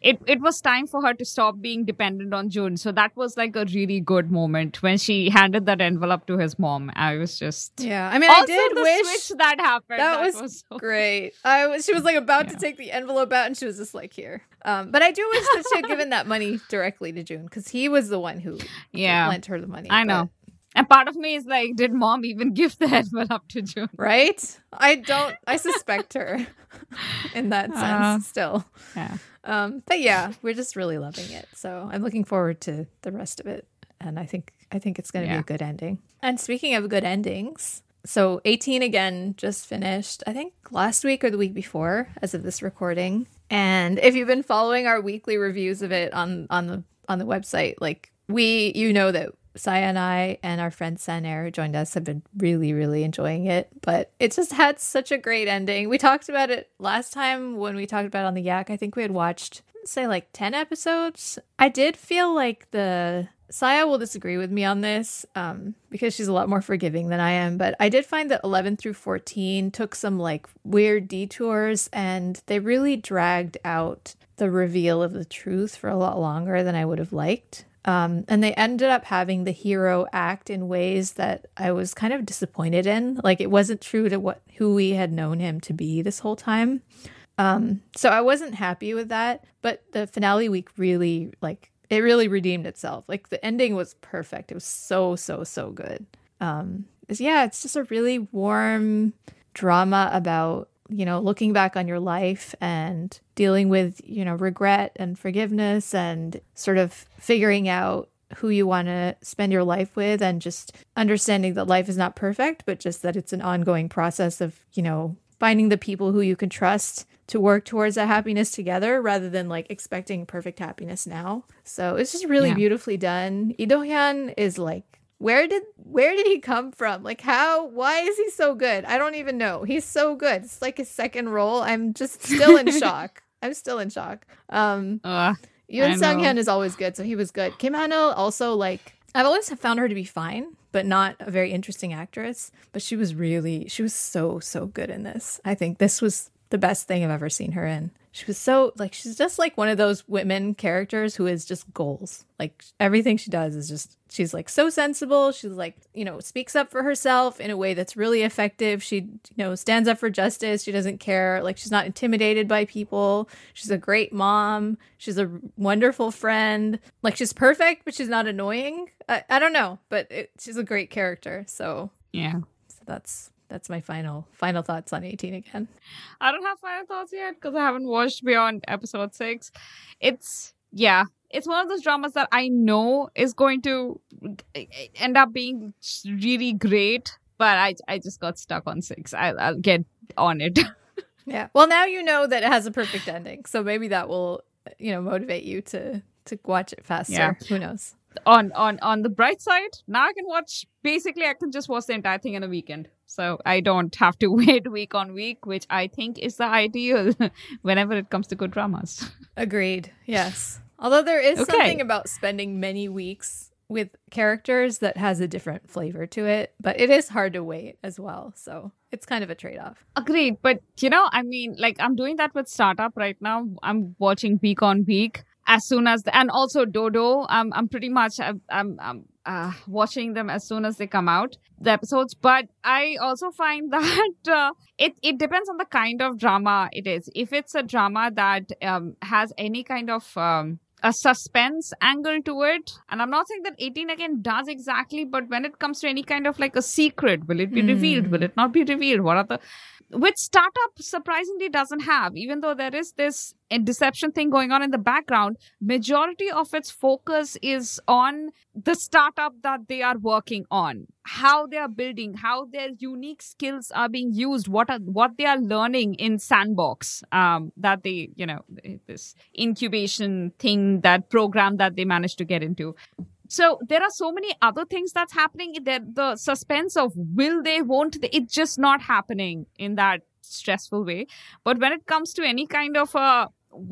it, 0.01 0.19
it 0.27 0.41
was 0.43 0.61
time 0.61 0.87
for 0.87 1.01
her 1.07 1.15
to 1.15 1.25
stop 1.25 1.61
being 1.63 1.85
dependent 1.87 2.35
on 2.35 2.51
June. 2.51 2.77
So 2.77 2.93
that 2.93 3.17
was 3.17 3.37
like 3.39 3.57
a 3.57 3.65
really 3.75 4.01
good 4.01 4.31
moment 4.31 4.83
when 4.83 4.99
she 4.99 5.31
handed 5.31 5.65
that 5.67 5.81
envelope 5.81 6.27
to 6.27 6.37
his 6.39 6.59
mom. 6.59 6.91
I 6.95 7.17
was 7.17 7.39
just. 7.39 7.73
yeah, 7.79 8.11
I 8.13 8.19
mean, 8.19 8.29
also, 8.29 8.43
I 8.43 8.47
did 8.47 8.73
wish 8.77 9.29
that 9.39 9.59
happened. 9.61 10.01
that 10.01 10.21
was 10.43 10.63
so- 10.71 10.77
great. 10.79 11.33
I 11.45 11.67
was 11.69 11.85
she 11.87 11.95
was 11.95 12.05
like 12.05 12.17
about 12.17 12.49
to 12.51 12.57
take 12.57 12.77
the 12.77 12.91
envelope 12.93 13.33
out 13.33 13.47
and 13.47 13.57
she 13.57 13.65
was 13.67 13.79
just 13.79 13.95
like 13.95 14.13
here. 14.13 14.43
Um, 14.67 14.91
but 14.91 15.03
I 15.03 15.11
do 15.11 15.27
wish 15.33 15.43
that 15.55 15.65
she 15.73 15.77
had 15.79 15.87
given 15.87 16.11
that 16.11 16.27
money 16.27 16.61
directly 16.69 17.13
to 17.13 17.23
June 17.23 17.45
because 17.45 17.69
he 17.69 17.89
was 17.89 18.09
the 18.11 18.21
one 18.21 18.41
who 18.41 18.59
Yeah. 18.93 19.29
lent 19.29 19.47
her 19.47 19.59
the 19.61 19.67
money. 19.67 19.91
I 19.91 20.05
know. 20.05 20.29
And 20.75 20.89
part 20.89 21.07
of 21.09 21.15
me 21.17 21.37
is 21.37 21.45
like, 21.47 21.77
did 21.77 21.93
mom 21.93 22.25
even 22.25 22.53
give 22.53 22.77
the 22.79 22.87
envelope 22.87 23.47
to 23.51 23.63
June? 23.63 23.89
right? 23.97 24.61
I 24.73 24.97
don't. 24.97 25.37
I 25.47 25.57
suspect 25.57 26.15
her 26.15 26.47
in 27.35 27.51
that 27.51 27.71
sense. 27.73 27.83
Uh, 27.85 28.19
still, 28.21 28.65
Yeah. 28.97 29.17
um, 29.45 29.83
but 29.87 30.01
yeah, 30.01 30.33
we're 30.43 30.55
just 30.55 30.75
really 30.77 30.99
loving 30.99 31.31
it. 31.31 31.49
So 31.55 31.89
I'm 31.93 32.03
looking 32.03 32.25
forward 32.25 32.61
to 32.63 32.87
the 33.03 33.13
rest 33.13 33.39
of 33.41 33.47
it, 33.47 33.67
and 34.01 34.19
I 34.19 34.27
think 34.27 34.53
I 34.73 34.79
think 34.79 34.99
it's 34.99 35.11
going 35.11 35.27
to 35.27 35.33
be 35.33 35.39
a 35.39 35.43
good 35.43 35.63
ending. 35.63 35.99
And 36.23 36.41
speaking 36.41 36.75
of 36.75 36.89
good 36.89 37.05
endings, 37.05 37.83
so 38.05 38.41
18 38.45 38.83
again 38.83 39.35
just 39.37 39.67
finished. 39.67 40.23
I 40.27 40.33
think 40.33 40.55
last 40.71 41.05
week 41.05 41.23
or 41.23 41.31
the 41.31 41.39
week 41.39 41.55
before, 41.55 42.09
as 42.23 42.35
of 42.35 42.43
this 42.43 42.63
recording. 42.63 43.27
And 43.51 43.99
if 44.01 44.17
you've 44.17 44.27
been 44.27 44.43
following 44.43 44.87
our 44.87 45.01
weekly 45.01 45.37
reviews 45.37 45.83
of 45.83 45.93
it 45.93 46.13
on 46.13 46.47
on 46.51 46.67
the 46.67 46.83
on 47.09 47.19
the 47.19 47.27
website, 47.27 47.75
like 47.81 48.11
we, 48.27 48.73
you 48.75 48.93
know 48.93 49.13
that 49.13 49.31
Saya 49.57 49.83
and 49.83 49.99
I 49.99 50.39
and 50.43 50.61
our 50.61 50.71
friend 50.71 50.97
Sanair 50.97 51.45
who 51.45 51.51
joined 51.51 51.77
us 51.77 51.95
have 51.95 52.05
been 52.05 52.23
really, 52.37 52.73
really 52.73 53.05
enjoying 53.05 53.47
it. 53.47 53.69
But 53.83 54.13
it 54.19 54.33
just 54.33 54.53
had 54.53 54.81
such 54.81 55.13
a 55.13 55.19
great 55.19 55.49
ending. 55.49 55.89
We 55.89 55.99
talked 55.99 56.29
about 56.29 56.51
it 56.51 56.71
last 56.79 57.13
time 57.13 57.57
when 57.57 57.77
we 57.77 57.87
talked 57.87 58.07
about 58.07 58.27
on 58.27 58.35
the 58.35 58.43
Yak. 58.43 58.71
I 58.71 58.77
think 58.77 58.97
we 58.97 59.03
had 59.03 59.13
watched 59.13 59.63
say 59.85 60.07
like 60.07 60.29
10 60.33 60.55
episodes. 60.55 61.39
I 61.59 61.69
did 61.69 61.97
feel 61.97 62.35
like 62.35 62.71
the 62.71 63.29
Saya 63.51 63.87
will 63.87 63.99
disagree 63.99 64.37
with 64.37 64.51
me 64.51 64.65
on 64.65 64.81
this 64.81 65.27
um, 65.35 65.75
because 65.91 66.15
she's 66.15 66.29
a 66.29 66.33
lot 66.33 66.49
more 66.49 66.63
forgiving 66.63 67.09
than 67.09 67.21
I 67.21 67.33
am. 67.33 67.59
But 67.59 67.77
I 67.79 67.89
did 67.89 68.07
find 68.07 68.31
that 68.31 68.41
11 68.43 68.77
through 68.79 68.95
14 68.95 69.71
took 69.71 69.95
some 69.95 70.19
like 70.19 70.47
weird 70.65 71.07
detours 71.09 71.89
and 71.93 72.41
they 72.47 72.59
really 72.59 72.97
dragged 72.97 73.59
out 73.65 74.15
the 74.37 74.51
reveal 74.51 75.03
of 75.03 75.13
the 75.13 75.25
truth 75.25 75.77
for 75.77 75.89
a 75.89 75.97
lot 75.97 76.19
longer 76.19 76.63
than 76.63 76.75
I 76.75 76.85
would 76.85 76.99
have 76.99 77.13
liked. 77.13 77.65
Um, 77.87 78.25
and 78.29 78.43
they 78.43 78.55
ended 78.55 78.89
up 78.89 79.05
having 79.05 79.45
the 79.45 79.51
hero 79.51 80.07
act 80.13 80.49
in 80.49 80.69
ways 80.69 81.13
that 81.15 81.47
I 81.57 81.73
was 81.73 81.93
kind 81.93 82.13
of 82.13 82.25
disappointed 82.25 82.87
in. 82.87 83.21
Like 83.23 83.41
it 83.41 83.51
wasn't 83.51 83.81
true 83.81 84.09
to 84.09 84.19
what 84.19 84.41
who 84.57 84.75
we 84.75 84.91
had 84.91 85.13
known 85.13 85.41
him 85.41 85.61
to 85.63 85.73
be 85.73 86.01
this 86.01 86.21
whole 86.21 86.37
time. 86.37 86.83
Um, 87.37 87.83
so 87.97 88.09
I 88.09 88.21
wasn't 88.21 88.55
happy 88.55 88.95
with 88.95 89.09
that. 89.09 89.45
But 89.61 89.83
the 89.93 90.07
finale 90.07 90.49
week 90.49 90.69
really 90.77 91.33
like 91.43 91.71
it 91.91 91.99
really 91.99 92.29
redeemed 92.29 92.67
itself. 92.67 93.05
Like 93.07 93.29
the 93.29 93.45
ending 93.45 93.75
was 93.75 93.95
perfect. 94.01 94.51
It 94.51 94.55
was 94.55 94.65
so 94.65 95.17
so 95.17 95.45
so 95.45 95.71
good. 95.71 96.07
Um, 96.41 96.87
yeah, 97.09 97.45
it's 97.45 97.63
just 97.63 97.77
a 97.77 97.85
really 97.85 98.19
warm 98.19 99.13
drama 99.53 100.11
about 100.13 100.69
you 100.89 101.05
know 101.05 101.19
looking 101.21 101.53
back 101.53 101.77
on 101.77 101.89
your 101.89 102.01
life 102.01 102.55
and 102.61 103.19
dealing 103.35 103.69
with 103.69 104.01
you 104.05 104.25
know 104.25 104.35
regret 104.35 104.93
and 104.97 105.19
forgiveness 105.19 105.95
and 105.95 106.41
sort 106.55 106.77
of 106.79 106.93
figuring 107.19 107.69
out 107.69 108.09
who 108.37 108.49
you 108.49 108.67
want 108.67 108.89
to 108.89 109.15
spend 109.23 109.53
your 109.53 109.63
life 109.65 109.95
with 109.97 110.21
and 110.21 110.43
just 110.43 110.75
understanding 110.97 111.55
that 111.55 111.67
life 111.69 111.89
is 111.89 111.97
not 111.97 112.17
perfect, 112.17 112.65
but 112.67 112.81
just 112.81 113.03
that 113.03 113.15
it's 113.17 113.33
an 113.33 113.41
ongoing 113.41 113.89
process 113.89 114.41
of, 114.41 114.59
you 114.73 114.83
know, 114.83 115.17
finding 115.39 115.69
the 115.69 115.77
people 115.79 116.11
who 116.11 116.21
you 116.21 116.35
can 116.35 116.49
trust 116.49 117.07
to 117.29 117.39
work 117.39 117.65
towards 117.65 117.95
that 117.95 118.09
happiness 118.09 118.51
together 118.51 119.01
rather 119.01 119.31
than 119.31 119.49
like 119.49 119.67
expecting 119.71 120.27
perfect 120.27 120.59
happiness 120.59 121.07
now. 121.07 121.45
So 121.63 121.95
it's 121.97 122.11
just 122.13 122.25
really 122.27 122.49
Yeah. 122.49 122.55
beautifully 122.57 122.97
done. 122.97 123.55
Do-hyun 123.57 124.35
is 124.37 124.59
like 124.59 125.01
where 125.25 125.47
did 125.49 125.63
where 125.77 126.15
did 126.15 126.27
he 126.27 126.39
come 126.39 126.71
from? 126.71 127.03
Like 127.03 127.23
how 127.23 127.67
why 127.69 128.01
is 128.01 128.19
he 128.19 128.29
so 128.29 128.55
good? 128.55 128.85
I 128.85 128.99
don't 128.99 129.15
even 129.15 129.39
know. 129.39 129.63
He's 129.63 129.87
so 129.87 130.15
good. 130.15 130.45
It's 130.45 130.61
like 130.61 130.77
his 130.77 130.91
second 130.91 131.31
role. 131.31 131.63
I'm 131.63 131.95
just 131.95 132.23
still 132.23 132.59
in 132.59 132.71
shock. 132.79 133.23
I'm 133.43 133.55
still 133.55 133.79
in 133.79 133.89
shock. 133.89 134.27
Um 134.51 135.01
Yoon 135.73 135.93
I 135.93 135.97
Sung. 135.97 136.21
Hyun 136.21 136.37
is 136.37 136.47
always 136.47 136.77
good, 136.77 136.95
so 136.95 137.03
he 137.03 137.17
was 137.17 137.31
good. 137.31 137.59
Kim 137.59 137.73
Ha 137.73 137.87
Neul 137.87 138.13
also 138.15 138.55
like 138.55 138.93
I've 139.15 139.25
always 139.25 139.49
found 139.49 139.79
her 139.79 139.89
to 139.89 139.95
be 139.95 140.05
fine, 140.05 140.57
but 140.73 140.85
not 140.85 141.17
a 141.21 141.31
very 141.31 141.53
interesting 141.53 141.95
actress. 141.95 142.53
But 142.73 142.83
she 142.83 142.95
was 142.95 143.15
really 143.15 143.67
she 143.69 143.81
was 143.81 143.95
so 143.95 144.41
so 144.41 144.67
good 144.67 144.91
in 144.91 145.05
this. 145.05 145.41
I 145.43 145.55
think 145.55 145.79
this 145.79 146.03
was 146.03 146.31
the 146.51 146.59
best 146.59 146.87
thing 146.87 147.03
I've 147.03 147.11
ever 147.11 147.31
seen 147.31 147.53
her 147.53 147.67
in. 147.67 147.93
She 148.15 148.27
was 148.27 148.39
so 148.39 148.73
like 148.77 148.95
she's 148.95 149.19
just 149.19 149.41
like 149.41 149.57
one 149.59 149.69
of 149.69 149.77
those 149.77 150.07
women 150.07 150.55
characters 150.55 151.17
who 151.17 151.27
is 151.27 151.45
just 151.45 151.75
goals. 151.75 152.25
Like 152.39 152.63
everything 152.79 153.17
she 153.17 153.29
does 153.29 153.57
is 153.57 153.69
just 153.69 153.99
she's 154.09 154.33
like 154.33 154.49
so 154.49 154.71
sensible. 154.71 155.33
She's 155.33 155.51
like, 155.51 155.75
you 155.95 156.05
know, 156.05 156.21
speaks 156.21 156.55
up 156.55 156.71
for 156.71 156.85
herself 156.85 157.41
in 157.41 157.51
a 157.51 157.57
way 157.57 157.75
that's 157.75 157.97
really 157.97 158.23
effective. 158.23 158.85
She, 158.85 158.99
you 158.99 159.19
know, 159.37 159.57
stands 159.57 159.89
up 159.89 159.99
for 159.99 160.11
justice. 160.11 160.63
She 160.63 160.71
doesn't 160.71 160.99
care. 161.01 161.43
Like 161.43 161.57
she's 161.57 161.73
not 161.73 161.87
intimidated 161.87 162.47
by 162.47 162.67
people. 162.67 163.29
She's 163.53 163.73
a 163.73 163.79
great 163.79 164.13
mom. 164.13 164.79
She's 164.97 165.19
a 165.19 165.29
wonderful 165.57 166.13
friend. 166.13 166.79
Like 167.03 167.17
she's 167.17 167.33
perfect, 167.33 167.85
but 167.85 167.95
she's 167.95 168.09
not 168.09 168.29
annoying. 168.29 168.91
I, 169.09 169.25
I 169.29 169.41
don't 169.41 169.53
know, 169.53 169.81
but 169.89 170.07
it, 170.13 170.31
she's 170.39 170.57
a 170.57 170.63
great 170.63 170.89
character. 170.89 171.47
So, 171.49 171.91
yeah. 172.13 172.43
so 172.69 172.79
that's 172.87 173.33
that's 173.49 173.69
my 173.69 173.81
final 173.81 174.29
final 174.33 174.63
thoughts 174.63 174.93
on 174.93 175.05
18 175.05 175.35
again. 175.35 175.69
I 176.21 176.33
don't 176.33 176.43
have 176.45 176.59
final 176.59 176.87
thoughts 176.87 177.13
yet 177.13 177.35
because 177.35 177.55
I 177.55 177.61
haven't 177.61 177.87
watched 177.87 178.25
beyond 178.25 178.65
episode 178.69 179.15
six. 179.15 179.51
It's 180.01 180.55
yeah, 180.73 181.05
it's 181.31 181.47
one 181.47 181.63
of 181.63 181.69
those 181.69 181.83
dramas 181.83 182.13
that 182.15 182.29
I 182.33 182.49
know 182.49 183.09
is 183.15 183.33
going 183.33 183.63
to 183.63 184.01
end 184.97 185.17
up 185.17 185.33
being 185.33 185.75
really 186.07 186.53
great, 186.53 187.17
but 187.39 187.57
I 187.57 187.75
I 187.89 187.99
just 187.99 188.21
got 188.21 188.39
stuck 188.39 188.65
on 188.67 188.83
six. 188.83 189.15
I, 189.15 189.31
I'll 189.31 189.59
get 189.59 189.85
on 190.17 190.41
it. 190.41 190.59
Yeah. 191.27 191.49
Well, 191.55 191.67
now 191.67 191.87
you 191.87 192.03
know 192.03 192.27
that 192.27 192.43
it 192.43 192.49
has 192.53 192.67
a 192.67 192.71
perfect 192.71 193.09
ending, 193.09 193.47
so 193.47 193.63
maybe 193.63 193.89
that 193.89 194.11
will 194.11 194.43
you 194.79 194.93
know 194.93 195.01
motivate 195.01 195.45
you 195.45 195.63
to 195.63 196.03
to 196.27 196.39
watch 196.45 196.75
it 196.75 196.85
faster. 196.85 197.15
Yeah. 197.15 197.33
Who 197.49 197.59
knows? 197.59 197.95
on 198.27 198.53
on 198.53 198.79
on 198.81 199.03
the 199.03 199.09
bright 199.09 199.41
side, 199.41 199.71
now 199.87 200.05
I 200.05 200.13
can 200.13 200.27
watch. 200.27 200.67
Basically, 200.83 201.25
I 201.25 201.35
can 201.35 201.51
just 201.51 201.69
watch 201.69 201.87
the 201.87 201.95
entire 201.95 202.19
thing 202.19 202.35
in 202.35 202.43
a 202.43 202.49
weekend, 202.49 202.89
so 203.07 203.39
I 203.47 203.61
don't 203.61 203.95
have 203.97 204.19
to 204.21 204.29
wait 204.41 204.71
week 204.71 204.95
on 204.95 205.13
week, 205.15 205.47
which 205.47 205.67
I 205.71 205.87
think 205.89 206.19
is 206.19 206.37
the 206.37 206.45
ideal 206.47 207.13
whenever 207.63 207.95
it 207.95 208.11
comes 208.11 208.27
to 208.29 208.35
good 208.35 208.51
dramas. 208.51 209.11
Agreed. 209.37 209.93
Yes. 210.07 210.61
Although 210.79 211.03
there 211.03 211.21
is 211.21 211.39
Okay. 211.41 211.53
something 211.53 211.81
about 211.81 212.09
spending 212.09 212.61
many 212.61 212.89
weeks 212.89 213.51
with 213.69 213.97
characters 214.11 214.79
that 214.79 214.97
has 214.97 215.21
a 215.21 215.27
different 215.29 215.71
flavor 215.71 216.07
to 216.07 216.27
it, 216.27 216.55
but 216.61 216.79
it 216.79 216.91
is 216.91 217.09
hard 217.09 217.33
to 217.33 217.43
wait 217.43 217.79
as 217.83 217.99
well. 217.99 218.33
So 218.37 218.73
it's 218.93 219.07
kind 219.07 219.25
of 219.25 219.31
a 219.31 219.35
trade 219.35 219.59
off. 219.59 219.85
Agreed, 219.97 220.37
but 220.43 220.61
you 220.81 220.91
know, 220.91 221.09
I 221.13 221.23
mean, 221.23 221.57
like 221.59 221.77
I'm 221.81 221.97
doing 221.97 222.17
that 222.17 222.35
with 222.35 222.47
startup 222.49 222.93
right 222.97 223.17
now. 223.21 223.47
I'm 223.63 223.97
watching 223.99 224.39
week 224.43 224.63
on 224.63 224.85
week 224.85 225.25
as 225.47 225.67
soon 225.67 225.87
as 225.87 226.03
the, 226.03 226.17
and 226.17 226.31
also 226.31 226.65
Dodo. 226.65 227.27
I'm 227.29 227.53
I'm 227.53 227.69
pretty 227.69 227.89
much 227.89 228.21
I'm 228.21 228.41
I'm, 228.49 228.79
I'm 228.81 229.05
uh, 229.27 229.53
watching 229.67 230.15
them 230.15 230.31
as 230.31 230.47
soon 230.47 230.65
as 230.65 230.77
they 230.77 230.87
come 230.87 231.09
out 231.09 231.37
the 231.61 231.71
episodes. 231.71 232.15
But 232.15 232.47
I 232.63 232.97
also 233.01 233.31
find 233.31 233.73
that 233.77 234.29
uh, 234.29 234.53
it 234.79 234.95
it 235.03 235.19
depends 235.19 235.49
on 235.49 235.57
the 235.57 235.65
kind 235.67 236.03
of 236.03 236.19
drama 236.19 236.69
it 236.73 236.87
is. 236.87 237.09
If 237.15 237.33
it's 237.33 237.55
a 237.55 237.63
drama 237.63 238.11
that 238.15 238.51
um, 238.63 238.97
has 239.03 239.33
any 239.39 239.63
kind 239.63 239.91
of 239.91 240.17
um, 240.17 240.61
a 240.85 240.93
suspense 240.93 241.73
angle 241.81 242.21
to 242.23 242.43
it. 242.43 242.71
And 242.91 243.01
I'm 243.01 243.11
not 243.11 243.27
saying 243.27 243.43
that 243.45 243.55
18 243.59 243.89
again 243.89 244.21
does 244.21 244.49
exactly, 244.49 245.05
but 245.07 245.31
when 245.31 245.47
it 245.47 245.59
comes 245.59 245.81
to 245.81 245.89
any 245.89 246.03
kind 246.03 246.27
of 246.27 246.39
like 246.39 246.57
a 246.57 246.63
secret, 246.63 247.27
will 247.27 247.41
it 247.41 247.53
be 247.53 247.63
revealed? 247.63 248.09
Will 248.09 248.23
it 248.23 248.37
not 248.37 248.53
be 248.53 248.65
revealed? 248.65 249.01
What 249.01 249.17
are 249.17 249.25
the 249.25 249.41
which 249.95 250.17
startup 250.17 250.73
surprisingly 250.79 251.49
doesn't 251.49 251.81
have 251.81 252.17
even 252.17 252.41
though 252.41 252.55
there 252.55 252.75
is 252.75 252.93
this 252.93 253.35
uh, 253.51 253.59
deception 253.59 254.11
thing 254.13 254.31
going 254.31 254.51
on 254.51 254.63
in 254.63 254.71
the 254.71 254.79
background 254.79 255.37
majority 255.61 256.31
of 256.31 256.53
its 256.53 256.71
focus 256.71 257.37
is 257.43 257.81
on 257.87 258.31
the 258.55 258.75
startup 258.75 259.35
that 259.43 259.61
they 259.69 259.83
are 259.83 259.99
working 259.99 260.45
on. 260.51 260.87
How 261.07 261.47
they 261.47 261.59
are 261.59 261.69
building 261.69 262.15
how 262.15 262.47
their 262.47 262.69
unique 262.79 263.21
skills 263.21 263.71
are 263.71 263.89
being 263.89 264.13
used 264.15 264.49
what 264.49 264.71
are 264.71 264.79
what 264.79 265.19
they 265.19 265.27
are 265.27 265.39
learning 265.39 265.95
in 265.97 266.19
sandbox 266.19 267.03
um 267.13 267.53
that 267.59 267.83
they 267.83 268.09
you 268.17 268.25
know 268.25 268.41
this 268.87 269.15
incubation 269.39 270.33
thing 270.39 270.81
that 270.81 271.11
program 271.11 271.59
that 271.59 271.77
they 271.77 271.85
managed 271.85 272.17
to 272.19 272.25
get 272.25 272.43
into 272.43 272.75
so 273.37 273.47
there 273.69 273.83
are 273.87 273.93
so 273.99 274.09
many 274.19 274.33
other 274.49 274.65
things 274.75 274.93
that's 274.99 275.15
happening 275.21 275.55
there 275.69 275.81
the 276.01 276.09
suspense 276.25 276.77
of 276.85 276.93
will 277.21 277.39
they 277.49 277.61
won't 277.75 278.01
they 278.03 278.11
it's 278.19 278.33
just 278.43 278.59
not 278.67 278.83
happening 278.89 279.47
in 279.69 279.75
that 279.83 280.01
stressful 280.23 280.85
way 280.91 281.07
but 281.49 281.59
when 281.65 281.73
it 281.79 281.87
comes 281.95 282.13
to 282.19 282.23
any 282.35 282.47
kind 282.59 282.77
of 282.85 282.95
a 283.07 283.09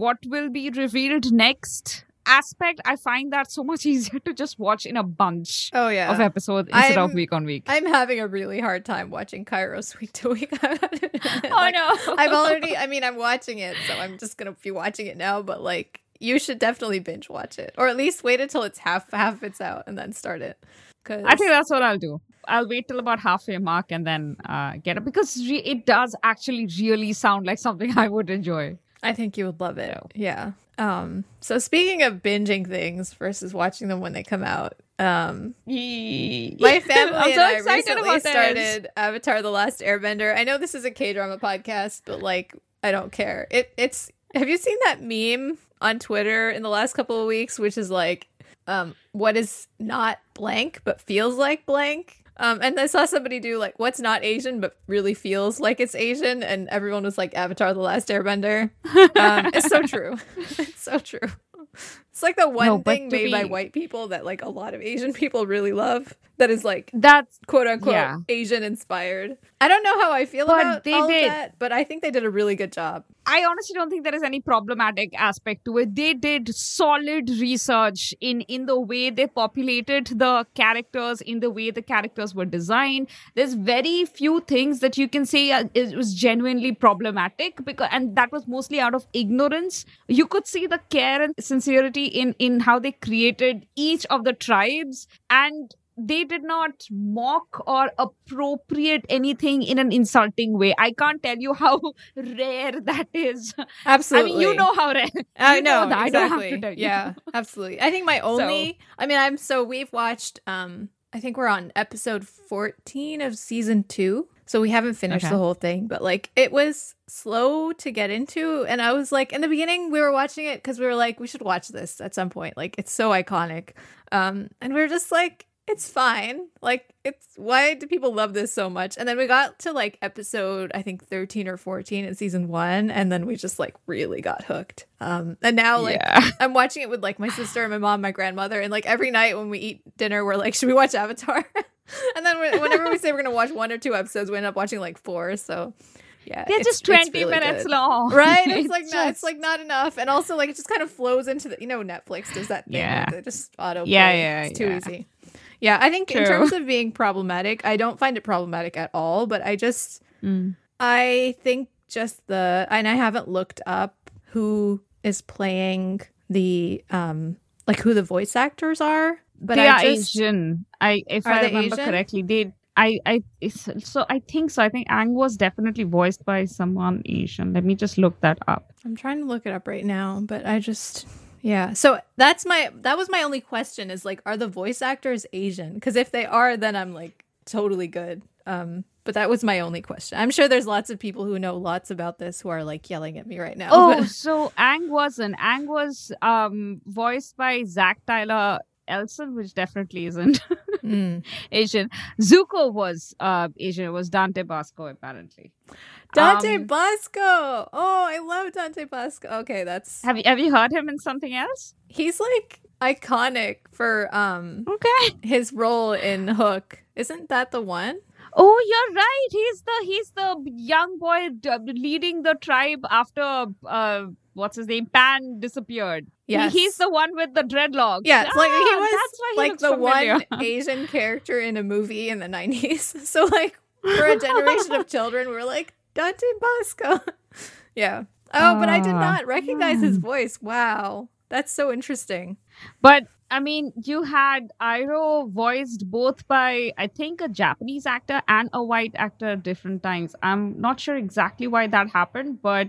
what 0.01 0.19
will 0.37 0.49
be 0.57 0.65
revealed 0.71 1.31
next 1.33 2.05
aspect 2.33 2.81
i 2.85 2.95
find 3.05 3.33
that 3.37 3.51
so 3.55 3.65
much 3.71 3.85
easier 3.93 4.21
to 4.27 4.33
just 4.43 4.59
watch 4.67 4.85
in 4.87 4.97
a 4.97 5.03
bunch 5.03 5.71
Oh 5.73 5.89
yeah. 5.89 6.13
of 6.13 6.21
episodes 6.21 6.69
instead 6.73 6.93
of 6.99 7.09
I'm- 7.11 7.15
week 7.15 7.33
on 7.33 7.45
week 7.45 7.65
I'm 7.67 7.87
having 7.87 8.21
a 8.21 8.29
really 8.29 8.61
hard 8.61 8.85
time 8.85 9.11
watching 9.11 9.45
Kairos 9.45 9.89
week 10.01 10.13
to 10.21 10.29
week. 10.37 10.53
oh 10.63 11.71
no 11.79 12.15
I've 12.17 12.33
already 12.33 12.77
I 12.85 12.87
mean 12.87 13.03
I'm 13.03 13.17
watching 13.17 13.59
it, 13.59 13.77
so 13.89 13.95
I'm 13.95 14.19
just 14.19 14.37
gonna 14.39 14.55
be 14.63 14.71
watching 14.71 15.07
it 15.07 15.17
now, 15.17 15.43
but 15.43 15.63
like 15.63 16.01
you 16.23 16.39
should 16.39 16.59
definitely 16.59 17.01
binge 17.01 17.29
watch 17.29 17.59
it. 17.59 17.75
Or 17.77 17.89
at 17.89 17.97
least 17.97 18.23
wait 18.23 18.41
until 18.41 18.63
it's 18.63 18.79
half 18.79 19.11
half 19.11 19.43
it's 19.43 19.61
out 19.61 19.85
and 19.87 19.99
then 19.99 20.13
start 20.13 20.41
it. 20.41 20.59
Cause 21.05 21.23
I 21.27 21.35
think 21.35 21.51
that's 21.51 21.69
what 21.69 21.83
I'll 21.83 21.99
do. 21.99 22.21
I'll 22.47 22.69
wait 22.69 22.87
till 22.89 23.01
about 23.01 23.19
halfway 23.19 23.59
mark 23.59 23.87
and 23.91 24.07
then 24.07 24.37
uh, 24.49 24.75
get 24.83 24.97
it 24.97 25.05
because 25.05 25.37
re- 25.49 25.63
it 25.65 25.85
does 25.85 26.15
actually 26.23 26.69
really 26.79 27.13
sound 27.13 27.47
like 27.47 27.59
something 27.59 27.93
I 27.99 28.09
would 28.09 28.31
enjoy. 28.31 28.79
I 29.03 29.13
think 29.13 29.37
you 29.37 29.47
would 29.47 29.61
love 29.61 29.79
it. 29.79 29.99
Yeah. 30.15 30.53
Um 30.79 31.25
so 31.41 31.59
speaking 31.59 32.03
of 32.03 32.23
binging 32.23 32.67
things 32.67 33.13
versus 33.15 33.53
watching 33.53 33.89
them 33.89 34.01
when 34.01 34.13
they 34.13 34.23
come 34.23 34.45
out, 34.45 34.75
um 34.99 35.55
My 35.67 36.81
family 36.87 37.17
I'm 37.17 37.25
and 37.27 37.35
so 37.35 37.43
I 37.43 37.53
excited 37.57 37.67
recently 37.67 38.21
started 38.21 38.89
Avatar 38.97 39.43
the 39.43 39.51
Last 39.51 39.81
Airbender. 39.81 40.37
I 40.37 40.45
know 40.45 40.57
this 40.57 40.75
is 40.75 40.85
a 40.85 40.91
K-drama 40.91 41.39
podcast, 41.39 42.03
but 42.07 42.23
like 42.23 42.55
I 42.83 42.93
don't 42.93 43.13
care. 43.13 43.49
It 43.51 43.73
it's 43.77 44.11
have 44.35 44.49
you 44.49 44.57
seen 44.57 44.79
that 44.85 45.03
meme 45.03 45.59
on 45.83 45.99
Twitter 45.99 46.51
in 46.51 46.63
the 46.63 46.69
last 46.69 46.95
couple 46.95 47.21
of 47.21 47.27
weeks 47.27 47.59
which 47.59 47.77
is 47.77 47.91
like 47.91 48.29
um 48.67 48.95
what 49.13 49.37
is 49.37 49.67
not 49.79 50.19
blank 50.35 50.81
but 50.85 51.01
feels 51.01 51.37
like 51.37 51.67
blank? 51.67 52.19
Um, 52.39 52.61
and 52.63 52.81
I 52.81 52.87
saw 52.87 53.05
somebody 53.05 53.41
do 53.41 53.59
like 53.59 53.79
what's 53.79 54.01
not 54.01 54.25
Asian 54.25 54.61
but 54.61 54.75
really 54.87 55.15
feels 55.15 55.61
like 55.61 55.81
it's 55.81 55.95
Asian, 55.95 56.43
and 56.43 56.67
everyone 56.71 57.03
was 57.05 57.19
like 57.19 57.35
Avatar: 57.35 57.75
The 57.75 57.81
Last 57.81 58.09
Airbender. 58.09 58.71
Um, 59.17 59.51
it's 59.55 59.69
so 59.69 59.83
true. 59.83 60.17
it's 60.59 60.83
so 60.83 60.99
true. 60.99 61.29
It's 62.23 62.29
like 62.29 62.37
the 62.37 62.49
one 62.49 62.67
No, 62.67 62.79
thing 62.79 63.09
made 63.09 63.33
by 63.33 63.47
white 63.47 63.73
people 63.73 64.09
that 64.09 64.25
like 64.25 64.43
a 64.43 64.49
lot 64.49 64.75
of 64.75 64.81
Asian 64.81 65.13
people 65.13 65.45
really 65.45 65.73
love. 65.73 66.15
That 66.39 66.51
is 66.51 66.65
like 66.65 66.91
That's 66.95 67.39
quote 67.49 67.67
unquote 67.67 67.95
Yeah. 67.95 68.19
Asian 68.29 68.63
inspired. 68.63 69.37
I 69.61 69.69
don't 69.69 69.83
know 69.83 70.01
how 70.01 70.13
I 70.13 70.25
feel 70.25 70.47
But 70.47 70.61
about 70.61 70.85
they 70.85 70.93
all 70.93 71.09
did. 71.09 71.31
that, 71.31 71.59
but 71.59 71.73
I 71.73 71.85
think 71.85 72.03
they 72.03 72.11
did 72.11 72.25
a 72.25 72.31
really 72.31 72.55
good 72.55 72.73
job. 72.73 73.05
I 73.27 73.45
honestly 73.45 73.75
don't 73.75 73.89
think 73.91 74.03
there 74.03 74.15
is 74.15 74.25
any 74.25 74.41
problematic 74.41 75.11
aspect 75.17 75.65
to 75.67 75.79
it. 75.79 75.95
They 75.95 76.15
did 76.15 76.53
solid 76.55 77.31
research 77.31 78.13
in 78.21 78.41
in 78.43 78.67
the 78.67 78.79
way 78.81 79.11
they 79.11 79.27
populated 79.29 80.07
the 80.07 80.45
characters, 80.55 81.21
in 81.21 81.39
the 81.41 81.51
way 81.51 81.71
the 81.71 81.83
characters 81.83 82.35
were 82.35 82.45
designed. 82.45 83.09
There's 83.37 83.55
very 83.55 84.05
few 84.05 84.41
things 84.41 84.81
that 84.81 84.99
you 84.99 85.09
can 85.09 85.25
say 85.27 85.53
uh, 85.53 85.65
it 85.75 85.95
was 85.97 86.15
genuinely 86.15 86.73
problematic 86.73 87.65
because, 87.65 87.89
and 87.93 88.17
that 88.17 88.33
was 88.33 88.49
mostly 88.49 88.81
out 88.81 88.95
of 88.97 89.07
ignorance. 89.13 89.85
You 90.09 90.27
could 90.27 90.49
see 90.49 90.67
the 90.67 90.81
care 90.91 91.23
and 91.23 91.35
sincerity 91.39 92.07
in 92.13 92.35
in 92.39 92.61
how 92.61 92.79
they 92.79 92.93
created 92.93 93.67
each 93.77 94.07
of 94.07 94.25
the 94.25 94.33
tribes 94.33 95.07
and 95.31 95.75
they 95.97 96.25
did 96.25 96.43
not 96.43 96.87
mock 96.91 97.63
or 97.67 97.91
appropriate 97.99 99.05
anything 99.09 99.63
in 99.63 99.79
an 99.79 99.93
insulting 99.93 100.59
way. 100.59 100.75
I 100.79 100.93
can't 100.93 101.23
tell 101.23 101.37
you 101.37 101.53
how 101.53 101.81
rare 102.17 102.81
that 102.81 103.09
is. 103.13 103.55
Absolutely. 103.85 104.33
I 104.33 104.35
mean, 104.35 104.41
you 104.41 104.55
know 104.55 104.75
how 104.75 104.93
rare. 104.93 105.07
I 105.39 105.57
you 105.57 105.63
know, 105.63 105.89
that. 105.89 105.99
I 105.99 106.07
exactly. 106.07 106.11
don't 106.11 106.31
have 106.31 106.51
to 106.51 106.61
tell 106.61 106.73
you. 106.73 106.83
Yeah, 106.83 107.15
absolutely. 107.35 107.81
I 107.81 107.91
think 107.91 108.07
my 108.07 108.21
only 108.33 108.79
I 108.99 109.07
mean 109.07 109.19
I'm 109.19 109.37
so 109.37 109.63
we've 109.63 109.93
watched 109.93 110.41
um 110.47 110.89
I 111.13 111.21
think 111.21 111.37
we're 111.37 111.47
on 111.49 111.73
episode 111.77 112.27
14 112.27 113.21
of 113.21 113.37
season 113.37 113.85
2. 113.85 114.27
So 114.47 114.61
we 114.61 114.71
haven't 114.71 114.95
finished 114.95 115.25
Okay. 115.25 115.33
the 115.33 115.39
whole 115.39 115.55
thing, 115.55 115.87
but 115.87 116.03
like 116.03 116.31
it 116.37 116.53
was 116.53 116.95
slow 117.09 117.73
to 117.73 117.91
get 117.91 118.11
into. 118.11 118.65
And 118.67 118.83
I 118.83 118.93
was 118.93 119.13
like, 119.13 119.33
in 119.33 119.41
the 119.41 119.49
beginning, 119.49 119.91
we 119.91 120.01
were 120.01 120.13
watching 120.13 120.47
it 120.47 120.57
because 120.57 120.79
we 120.79 120.87
were 120.87 120.97
like, 120.97 121.21
we 121.21 121.27
should 121.27 121.43
watch 121.43 121.69
this 121.69 122.01
at 122.01 122.15
some 122.15 122.29
point. 122.29 122.57
Like 122.57 122.75
it's 122.79 122.93
so 122.93 123.11
iconic. 123.11 123.71
Um, 124.11 124.49
and 124.61 124.75
we 124.75 124.81
are 124.81 124.89
just 124.89 125.13
like, 125.13 125.47
it's 125.69 125.89
fine. 125.89 126.49
Like 126.61 126.93
it's 127.05 127.27
why 127.37 127.75
do 127.75 127.87
people 127.87 128.13
love 128.13 128.35
this 128.35 128.53
so 128.53 128.69
much? 128.69 128.97
And 128.99 129.09
then 129.09 129.17
we 129.17 129.27
got 129.27 129.61
to 129.61 129.73
like 129.73 129.97
episode 130.03 130.71
I 130.75 130.83
think 130.83 131.05
13 131.07 131.47
or 131.49 131.57
14 131.57 132.05
in 132.05 132.15
season 132.15 132.49
1 132.49 132.91
and 132.91 133.11
then 133.13 133.27
we 133.27 133.37
just 133.37 133.59
like 133.59 133.75
really 133.87 134.21
got 134.21 134.45
hooked. 134.45 134.87
Um 135.01 135.37
and 135.43 135.55
now 135.57 135.81
like 135.81 135.97
yeah. 135.97 136.31
I'm 136.41 136.53
watching 136.53 136.83
it 136.83 136.91
with 136.91 137.03
like 137.03 137.19
my 137.19 137.29
sister 137.29 137.63
and 137.63 137.71
my 137.71 137.79
mom, 137.79 138.01
my 138.01 138.11
grandmother, 138.11 138.61
and 138.61 138.71
like 138.71 138.87
every 138.87 139.11
night 139.11 139.37
when 139.39 139.51
we 139.51 139.59
eat 139.59 139.97
dinner, 139.97 140.25
we're 140.25 140.37
like, 140.37 140.55
should 140.55 140.67
we 140.69 140.75
watch 140.75 140.95
Avatar? 140.95 141.45
and 142.17 142.27
then 142.27 142.39
whenever 142.41 142.91
we 142.91 142.99
say 142.99 143.13
we're 143.13 143.23
gonna 143.23 143.35
watch 143.35 143.51
one 143.51 143.71
or 143.73 143.79
two 143.79 143.95
episodes, 143.95 144.31
we 144.31 144.37
end 144.37 144.47
up 144.47 144.57
watching 144.57 144.81
like 144.81 144.99
four. 144.99 145.37
So 145.37 145.75
yeah, 146.25 146.45
They're 146.47 146.61
it's- 146.61 146.67
just 146.81 146.89
it's 146.89 147.09
20 147.09 147.11
really 147.19 147.31
minutes 147.33 147.65
good. 147.65 147.71
long. 147.73 148.11
Right? 148.15 148.47
It's 148.47 148.69
like 148.69 148.85
not, 148.93 149.09
it's 149.09 149.23
like 149.25 149.39
not 149.39 149.59
enough, 149.61 149.99
and 149.99 150.09
also 150.11 150.37
like 150.37 150.51
it 150.51 150.57
just 150.57 150.69
kind 150.69 150.83
of 150.83 150.91
flows 150.91 151.27
into 151.29 151.49
the 151.49 151.57
you 151.61 151.67
know 151.67 151.83
Netflix 151.83 152.33
does 152.35 152.49
that 152.49 152.65
thing 152.67 152.75
Yeah. 152.75 153.07
they 153.11 153.23
just 153.23 153.53
auto 153.59 153.85
Yeah, 153.85 154.13
yeah, 154.13 154.43
it's 154.45 154.59
too 154.59 154.67
yeah. 154.67 154.77
easy. 154.77 155.09
Yeah, 155.63 155.79
I 155.81 155.91
think 155.91 156.11
in 156.11 156.25
terms 156.25 156.53
of 156.53 156.67
being 156.67 156.91
problematic, 156.91 157.65
I 157.65 157.77
don't 157.77 157.97
find 157.97 158.17
it 158.17 158.25
problematic 158.25 158.77
at 158.77 158.91
all, 158.93 159.27
but 159.27 159.47
I 159.47 159.55
just 159.57 160.03
Mm. 160.23 160.57
I 160.79 161.35
think 161.43 161.69
just 161.89 162.27
the 162.27 162.67
and 162.71 162.87
I 162.89 162.95
haven't 162.95 163.29
looked 163.29 163.61
up 163.67 164.11
who 164.31 164.81
is 165.03 165.21
playing 165.21 166.01
the 166.29 166.85
um 166.91 167.37
like 167.67 167.79
who 167.79 167.95
the 167.95 168.03
voice 168.03 168.35
actors 168.35 168.81
are, 168.81 169.19
but 169.41 169.55
they 169.55 169.69
I 169.69 169.73
are 169.73 169.81
just 169.83 170.17
Asian. 170.17 170.65
I 170.81 171.03
if 171.07 171.27
I 171.27 171.47
remember 171.47 171.75
Asian? 171.75 171.85
correctly, 171.85 172.23
they 172.23 172.53
I 172.77 172.99
I 173.07 173.23
so 173.79 174.05
I 174.09 174.21
think 174.21 174.51
so. 174.51 174.63
I 174.63 174.69
think 174.69 174.89
Aang 174.89 175.11
was 175.11 175.37
definitely 175.37 175.85
voiced 175.85 176.25
by 176.25 176.45
someone 176.47 177.03
Asian. 177.07 177.53
Let 177.53 177.65
me 177.65 177.75
just 177.75 177.99
look 177.99 178.21
that 178.21 178.39
up. 178.49 178.73
I'm 178.85 178.97
trying 178.97 179.19
to 179.21 179.27
look 179.27 179.47
it 179.47 179.53
up 179.53 179.69
right 179.69 179.85
now, 179.85 180.23
but 180.25 180.47
I 180.47 180.59
just 180.59 181.07
yeah. 181.43 181.73
So 181.75 182.01
that's 182.17 182.47
my 182.47 182.71
that 182.83 182.97
was 182.97 183.11
my 183.11 183.23
only 183.23 183.41
question 183.41 183.91
is 183.91 184.05
like 184.05 184.23
are 184.25 184.37
the 184.37 184.49
voice 184.49 184.81
actors 184.81 185.27
Asian? 185.33 185.79
Cuz 185.81 185.97
if 185.97 186.11
they 186.11 186.25
are 186.25 186.57
then 186.57 186.75
I'm 186.77 186.95
like 186.95 187.25
totally 187.45 187.89
good. 187.89 188.23
Um 188.47 188.85
but 189.05 189.15
that 189.15 189.29
was 189.29 189.43
my 189.43 189.59
only 189.59 189.83
question. 189.83 190.17
I'm 190.19 190.31
sure 190.31 190.47
there's 190.49 190.67
lots 190.67 190.89
of 190.89 190.99
people 190.99 191.25
who 191.25 191.37
know 191.39 191.57
lots 191.57 191.91
about 191.91 192.19
this 192.19 192.41
who 192.41 192.49
are 192.51 192.63
like 192.63 192.89
yelling 192.89 193.19
at 193.19 193.27
me 193.27 193.39
right 193.41 193.59
now. 193.59 193.71
Oh, 193.73 193.99
but- 193.99 194.09
so 194.09 194.53
Aang 194.57 194.89
wasn't. 194.89 195.37
Aang 195.39 195.67
was 195.67 196.13
um 196.23 196.81
voiced 196.87 197.37
by 197.37 197.65
Zach 197.65 198.01
Tyler 198.07 198.61
Eisen, 198.89 199.35
which 199.35 199.55
definitely 199.55 200.07
isn't 200.07 200.41
Mm. 200.85 201.25
Asian. 201.53 201.91
Zuko 202.21 202.73
was 202.73 203.15
uh 203.21 203.49
Asian. 203.59 203.87
It 203.87 203.91
was 203.93 204.09
Dante 204.11 204.43
Basco 204.43 204.87
apparently. 204.87 205.53
Dante 206.15 206.57
Um, 206.57 206.65
Basco. 206.65 207.21
Oh, 207.73 208.07
I 208.09 208.19
love 208.19 208.53
Dante 208.53 208.85
Basco. 208.85 209.29
Okay, 209.41 209.65
that's 209.65 210.03
Have 210.03 210.17
you 210.17 210.23
have 210.27 210.39
you 210.39 210.55
heard 210.55 210.73
him 210.73 210.89
in 210.89 210.99
something 210.99 211.35
else? 211.35 211.75
he's 211.89 212.19
like 212.21 212.61
iconic 212.81 213.59
for 213.73 214.09
um 214.15 214.65
Okay. 214.69 215.17
his 215.23 215.53
role 215.53 215.93
in 215.93 216.29
Hook. 216.29 216.83
Isn't 216.97 217.29
that 217.29 217.51
the 217.53 217.61
one? 217.61 217.99
Oh, 218.35 218.57
you're 218.71 218.97
right. 218.97 219.29
He's 219.31 219.63
the 219.63 219.79
he's 219.85 220.11
the 220.13 220.43
young 220.57 220.99
boy 220.99 221.29
d- 221.39 221.51
leading 221.75 222.23
the 222.23 222.35
tribe 222.41 222.81
after 222.91 223.47
uh 223.67 224.07
what's 224.35 224.57
his 224.57 224.67
name? 224.67 224.87
Pan 224.87 225.39
disappeared. 225.39 226.07
He- 226.49 226.61
he's 226.61 226.77
the 226.77 226.89
one 226.91 227.15
with 227.15 227.35
the 227.35 227.43
dreadlocks. 227.43 228.03
Yeah, 228.05 228.25
it's 228.27 228.37
like 228.37 228.51
he 228.51 228.57
Ah, 228.57 228.79
was 228.79 228.91
he 229.33 229.37
like 229.39 229.59
the 229.59 229.69
familiar. 229.71 230.19
one 230.29 230.43
Asian 230.43 230.87
character 230.87 231.39
in 231.41 231.57
a 231.57 231.63
movie 231.63 232.09
in 232.09 232.19
the 232.19 232.27
90s. 232.29 232.97
So 233.13 233.25
like 233.27 233.59
for 233.83 234.05
a 234.07 234.19
generation 234.19 234.73
of 234.73 234.87
children, 234.95 235.29
we're 235.29 235.45
like 235.45 235.75
Dante 235.95 236.27
Basco. 236.41 237.01
yeah. 237.75 238.05
Oh, 238.35 238.55
but 238.59 238.69
I 238.69 238.81
did 238.81 238.95
Ah, 238.95 239.01
not 239.01 239.27
recognize 239.27 239.81
his 239.83 239.99
voice. 239.99 240.39
Wow. 240.41 241.09
That's 241.29 241.53
so 241.53 241.71
interesting. 241.73 242.37
But 242.81 243.05
I 243.31 243.41
mean, 243.41 243.73
you 243.85 244.03
had 244.05 244.53
Iroh 244.61 245.31
voiced 245.31 245.91
both 245.91 246.27
by 246.29 246.73
I 246.79 246.87
think 246.87 247.21
a 247.21 247.29
Japanese 247.29 247.87
actor 247.87 248.21
and 248.29 248.49
a 248.53 248.63
white 248.63 248.93
actor 248.95 249.29
at 249.29 249.43
different 249.43 249.83
times. 249.83 250.15
I'm 250.23 250.61
not 250.61 250.81
sure 250.81 250.97
exactly 250.97 251.47
why 251.47 251.67
that 251.69 251.91
happened, 251.91 252.41
but 252.43 252.69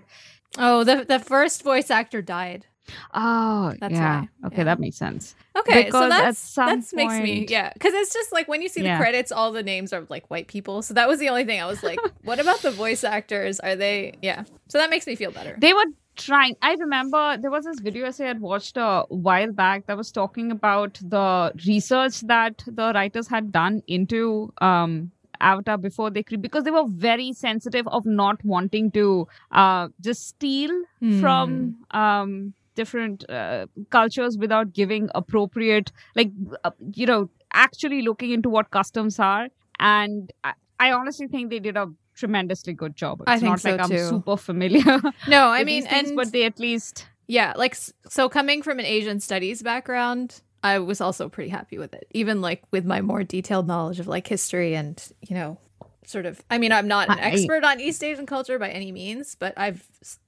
Oh, 0.57 0.83
the 0.83 1.03
the 1.03 1.19
first 1.19 1.63
voice 1.63 1.89
actor 1.91 2.21
died. 2.21 2.65
Oh, 3.13 3.73
That's 3.79 3.93
yeah. 3.93 4.21
why. 4.21 4.29
Okay, 4.47 4.57
Yeah. 4.57 4.63
that 4.65 4.79
makes 4.79 4.97
sense. 4.97 5.35
Okay, 5.55 5.83
so 5.83 5.85
Because 5.85 6.11
at 6.13 6.17
that's 6.19 6.39
some 6.39 6.65
that's 6.67 6.93
makes 6.93 7.13
me 7.19 7.45
yeah, 7.49 7.71
because 7.73 7.93
it's 7.93 8.13
just 8.13 8.31
like 8.33 8.47
when 8.47 8.61
you 8.61 8.67
see 8.69 8.81
the 8.81 8.87
Yeah. 8.87 8.97
credits, 8.97 9.31
all 9.31 9.51
the 9.51 9.63
names 9.63 9.93
are 9.93 10.05
like 10.09 10.29
white 10.29 10.47
people. 10.47 10.81
So 10.81 10.93
that 10.95 11.07
was 11.07 11.19
the 11.19 11.29
only 11.29 11.45
thing 11.45 11.61
I 11.61 11.65
was 11.65 11.83
like, 11.83 11.99
what 12.23 12.39
about 12.39 12.61
the 12.61 12.71
voice 12.71 13.03
actors? 13.03 13.59
Are 13.59 13.75
they 13.75 14.13
yeah? 14.21 14.43
So 14.69 14.77
that 14.77 14.89
makes 14.89 15.07
me 15.07 15.15
feel 15.15 15.31
better. 15.31 15.55
They 15.59 15.73
were 15.73 15.85
trying. 16.15 16.55
I 16.61 16.73
remember 16.75 17.37
there 17.37 17.51
was 17.51 17.65
this 17.65 17.79
video 17.79 18.05
essay 18.07 18.25
I 18.25 18.27
had 18.27 18.41
watched 18.41 18.77
a 18.77 19.03
while 19.09 19.51
back 19.51 19.85
that 19.87 19.97
was 19.97 20.11
talking 20.11 20.51
about 20.51 20.99
the 21.03 21.51
research 21.65 22.21
that 22.21 22.63
the 22.67 22.91
writers 22.93 23.27
had 23.27 23.51
done 23.51 23.81
into 23.87 24.51
um 24.61 25.11
Avatar 25.41 25.77
before 25.77 26.09
they 26.09 26.23
cre- 26.23 26.37
because 26.37 26.63
they 26.63 26.71
were 26.71 26.85
very 26.87 27.33
sensitive 27.33 27.87
of 27.87 28.05
not 28.05 28.43
wanting 28.45 28.91
to 28.91 29.27
uh 29.51 29.87
just 30.01 30.27
steal 30.27 30.71
Hmm. 30.99 31.19
from 31.19 31.75
um 31.91 32.53
different 32.75 33.29
uh, 33.29 33.65
cultures 33.89 34.37
without 34.37 34.73
giving 34.73 35.09
appropriate 35.15 35.91
like 36.15 36.31
uh, 36.63 36.71
you 36.93 37.05
know 37.05 37.29
actually 37.53 38.01
looking 38.01 38.31
into 38.31 38.49
what 38.49 38.71
customs 38.71 39.19
are 39.19 39.47
and 39.79 40.31
I, 40.43 40.53
I 40.79 40.91
honestly 40.91 41.27
think 41.27 41.49
they 41.49 41.59
did 41.59 41.77
a 41.77 41.87
tremendously 42.15 42.73
good 42.73 42.95
job 42.95 43.21
it's 43.21 43.29
I 43.29 43.39
think 43.39 43.49
not 43.49 43.59
so, 43.61 43.71
like 43.71 43.81
i'm 43.81 43.89
too. 43.89 44.09
super 44.09 44.37
familiar 44.37 44.83
no, 45.27 45.47
I 45.59 45.63
mean, 45.63 45.83
things, 45.83 46.09
and 46.09 46.15
but 46.15 46.31
they 46.31 46.45
at 46.45 46.59
least 46.59 47.07
Yeah, 47.27 47.53
like 47.55 47.75
so 48.09 48.27
coming 48.29 48.61
from 48.61 48.79
an 48.79 48.85
Asian 48.85 49.19
studies 49.19 49.61
background, 49.63 50.41
I 50.61 50.79
was 50.79 50.99
also 51.01 51.29
pretty 51.29 51.49
happy 51.49 51.77
with 51.77 51.93
it. 51.93 52.05
Even 52.11 52.41
like 52.41 52.61
with 52.71 52.85
my 52.85 53.01
more 53.01 53.23
detailed 53.23 53.65
knowledge 53.65 53.99
of 53.99 54.07
like 54.07 54.27
history 54.27 54.75
and, 54.75 55.01
you 55.21 55.35
know, 55.35 55.57
sort 56.05 56.25
of 56.25 56.43
I 56.49 56.57
mean, 56.57 56.71
I'm 56.71 56.87
not 56.87 57.09
an 57.09 57.19
expert 57.19 57.63
on 57.63 57.79
East 57.79 58.03
Asian 58.03 58.25
culture 58.25 58.59
by 58.59 58.69
any 58.69 58.91
means, 58.91 59.35
but 59.39 59.53
I've 59.57 59.87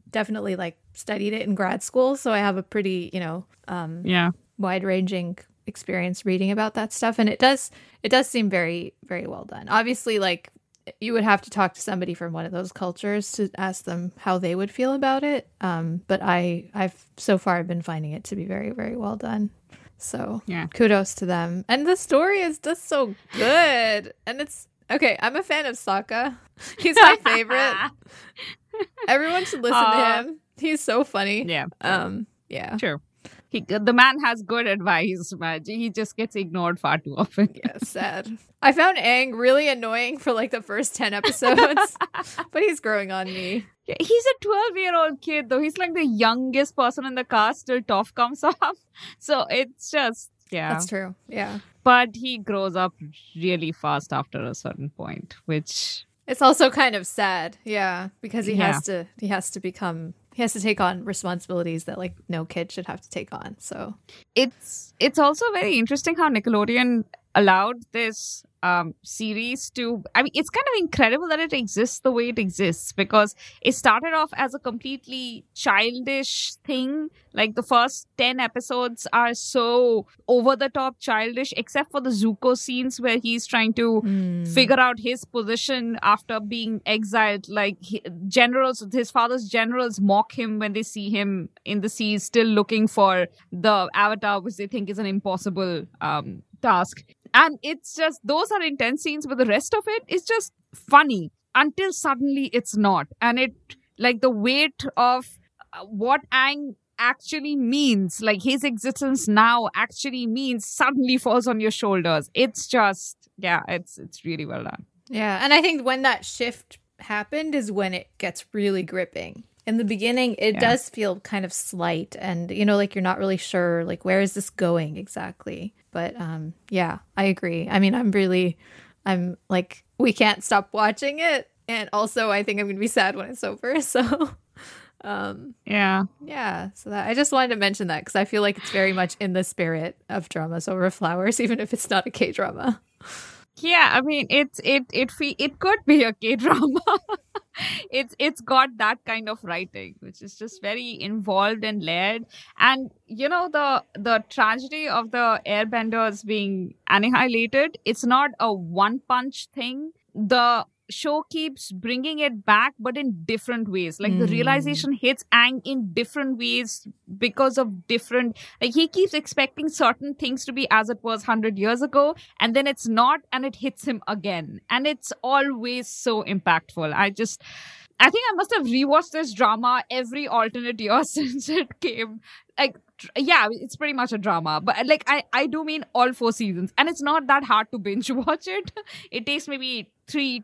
definitely 0.09 0.55
like 0.55 0.77
studied 0.93 1.33
it 1.33 1.41
in 1.43 1.55
grad 1.55 1.83
school, 1.83 2.15
so 2.15 2.31
I 2.31 2.39
have 2.39 2.57
a 2.57 2.63
pretty, 2.63 3.09
you 3.13 3.19
know, 3.19 3.45
um 3.67 4.01
yeah 4.05 4.31
wide-ranging 4.57 5.37
experience 5.67 6.25
reading 6.25 6.51
about 6.51 6.75
that 6.75 6.93
stuff 6.93 7.17
and 7.19 7.27
it 7.27 7.39
does 7.39 7.71
it 8.03 8.09
does 8.09 8.27
seem 8.27 8.49
very 8.49 8.93
very 9.05 9.27
well 9.27 9.45
done. 9.45 9.67
Obviously 9.69 10.19
like 10.19 10.49
you 11.01 11.13
would 11.13 11.23
have 11.23 11.41
to 11.41 11.49
talk 11.49 11.73
to 11.73 11.81
somebody 11.81 12.13
from 12.13 12.31
one 12.31 12.45
of 12.45 12.51
those 12.51 12.71
cultures 12.71 13.31
to 13.33 13.49
ask 13.57 13.85
them 13.85 14.11
how 14.17 14.37
they 14.37 14.53
would 14.53 14.69
feel 14.69 14.93
about 14.93 15.23
it. 15.23 15.47
Um, 15.59 16.01
but 16.07 16.21
I, 16.21 16.69
I've 16.75 16.93
so 17.17 17.39
far 17.39 17.63
been 17.63 17.81
finding 17.81 18.11
it 18.11 18.23
to 18.25 18.35
be 18.35 18.45
very, 18.45 18.69
very 18.69 18.95
well 18.95 19.15
done. 19.15 19.49
So 19.97 20.43
Yeah. 20.45 20.67
kudos 20.67 21.15
to 21.15 21.25
them. 21.25 21.65
And 21.67 21.87
the 21.87 21.95
story 21.95 22.41
is 22.41 22.59
just 22.59 22.87
so 22.87 23.15
good. 23.33 24.13
And 24.27 24.39
it's 24.41 24.67
okay. 24.91 25.17
I'm 25.19 25.35
a 25.35 25.41
fan 25.41 25.65
of 25.65 25.75
Sokka. 25.75 26.37
He's 26.77 26.95
my 26.97 27.17
favorite. 27.23 27.73
Everyone 29.07 29.45
should 29.45 29.61
listen 29.61 29.77
Aw. 29.77 30.21
to 30.21 30.27
him. 30.29 30.39
He's 30.57 30.81
so 30.81 31.03
funny. 31.03 31.43
yeah 31.45 31.65
Um, 31.81 32.27
yeah. 32.49 32.77
True. 32.77 33.01
He, 33.49 33.61
the 33.61 33.93
man 33.93 34.19
has 34.19 34.41
good 34.43 34.67
advice, 34.67 35.33
but 35.37 35.65
he 35.65 35.89
just 35.89 36.17
gets 36.17 36.35
ignored 36.35 36.77
far 36.79 36.97
too 36.97 37.15
often. 37.17 37.49
Yeah, 37.55 37.77
sad. 37.83 38.37
I 38.61 38.73
found 38.73 38.97
Aang 38.97 39.33
really 39.37 39.69
annoying 39.69 40.17
for 40.17 40.33
like 40.33 40.51
the 40.51 40.61
first 40.61 40.93
10 40.95 41.13
episodes, 41.21 41.97
but 42.51 42.61
he's 42.61 42.79
growing 42.81 43.11
on 43.11 43.27
me. 43.27 43.65
Yeah, 43.87 43.95
He's 43.99 44.25
a 44.25 44.33
12 44.41 44.77
year 44.77 44.95
old 44.95 45.21
kid, 45.21 45.47
though. 45.49 45.61
He's 45.61 45.77
like 45.77 45.93
the 45.93 46.05
youngest 46.05 46.75
person 46.75 47.05
in 47.05 47.15
the 47.15 47.23
cast 47.23 47.67
till 47.67 47.81
Toph 47.81 48.13
comes 48.13 48.43
off. 48.43 48.77
So 49.19 49.45
it's 49.49 49.89
just, 49.91 50.31
yeah. 50.51 50.73
That's 50.73 50.87
true. 50.87 51.15
Yeah. 51.29 51.59
But 51.83 52.15
he 52.15 52.39
grows 52.39 52.75
up 52.75 52.93
really 53.35 53.71
fast 53.71 54.11
after 54.11 54.43
a 54.43 54.55
certain 54.55 54.89
point, 54.89 55.35
which, 55.45 56.05
It's 56.27 56.41
also 56.41 56.69
kind 56.71 56.95
of 56.95 57.05
sad, 57.05 57.57
yeah, 57.63 58.09
because 58.21 58.45
he 58.47 58.53
Yeah. 58.53 58.71
has 58.73 58.83
to 58.85 59.07
he 59.19 59.27
has 59.27 59.49
to 59.51 59.59
become 59.59 60.13
he 60.33 60.41
has 60.41 60.53
to 60.53 60.59
take 60.59 60.81
on 60.81 61.05
responsibilities 61.05 61.83
that 61.85 61.97
like 61.97 62.13
no 62.27 62.45
kid 62.45 62.71
should 62.71 62.87
have 62.87 62.99
to 63.01 63.09
take 63.09 63.33
on. 63.33 63.55
So 63.59 63.95
it's 64.35 64.93
it's 64.99 65.19
also 65.19 65.45
very 65.53 65.77
interesting 65.77 66.15
how 66.15 66.29
Nickelodeon 66.29 67.05
allowed 67.35 67.83
this 67.91 68.43
um, 68.63 68.95
series 69.03 69.69
to. 69.71 70.03
I 70.15 70.23
mean, 70.23 70.31
it's 70.33 70.49
kind 70.49 70.65
of 70.73 70.79
incredible 70.79 71.27
that 71.27 71.39
it 71.39 71.53
exists 71.53 71.99
the 71.99 72.11
way 72.11 72.29
it 72.29 72.39
exists 72.39 72.91
because 72.91 73.35
it 73.61 73.73
started 73.73 74.13
off 74.13 74.31
as 74.35 74.55
a 74.55 74.59
completely 74.59 75.45
childish 75.53 76.55
thing. 76.65 77.09
Like 77.33 77.53
the 77.53 77.61
first 77.61 78.07
ten 78.17 78.39
episodes 78.39 79.05
are 79.13 79.35
so 79.35 80.07
over 80.27 80.55
the 80.55 80.69
top 80.69 80.99
childish, 80.99 81.53
except 81.57 81.91
for 81.91 82.01
the 82.01 82.09
Zuko 82.09 82.57
scenes 82.57 82.99
where 82.99 83.19
he's 83.19 83.45
trying 83.45 83.73
to 83.73 84.01
figure 84.51 84.79
out 84.79 84.99
his 84.99 85.25
position 85.25 85.99
after 86.01 86.39
being 86.39 86.81
exiled. 86.87 87.47
Like 87.47 87.77
he, 87.81 88.01
generals, 88.27 88.83
his 88.91 89.11
father's 89.11 89.47
generals 89.47 89.99
mock 89.99 90.33
him 90.39 90.57
when 90.57 90.73
they 90.73 90.83
see 90.83 91.11
him 91.11 91.49
in 91.65 91.81
the 91.81 91.89
sea, 91.89 92.17
still 92.17 92.47
looking 92.47 92.87
for 92.87 93.27
the 93.51 93.89
avatar, 93.93 94.39
which 94.39 94.55
they 94.55 94.67
think 94.67 94.89
is 94.89 94.97
an 94.97 95.05
impossible 95.05 95.85
um, 96.01 96.41
task. 96.61 97.03
And 97.41 97.59
it's 97.61 97.93
just 97.95 98.19
those 98.23 98.51
are 98.51 98.61
intense 98.61 99.03
scenes, 99.03 99.27
but 99.27 99.37
the 99.37 99.45
rest 99.45 99.73
of 99.75 99.83
it 99.87 100.03
is 100.07 100.23
just 100.23 100.53
funny 100.73 101.31
until 101.53 101.91
suddenly 101.93 102.45
it's 102.59 102.75
not 102.75 103.07
and 103.21 103.39
it 103.39 103.53
like 103.97 104.19
the 104.21 104.29
weight 104.29 104.83
of 104.97 105.25
uh, 105.73 105.85
what 105.85 106.19
aang 106.33 106.75
actually 106.99 107.55
means 107.55 108.21
like 108.21 108.41
his 108.43 108.63
existence 108.63 109.27
now 109.27 109.69
actually 109.75 110.27
means 110.27 110.65
suddenly 110.67 111.17
falls 111.17 111.47
on 111.47 111.61
your 111.61 111.71
shoulders 111.71 112.29
it's 112.33 112.67
just 112.67 113.15
yeah 113.37 113.61
it's 113.69 113.97
it's 113.97 114.25
really 114.25 114.45
well 114.45 114.63
done 114.63 114.85
Yeah, 115.09 115.39
and 115.43 115.53
I 115.53 115.61
think 115.61 115.85
when 115.85 116.01
that 116.01 116.25
shift 116.25 116.77
happened 116.99 117.55
is 117.55 117.71
when 117.71 117.93
it 117.93 118.07
gets 118.17 118.45
really 118.53 118.83
gripping. 118.83 119.43
In 119.67 119.77
the 119.77 119.83
beginning, 119.85 120.35
it 120.37 120.55
Yeah. 120.55 120.59
does 120.59 120.89
feel 120.89 121.19
kind 121.21 121.45
of 121.45 121.53
slight 121.53 122.15
and 122.19 122.51
you 122.51 122.65
know 122.65 122.75
like 122.75 122.95
you're 122.95 123.01
not 123.11 123.17
really 123.17 123.37
sure 123.37 123.83
like 123.85 124.03
where 124.03 124.21
is 124.21 124.33
this 124.33 124.49
going 124.49 124.97
exactly. 124.97 125.73
But 125.95 126.19
um 126.19 126.53
yeah, 126.69 126.97
I 127.15 127.23
agree. 127.31 127.69
I 127.71 127.79
mean, 127.79 127.95
I'm 127.95 128.11
really 128.11 128.57
I'm 129.05 129.37
like 129.49 129.85
we 129.97 130.11
can't 130.11 130.43
stop 130.43 130.67
watching 130.73 131.19
it 131.19 131.49
and 131.69 131.89
also 131.93 132.29
I 132.29 132.43
think 132.43 132.59
I'm 132.59 132.65
going 132.65 132.75
to 132.75 132.79
be 132.81 132.87
sad 132.87 133.15
when 133.15 133.29
it's 133.29 133.45
over. 133.45 133.79
So 133.81 134.01
um 135.05 135.55
yeah 135.65 136.03
yeah, 136.25 136.71
so 136.73 136.89
that 136.89 137.07
I 137.07 137.13
just 137.13 137.31
wanted 137.31 137.49
to 137.53 137.55
mention 137.55 137.87
that 137.87 138.05
cuz 138.05 138.15
I 138.15 138.25
feel 138.25 138.41
like 138.41 138.57
it's 138.57 138.71
very 138.71 138.91
much 138.91 139.15
in 139.21 139.31
the 139.31 139.43
spirit 139.45 139.95
of 140.09 140.27
dramas 140.27 140.67
over 140.67 140.89
flowers 140.91 141.39
even 141.45 141.61
if 141.61 141.71
it's 141.73 141.89
not 141.89 142.05
a 142.07 142.11
K-drama. 142.11 142.81
yeah 143.57 143.91
i 143.93 144.01
mean 144.01 144.27
it's 144.29 144.59
it 144.65 144.83
it 144.91 145.11
fe- 145.11 145.35
it 145.39 145.59
could 145.59 145.79
be 145.85 146.03
a 146.03 146.11
k 146.11 146.35
drama 146.35 146.81
it's 147.91 148.15
it's 148.19 148.41
got 148.41 148.69
that 148.77 148.99
kind 149.05 149.29
of 149.29 149.43
writing 149.43 149.95
which 149.99 150.21
is 150.21 150.37
just 150.37 150.61
very 150.61 150.99
involved 151.01 151.63
and 151.63 151.83
layered. 151.83 152.25
And 152.59 152.91
you 153.07 153.29
know 153.29 153.49
the 153.51 153.83
the 153.97 154.23
tragedy 154.29 154.87
of 154.87 155.11
the 155.11 155.41
airbenders 155.45 156.25
being 156.25 156.75
annihilated 156.89 157.77
it's 157.85 158.05
not 158.05 158.31
a 158.39 158.53
one 158.53 158.99
punch 159.07 159.47
thing. 159.53 159.91
The 160.13 160.65
show 160.89 161.23
keeps 161.29 161.71
bringing 161.71 162.19
it 162.19 162.45
back 162.45 162.73
but 162.79 162.97
in 162.97 163.23
different 163.25 163.67
ways. 163.69 163.99
Like 163.99 164.17
the 164.19 164.25
Mm. 164.25 164.31
realization 164.31 164.93
hits 164.93 165.25
aang 165.33 165.61
in 165.65 165.93
different 165.93 166.37
ways 166.37 166.87
because 167.17 167.57
of 167.57 167.87
different 167.87 168.37
like 168.61 168.73
he 168.75 168.87
keeps 168.87 169.13
expecting 169.13 169.69
certain 169.69 170.13
things 170.13 170.45
to 170.45 170.53
be 170.53 170.67
as 170.69 170.89
it 170.89 170.99
was 171.03 171.21
100 171.27 171.57
years 171.57 171.81
ago 171.81 172.15
and 172.39 172.55
then 172.55 172.67
it's 172.67 172.87
not 172.87 173.21
and 173.31 173.45
it 173.45 173.57
hits 173.57 173.85
him 173.87 174.01
again. 174.07 174.61
And 174.69 174.85
it's 174.87 175.11
always 175.23 175.87
so 175.87 176.23
impactful. 176.23 176.93
I 176.93 177.09
just 177.09 177.41
i 178.05 178.09
think 178.09 178.25
i 178.29 178.35
must 178.35 178.53
have 178.53 178.65
rewatched 178.65 179.11
this 179.11 179.33
drama 179.33 179.81
every 179.89 180.27
alternate 180.27 180.79
year 180.81 181.01
since 181.11 181.47
it 181.49 181.79
came. 181.79 182.19
Like 182.57 182.75
yeah 183.17 183.47
it's 183.51 183.75
pretty 183.75 183.93
much 183.93 184.13
a 184.13 184.17
drama 184.17 184.61
but 184.61 184.85
like 184.87 185.03
i 185.05 185.23
i 185.33 185.47
do 185.47 185.63
mean 185.65 185.83
all 185.93 186.13
four 186.13 186.31
seasons 186.31 186.71
and 186.77 186.87
it's 186.87 187.01
not 187.01 187.27
that 187.27 187.43
hard 187.43 187.69
to 187.71 187.77
binge 187.77 188.09
watch 188.21 188.47
it. 188.47 188.71
It 189.11 189.25
takes 189.25 189.47
maybe 189.47 189.89
three 190.07 190.43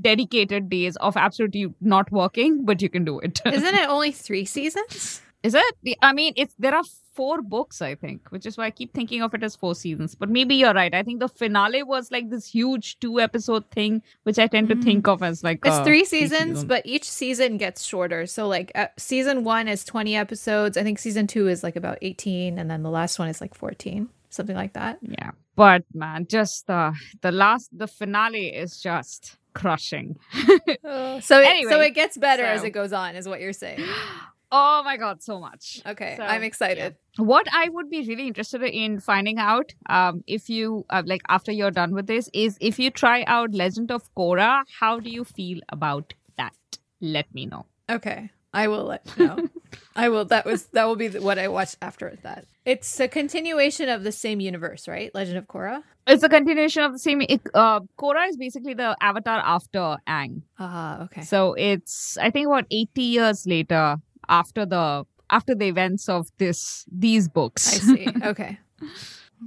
dedicated 0.00 0.68
days 0.68 0.96
of 0.96 1.16
absolutely 1.16 1.66
not 1.80 2.10
working 2.12 2.64
but 2.64 2.80
you 2.82 2.88
can 2.88 3.04
do 3.04 3.18
it 3.20 3.40
Isn't 3.46 3.74
it 3.74 3.88
only 3.88 4.12
3 4.12 4.44
seasons? 4.44 5.20
is 5.42 5.54
it 5.58 5.96
i 6.02 6.12
mean 6.12 6.34
it's 6.36 6.54
there 6.58 6.74
are 6.78 6.82
four 7.18 7.40
books 7.52 7.80
i 7.80 7.94
think 7.94 8.26
which 8.34 8.44
is 8.44 8.58
why 8.58 8.64
i 8.66 8.70
keep 8.70 8.92
thinking 8.98 9.22
of 9.22 9.32
it 9.32 9.42
as 9.42 9.56
four 9.56 9.74
seasons 9.74 10.14
but 10.14 10.28
maybe 10.28 10.54
you're 10.54 10.74
right 10.74 10.92
i 10.98 11.02
think 11.02 11.18
the 11.18 11.28
finale 11.28 11.82
was 11.82 12.10
like 12.16 12.28
this 12.28 12.46
huge 12.56 12.98
two 13.00 13.18
episode 13.26 13.64
thing 13.70 14.02
which 14.24 14.38
i 14.38 14.46
tend 14.46 14.68
to 14.68 14.76
Mm. 14.76 14.84
think 14.84 15.08
of 15.08 15.22
as 15.22 15.42
like 15.42 15.60
It's 15.64 15.76
uh, 15.76 15.82
three 15.84 16.04
seasons, 16.04 16.62
but 16.74 16.82
each 16.84 17.08
season 17.10 17.56
gets 17.56 17.82
shorter. 17.82 18.26
So, 18.26 18.46
like, 18.48 18.70
uh, 18.74 18.88
season 18.98 19.42
one 19.44 19.66
is 19.66 19.82
20 19.84 20.14
episodes. 20.14 20.76
I 20.76 20.82
think 20.82 20.98
season 20.98 21.26
two 21.26 21.48
is 21.48 21.62
like 21.62 21.76
about 21.76 21.96
18, 22.02 22.58
and 22.58 22.70
then 22.70 22.82
the 22.82 22.90
last 22.90 23.18
one 23.18 23.28
is 23.28 23.40
like 23.40 23.54
14, 23.54 24.08
something 24.28 24.56
like 24.56 24.74
that. 24.74 24.98
yeah 25.20 25.30
but 25.56 25.84
man 25.94 26.26
just 26.36 26.66
the 26.66 26.92
the 27.22 27.32
last 27.32 27.66
the 27.76 27.86
finale 27.86 28.46
is 28.64 28.78
just 28.80 29.36
crushing 29.54 30.16
so, 30.44 31.40
it, 31.40 31.68
so 31.68 31.80
it 31.80 31.94
gets 31.94 32.16
better 32.16 32.44
as 32.44 32.64
it 32.64 32.70
goes 32.70 32.92
on, 32.92 33.16
is 33.16 33.28
what 33.28 33.40
you're 33.40 33.52
saying. 33.52 33.80
oh 34.52 34.82
my 34.84 34.96
god 34.96 35.22
so 35.22 35.38
much 35.40 35.80
Okay, 35.86 36.14
So, 36.16 36.24
I'm 36.24 36.42
excited. 36.42 36.96
what 37.18 37.46
i 37.52 37.68
would 37.68 37.88
be 37.90 38.00
really 38.08 38.26
interested 38.26 38.62
in 38.62 38.98
finding 39.00 39.38
out 39.38 39.72
um 39.88 40.22
if 40.26 40.48
you 40.48 40.84
uh, 40.90 41.02
like 41.06 41.22
after 41.28 41.52
you're 41.52 41.70
done 41.70 41.94
with 41.94 42.06
this 42.08 42.28
is 42.32 42.56
if 42.60 42.78
you 42.78 42.90
try 42.90 43.22
out 43.36 43.54
legend 43.54 43.90
of 43.92 44.02
korra 44.16 44.62
how 44.80 44.98
do 44.98 45.10
you 45.10 45.24
feel 45.24 45.60
about 45.68 46.14
that 46.36 46.54
let 47.00 47.32
me 47.34 47.46
know 47.46 47.66
Okay, 47.90 48.30
I 48.54 48.68
will 48.68 48.84
let 48.84 49.02
you 49.16 49.26
know. 49.26 49.48
I 49.96 50.08
will. 50.08 50.24
That 50.26 50.44
was 50.46 50.66
that 50.72 50.84
will 50.86 50.96
be 50.96 51.08
what 51.10 51.38
I 51.38 51.48
watched 51.48 51.76
after 51.82 52.16
that. 52.22 52.44
It's 52.64 53.00
a 53.00 53.08
continuation 53.08 53.88
of 53.88 54.02
the 54.04 54.12
same 54.12 54.40
universe, 54.40 54.86
right? 54.88 55.10
Legend 55.14 55.38
of 55.38 55.46
Korra. 55.46 55.82
it's 56.06 56.22
a 56.22 56.28
continuation 56.28 56.82
of 56.82 56.92
the 56.92 56.98
same 56.98 57.20
it, 57.22 57.40
uh 57.54 57.80
korra 57.96 58.28
is 58.28 58.36
basically 58.36 58.74
the 58.74 58.96
avatar 59.00 59.38
after 59.44 59.96
aang 60.08 60.42
Ah, 60.58 61.04
okay. 61.04 61.22
so 61.22 61.54
it's 61.54 62.16
i 62.18 62.30
think 62.30 62.48
about 62.48 62.64
80 62.70 63.02
years 63.02 63.46
later 63.46 63.96
after 64.28 64.66
the 64.66 65.04
after 65.30 65.54
the 65.54 65.68
events 65.68 66.08
of 66.08 66.26
this 66.38 66.84
these 66.90 67.28
books 67.28 67.62
I 67.68 67.78
see. 67.90 68.06
Okay. 68.32 68.58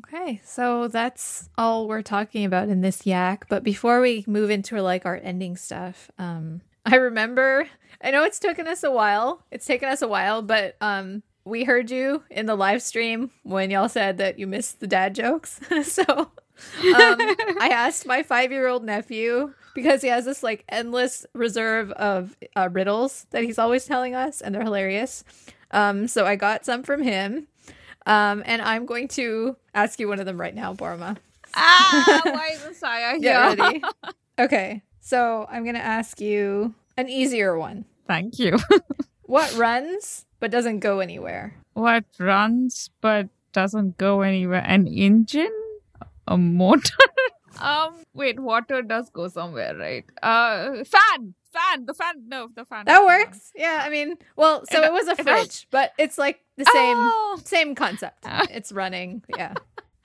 Okay, 0.05 0.41
so 0.43 0.88
that's 0.88 1.49
all 1.57 1.88
we're 1.88 2.01
talking 2.01 2.45
about 2.45 2.69
in 2.69 2.82
this 2.82 3.05
yak. 3.05 3.45
But 3.49 3.63
before 3.63 4.01
we 4.01 4.24
move 4.26 4.49
into 4.49 4.82
like 4.82 5.05
our 5.05 5.19
ending 5.21 5.55
stuff, 5.57 6.09
um, 6.17 6.61
I 6.86 6.95
remember 6.97 7.67
I 8.01 8.11
know 8.11 8.23
it's 8.23 8.39
taken 8.39 8.67
us 8.67 8.84
a 8.84 8.91
while. 8.91 9.43
It's 9.49 9.65
taken 9.65 9.88
us 9.88 10.01
a 10.01 10.07
while, 10.07 10.41
but 10.41 10.75
um, 10.81 11.23
we 11.45 11.63
heard 11.63 11.89
you 11.89 12.23
in 12.29 12.45
the 12.45 12.55
live 12.55 12.81
stream 12.81 13.31
when 13.43 13.71
y'all 13.71 13.88
said 13.88 14.17
that 14.17 14.38
you 14.38 14.45
missed 14.47 14.81
the 14.81 14.88
dad 14.88 15.15
jokes. 15.15 15.61
so 15.84 16.03
um, 16.09 16.29
I 16.81 17.69
asked 17.71 18.05
my 18.05 18.21
five 18.23 18.51
year 18.51 18.67
old 18.67 18.84
nephew 18.84 19.53
because 19.73 20.01
he 20.01 20.09
has 20.09 20.25
this 20.25 20.43
like 20.43 20.65
endless 20.67 21.25
reserve 21.34 21.91
of 21.93 22.36
uh, 22.57 22.67
riddles 22.71 23.25
that 23.31 23.43
he's 23.43 23.57
always 23.57 23.86
telling 23.86 24.15
us, 24.15 24.41
and 24.41 24.53
they're 24.53 24.63
hilarious. 24.63 25.23
Um, 25.71 26.07
so 26.07 26.25
I 26.25 26.36
got 26.36 26.65
some 26.65 26.84
from 26.84 27.01
him. 27.01 27.47
Um, 28.05 28.43
and 28.45 28.61
I'm 28.61 28.86
going 28.86 29.07
to 29.09 29.55
ask 29.73 29.97
you 29.99 30.09
one 30.09 30.19
of 30.19 30.25
them 30.25 30.39
right 30.39 30.53
now, 30.53 30.73
Paroma. 30.73 31.15
ah 31.55 32.21
why 32.25 32.49
is 32.53 32.63
the 32.65 32.73
saya 32.73 33.17
Get 33.17 33.57
ready. 33.59 33.81
okay, 34.38 34.81
so 35.03 35.45
I'm 35.51 35.63
going 35.67 35.75
to 35.75 35.83
ask 35.83 36.21
you 36.23 36.73
an 36.95 37.09
easier 37.09 37.57
one. 37.59 37.83
thank 38.07 38.39
you 38.39 38.55
What 39.27 39.51
runs 39.55 40.25
but 40.39 40.51
doesn't 40.51 40.79
go 40.79 40.99
anywhere? 40.99 41.55
what 41.73 42.05
runs 42.19 42.89
but 43.01 43.27
doesn't 43.51 43.97
go 43.97 44.21
anywhere 44.21 44.63
an 44.65 44.87
engine 44.87 45.53
a 46.27 46.37
motor 46.37 47.05
um 47.61 47.93
wait 48.13 48.39
water 48.39 48.81
does 48.81 49.09
go 49.09 49.27
somewhere 49.27 49.75
right 49.77 50.05
uh 50.21 50.83
fan 50.85 51.33
fan 51.53 51.85
the 51.85 51.93
fan 51.93 52.15
no 52.27 52.49
the 52.55 52.65
fan 52.65 52.85
That 52.85 53.05
works. 53.05 53.51
Yeah, 53.55 53.81
I 53.85 53.89
mean, 53.89 54.17
well, 54.35 54.65
so 54.71 54.81
It- 54.81 54.87
it 54.89 54.93
was 54.93 55.07
a 55.07 55.11
it 55.19 55.23
fridge, 55.23 55.67
but 55.69 55.93
it's 55.99 56.17
like 56.17 56.39
the 56.57 56.65
same 56.65 56.97
Oh, 56.97 57.37
same 57.45 57.75
concept. 57.75 58.25
It's 58.49 58.71
running. 58.71 59.21
Yeah. 59.29 59.53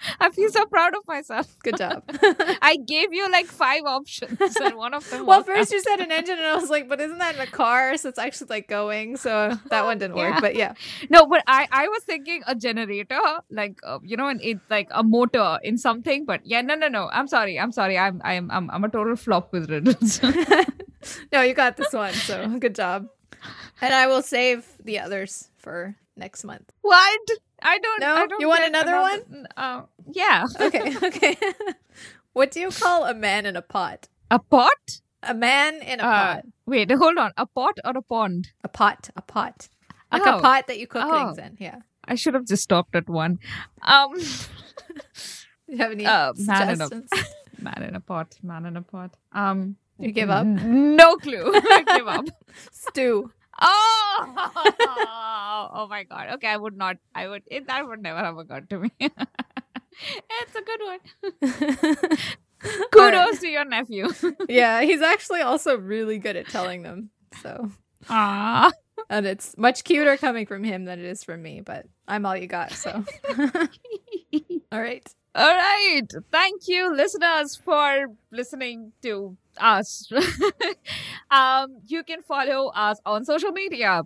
i 0.21 0.31
feel 0.31 0.51
so 0.51 0.65
proud 0.67 0.95
of 0.95 1.03
myself 1.07 1.57
Good 1.63 1.77
job. 1.77 2.03
i 2.63 2.77
gave 2.87 3.13
you 3.13 3.31
like 3.31 3.47
five 3.47 3.83
options 3.85 4.57
and 4.57 4.77
one 4.77 4.95
of 4.95 5.09
them 5.11 5.27
well, 5.29 5.43
first 5.43 5.73
you 5.73 5.81
said 5.83 6.01
an 6.01 6.11
engine, 6.13 6.39
and 6.39 6.47
I 6.47 6.57
was 6.57 6.71
like, 6.71 6.89
but 6.89 7.01
isn't 7.01 7.19
that 7.19 7.35
in 7.35 7.41
a 7.41 7.47
car? 7.47 7.97
So 7.97 8.09
it's 8.09 8.19
actually 8.19 8.49
like 8.49 8.69
going. 8.69 9.17
So 9.17 9.59
that 9.71 9.85
one 9.85 9.99
didn't 9.99 10.17
work. 10.17 10.35
Yeah. 10.35 10.41
But 10.41 10.55
yeah. 10.57 10.73
No, 11.11 11.27
but 11.27 11.43
I 11.47 11.67
I 11.71 11.89
was 11.89 12.03
thinking 12.05 12.43
a 12.47 12.55
generator, 12.55 13.21
like 13.51 13.79
uh, 13.85 13.99
you 14.03 14.17
know, 14.17 14.29
and 14.29 14.41
it 14.43 14.59
like 14.71 14.89
a 14.91 15.03
motor 15.03 15.59
in 15.63 15.77
something. 15.77 16.25
But 16.25 16.41
yeah, 16.45 16.63
no, 16.63 16.75
no, 16.75 16.89
no. 16.89 17.09
I'm 17.13 17.29
sorry. 17.29 17.59
I'm 17.59 17.73
sorry. 17.73 17.99
I'm 17.99 18.21
I'm 18.25 18.51
I'm, 18.51 18.71
I'm 18.71 18.85
a 18.85 18.89
total 18.89 19.17
flop 19.17 19.53
with 19.53 19.71
riddles. 19.71 20.23
no, 21.33 21.43
you 21.43 21.55
got 21.55 21.77
this 21.77 21.93
one. 21.93 22.13
So 22.15 22.47
good 22.59 22.75
job. 22.75 23.09
And 23.81 23.95
I 23.95 24.07
will 24.07 24.23
save 24.23 24.67
the 24.83 24.99
others 24.99 25.51
for 25.59 25.97
next 26.17 26.45
month. 26.45 26.73
what? 26.83 27.21
I 27.63 27.79
don't. 27.79 28.01
No? 28.01 28.27
You 28.39 28.49
want 28.49 28.61
get 28.61 28.69
another 28.69 29.01
one? 29.01 29.47
Uh, 29.57 29.83
yeah. 30.13 30.47
Okay. 30.61 30.95
Okay. 31.09 31.37
what 32.33 32.51
do 32.53 32.61
you 32.61 32.71
call 32.71 33.05
a 33.05 33.15
man 33.15 33.47
in 33.47 33.57
a 33.57 33.63
pot? 33.63 34.09
A 34.31 34.39
pot? 34.39 35.01
A 35.23 35.35
man 35.35 35.83
in 35.83 36.01
a 36.01 36.05
Uh, 36.05 36.35
pot. 36.35 36.45
Wait, 36.67 36.91
hold 36.91 37.19
on. 37.19 37.33
A 37.37 37.47
pot 37.47 37.79
or 37.85 37.93
a 37.97 38.03
pond? 38.03 38.53
A 38.63 38.69
pot. 38.69 39.11
A 39.17 39.23
pot. 39.23 39.69
Like 40.13 40.23
Oh. 40.27 40.39
a 40.39 40.41
pot 40.41 40.67
that 40.69 40.79
you 40.79 40.87
cook 40.87 41.03
Oh. 41.05 41.35
things 41.35 41.39
in. 41.39 41.57
Yeah. 41.59 41.81
I 42.05 42.15
should 42.15 42.35
have 42.35 42.47
just 42.47 42.63
stopped 42.63 42.95
at 42.95 43.09
one. 43.09 43.39
Um, 43.83 44.15
Do 44.15 44.23
you 45.67 45.77
have 45.79 45.93
any 45.93 46.07
Uh, 46.07 46.33
man 46.39 46.63
in 46.71 46.81
a- 46.81 46.87
suggestions? 46.89 47.11
man 47.61 47.83
in 47.83 47.95
a 47.95 48.01
pot. 48.01 48.37
Man 48.43 48.65
in 48.67 48.77
a 48.77 48.83
pot. 48.83 49.11
Um, 49.33 49.77
You 49.99 50.13
give 50.13 50.31
up? 50.31 50.47
No 50.47 51.17
clue. 51.17 51.51
I 51.55 51.83
give 51.97 52.07
up. 52.09 52.25
Stew. 52.71 53.33
Oh, 53.61 55.69
oh 55.75 55.87
my 55.89 56.05
god. 56.05 56.29
Okay, 56.35 56.49
I 56.49 56.57
would 56.57 56.77
not. 56.77 56.97
I 57.15 57.29
would. 57.29 57.43
It, 57.47 57.67
that 57.67 57.87
would 57.87 58.03
never 58.03 58.19
have 58.19 58.37
occurred 58.39 58.71
to 58.71 58.79
me. 58.81 58.91
it's 59.01 60.55
a 60.55 60.63
good 60.63 60.81
one. 60.85 62.19
Kudos 62.91 63.41
to 63.41 63.49
your 63.49 63.65
nephew. 63.65 64.09
yeah, 64.49 64.83
he's 64.83 65.03
actually 65.03 65.41
also 65.41 65.77
really 65.77 66.19
good 66.19 66.37
at 66.37 66.49
telling 66.49 66.83
them. 66.83 67.11
So, 67.43 67.71
Ah, 68.09 68.73
and 69.11 69.27
it's 69.27 69.57
much 69.57 69.85
cuter 69.85 70.17
coming 70.17 70.47
from 70.47 70.65
him 70.65 70.85
than 70.85 70.99
it 70.99 71.05
is 71.05 71.25
from 71.25 71.43
me, 71.43 71.61
but 71.61 71.87
I'm 72.07 72.27
all 72.27 72.37
you 72.37 72.47
got. 72.47 72.73
So, 72.73 73.05
all 74.73 74.81
right. 74.81 75.07
all 75.35 75.55
right. 75.55 76.07
Thank 76.33 76.69
you, 76.69 76.95
listeners, 76.95 77.57
for 77.57 78.07
listening 78.31 78.93
to 79.03 79.37
us. 79.61 80.11
um, 81.31 81.79
you 81.87 82.03
can 82.03 82.23
follow 82.23 82.69
us 82.69 83.01
on 83.05 83.25
social 83.25 83.53
media. 83.53 84.03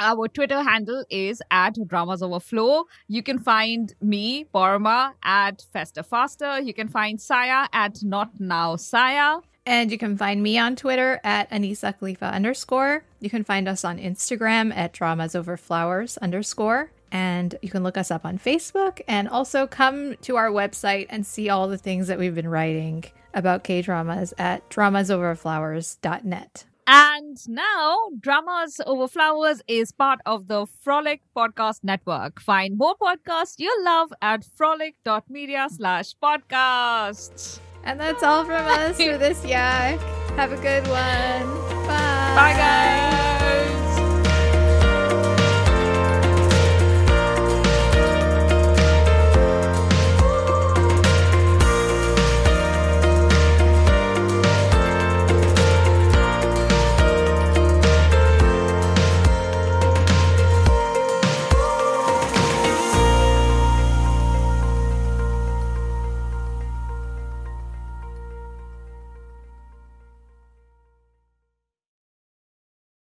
Our 0.00 0.26
Twitter 0.26 0.60
handle 0.60 1.04
is 1.08 1.40
at 1.52 1.76
Dramas 1.86 2.20
Overflow. 2.20 2.84
You 3.06 3.22
can 3.22 3.38
find 3.38 3.94
me, 4.00 4.44
Paroma, 4.52 5.14
at 5.22 5.64
Festa 5.72 6.02
Faster. 6.02 6.58
You 6.60 6.74
can 6.74 6.88
find 6.88 7.20
Saya 7.20 7.68
at 7.72 8.02
Not 8.02 8.40
Now 8.40 8.74
Saya. 8.74 9.38
And 9.66 9.92
you 9.92 9.96
can 9.96 10.16
find 10.16 10.42
me 10.42 10.58
on 10.58 10.74
Twitter 10.76 11.20
at 11.22 11.48
Anisa 11.50 11.96
Khalifa 11.96 12.26
underscore. 12.26 13.04
You 13.20 13.30
can 13.30 13.44
find 13.44 13.68
us 13.68 13.84
on 13.84 13.98
Instagram 13.98 14.74
at 14.76 14.92
Dramas 14.92 15.34
Over 15.34 15.56
Flowers 15.56 16.18
underscore. 16.18 16.90
And 17.12 17.54
you 17.62 17.70
can 17.70 17.84
look 17.84 17.96
us 17.96 18.10
up 18.10 18.24
on 18.24 18.36
Facebook 18.38 19.00
and 19.06 19.28
also 19.28 19.66
come 19.68 20.16
to 20.22 20.36
our 20.36 20.50
website 20.50 21.06
and 21.08 21.24
see 21.24 21.48
all 21.48 21.68
the 21.68 21.78
things 21.78 22.08
that 22.08 22.18
we've 22.18 22.34
been 22.34 22.48
writing 22.48 23.04
about 23.34 23.64
K 23.64 23.82
dramas 23.82 24.32
at 24.38 24.68
dramasoverflowers.net. 24.70 26.64
And 26.86 27.38
now, 27.48 28.10
Dramas 28.20 28.80
Over 28.86 29.08
Flowers 29.08 29.62
is 29.66 29.90
part 29.90 30.20
of 30.26 30.48
the 30.48 30.66
Frolic 30.66 31.22
Podcast 31.34 31.82
Network. 31.82 32.40
Find 32.40 32.76
more 32.76 32.94
podcasts 33.00 33.54
you'll 33.58 33.84
love 33.84 34.12
at 34.20 34.44
frolic.media 34.44 35.68
slash 35.70 36.14
podcasts. 36.22 37.60
And 37.84 37.98
that's 37.98 38.22
all 38.22 38.44
from 38.44 38.66
us 38.66 38.96
for 38.96 39.16
this 39.16 39.44
yak. 39.44 39.98
Have 40.36 40.52
a 40.52 40.56
good 40.56 40.86
one. 40.88 41.86
Bye. 41.86 42.34
Bye, 42.34 42.54
guys. 42.56 43.33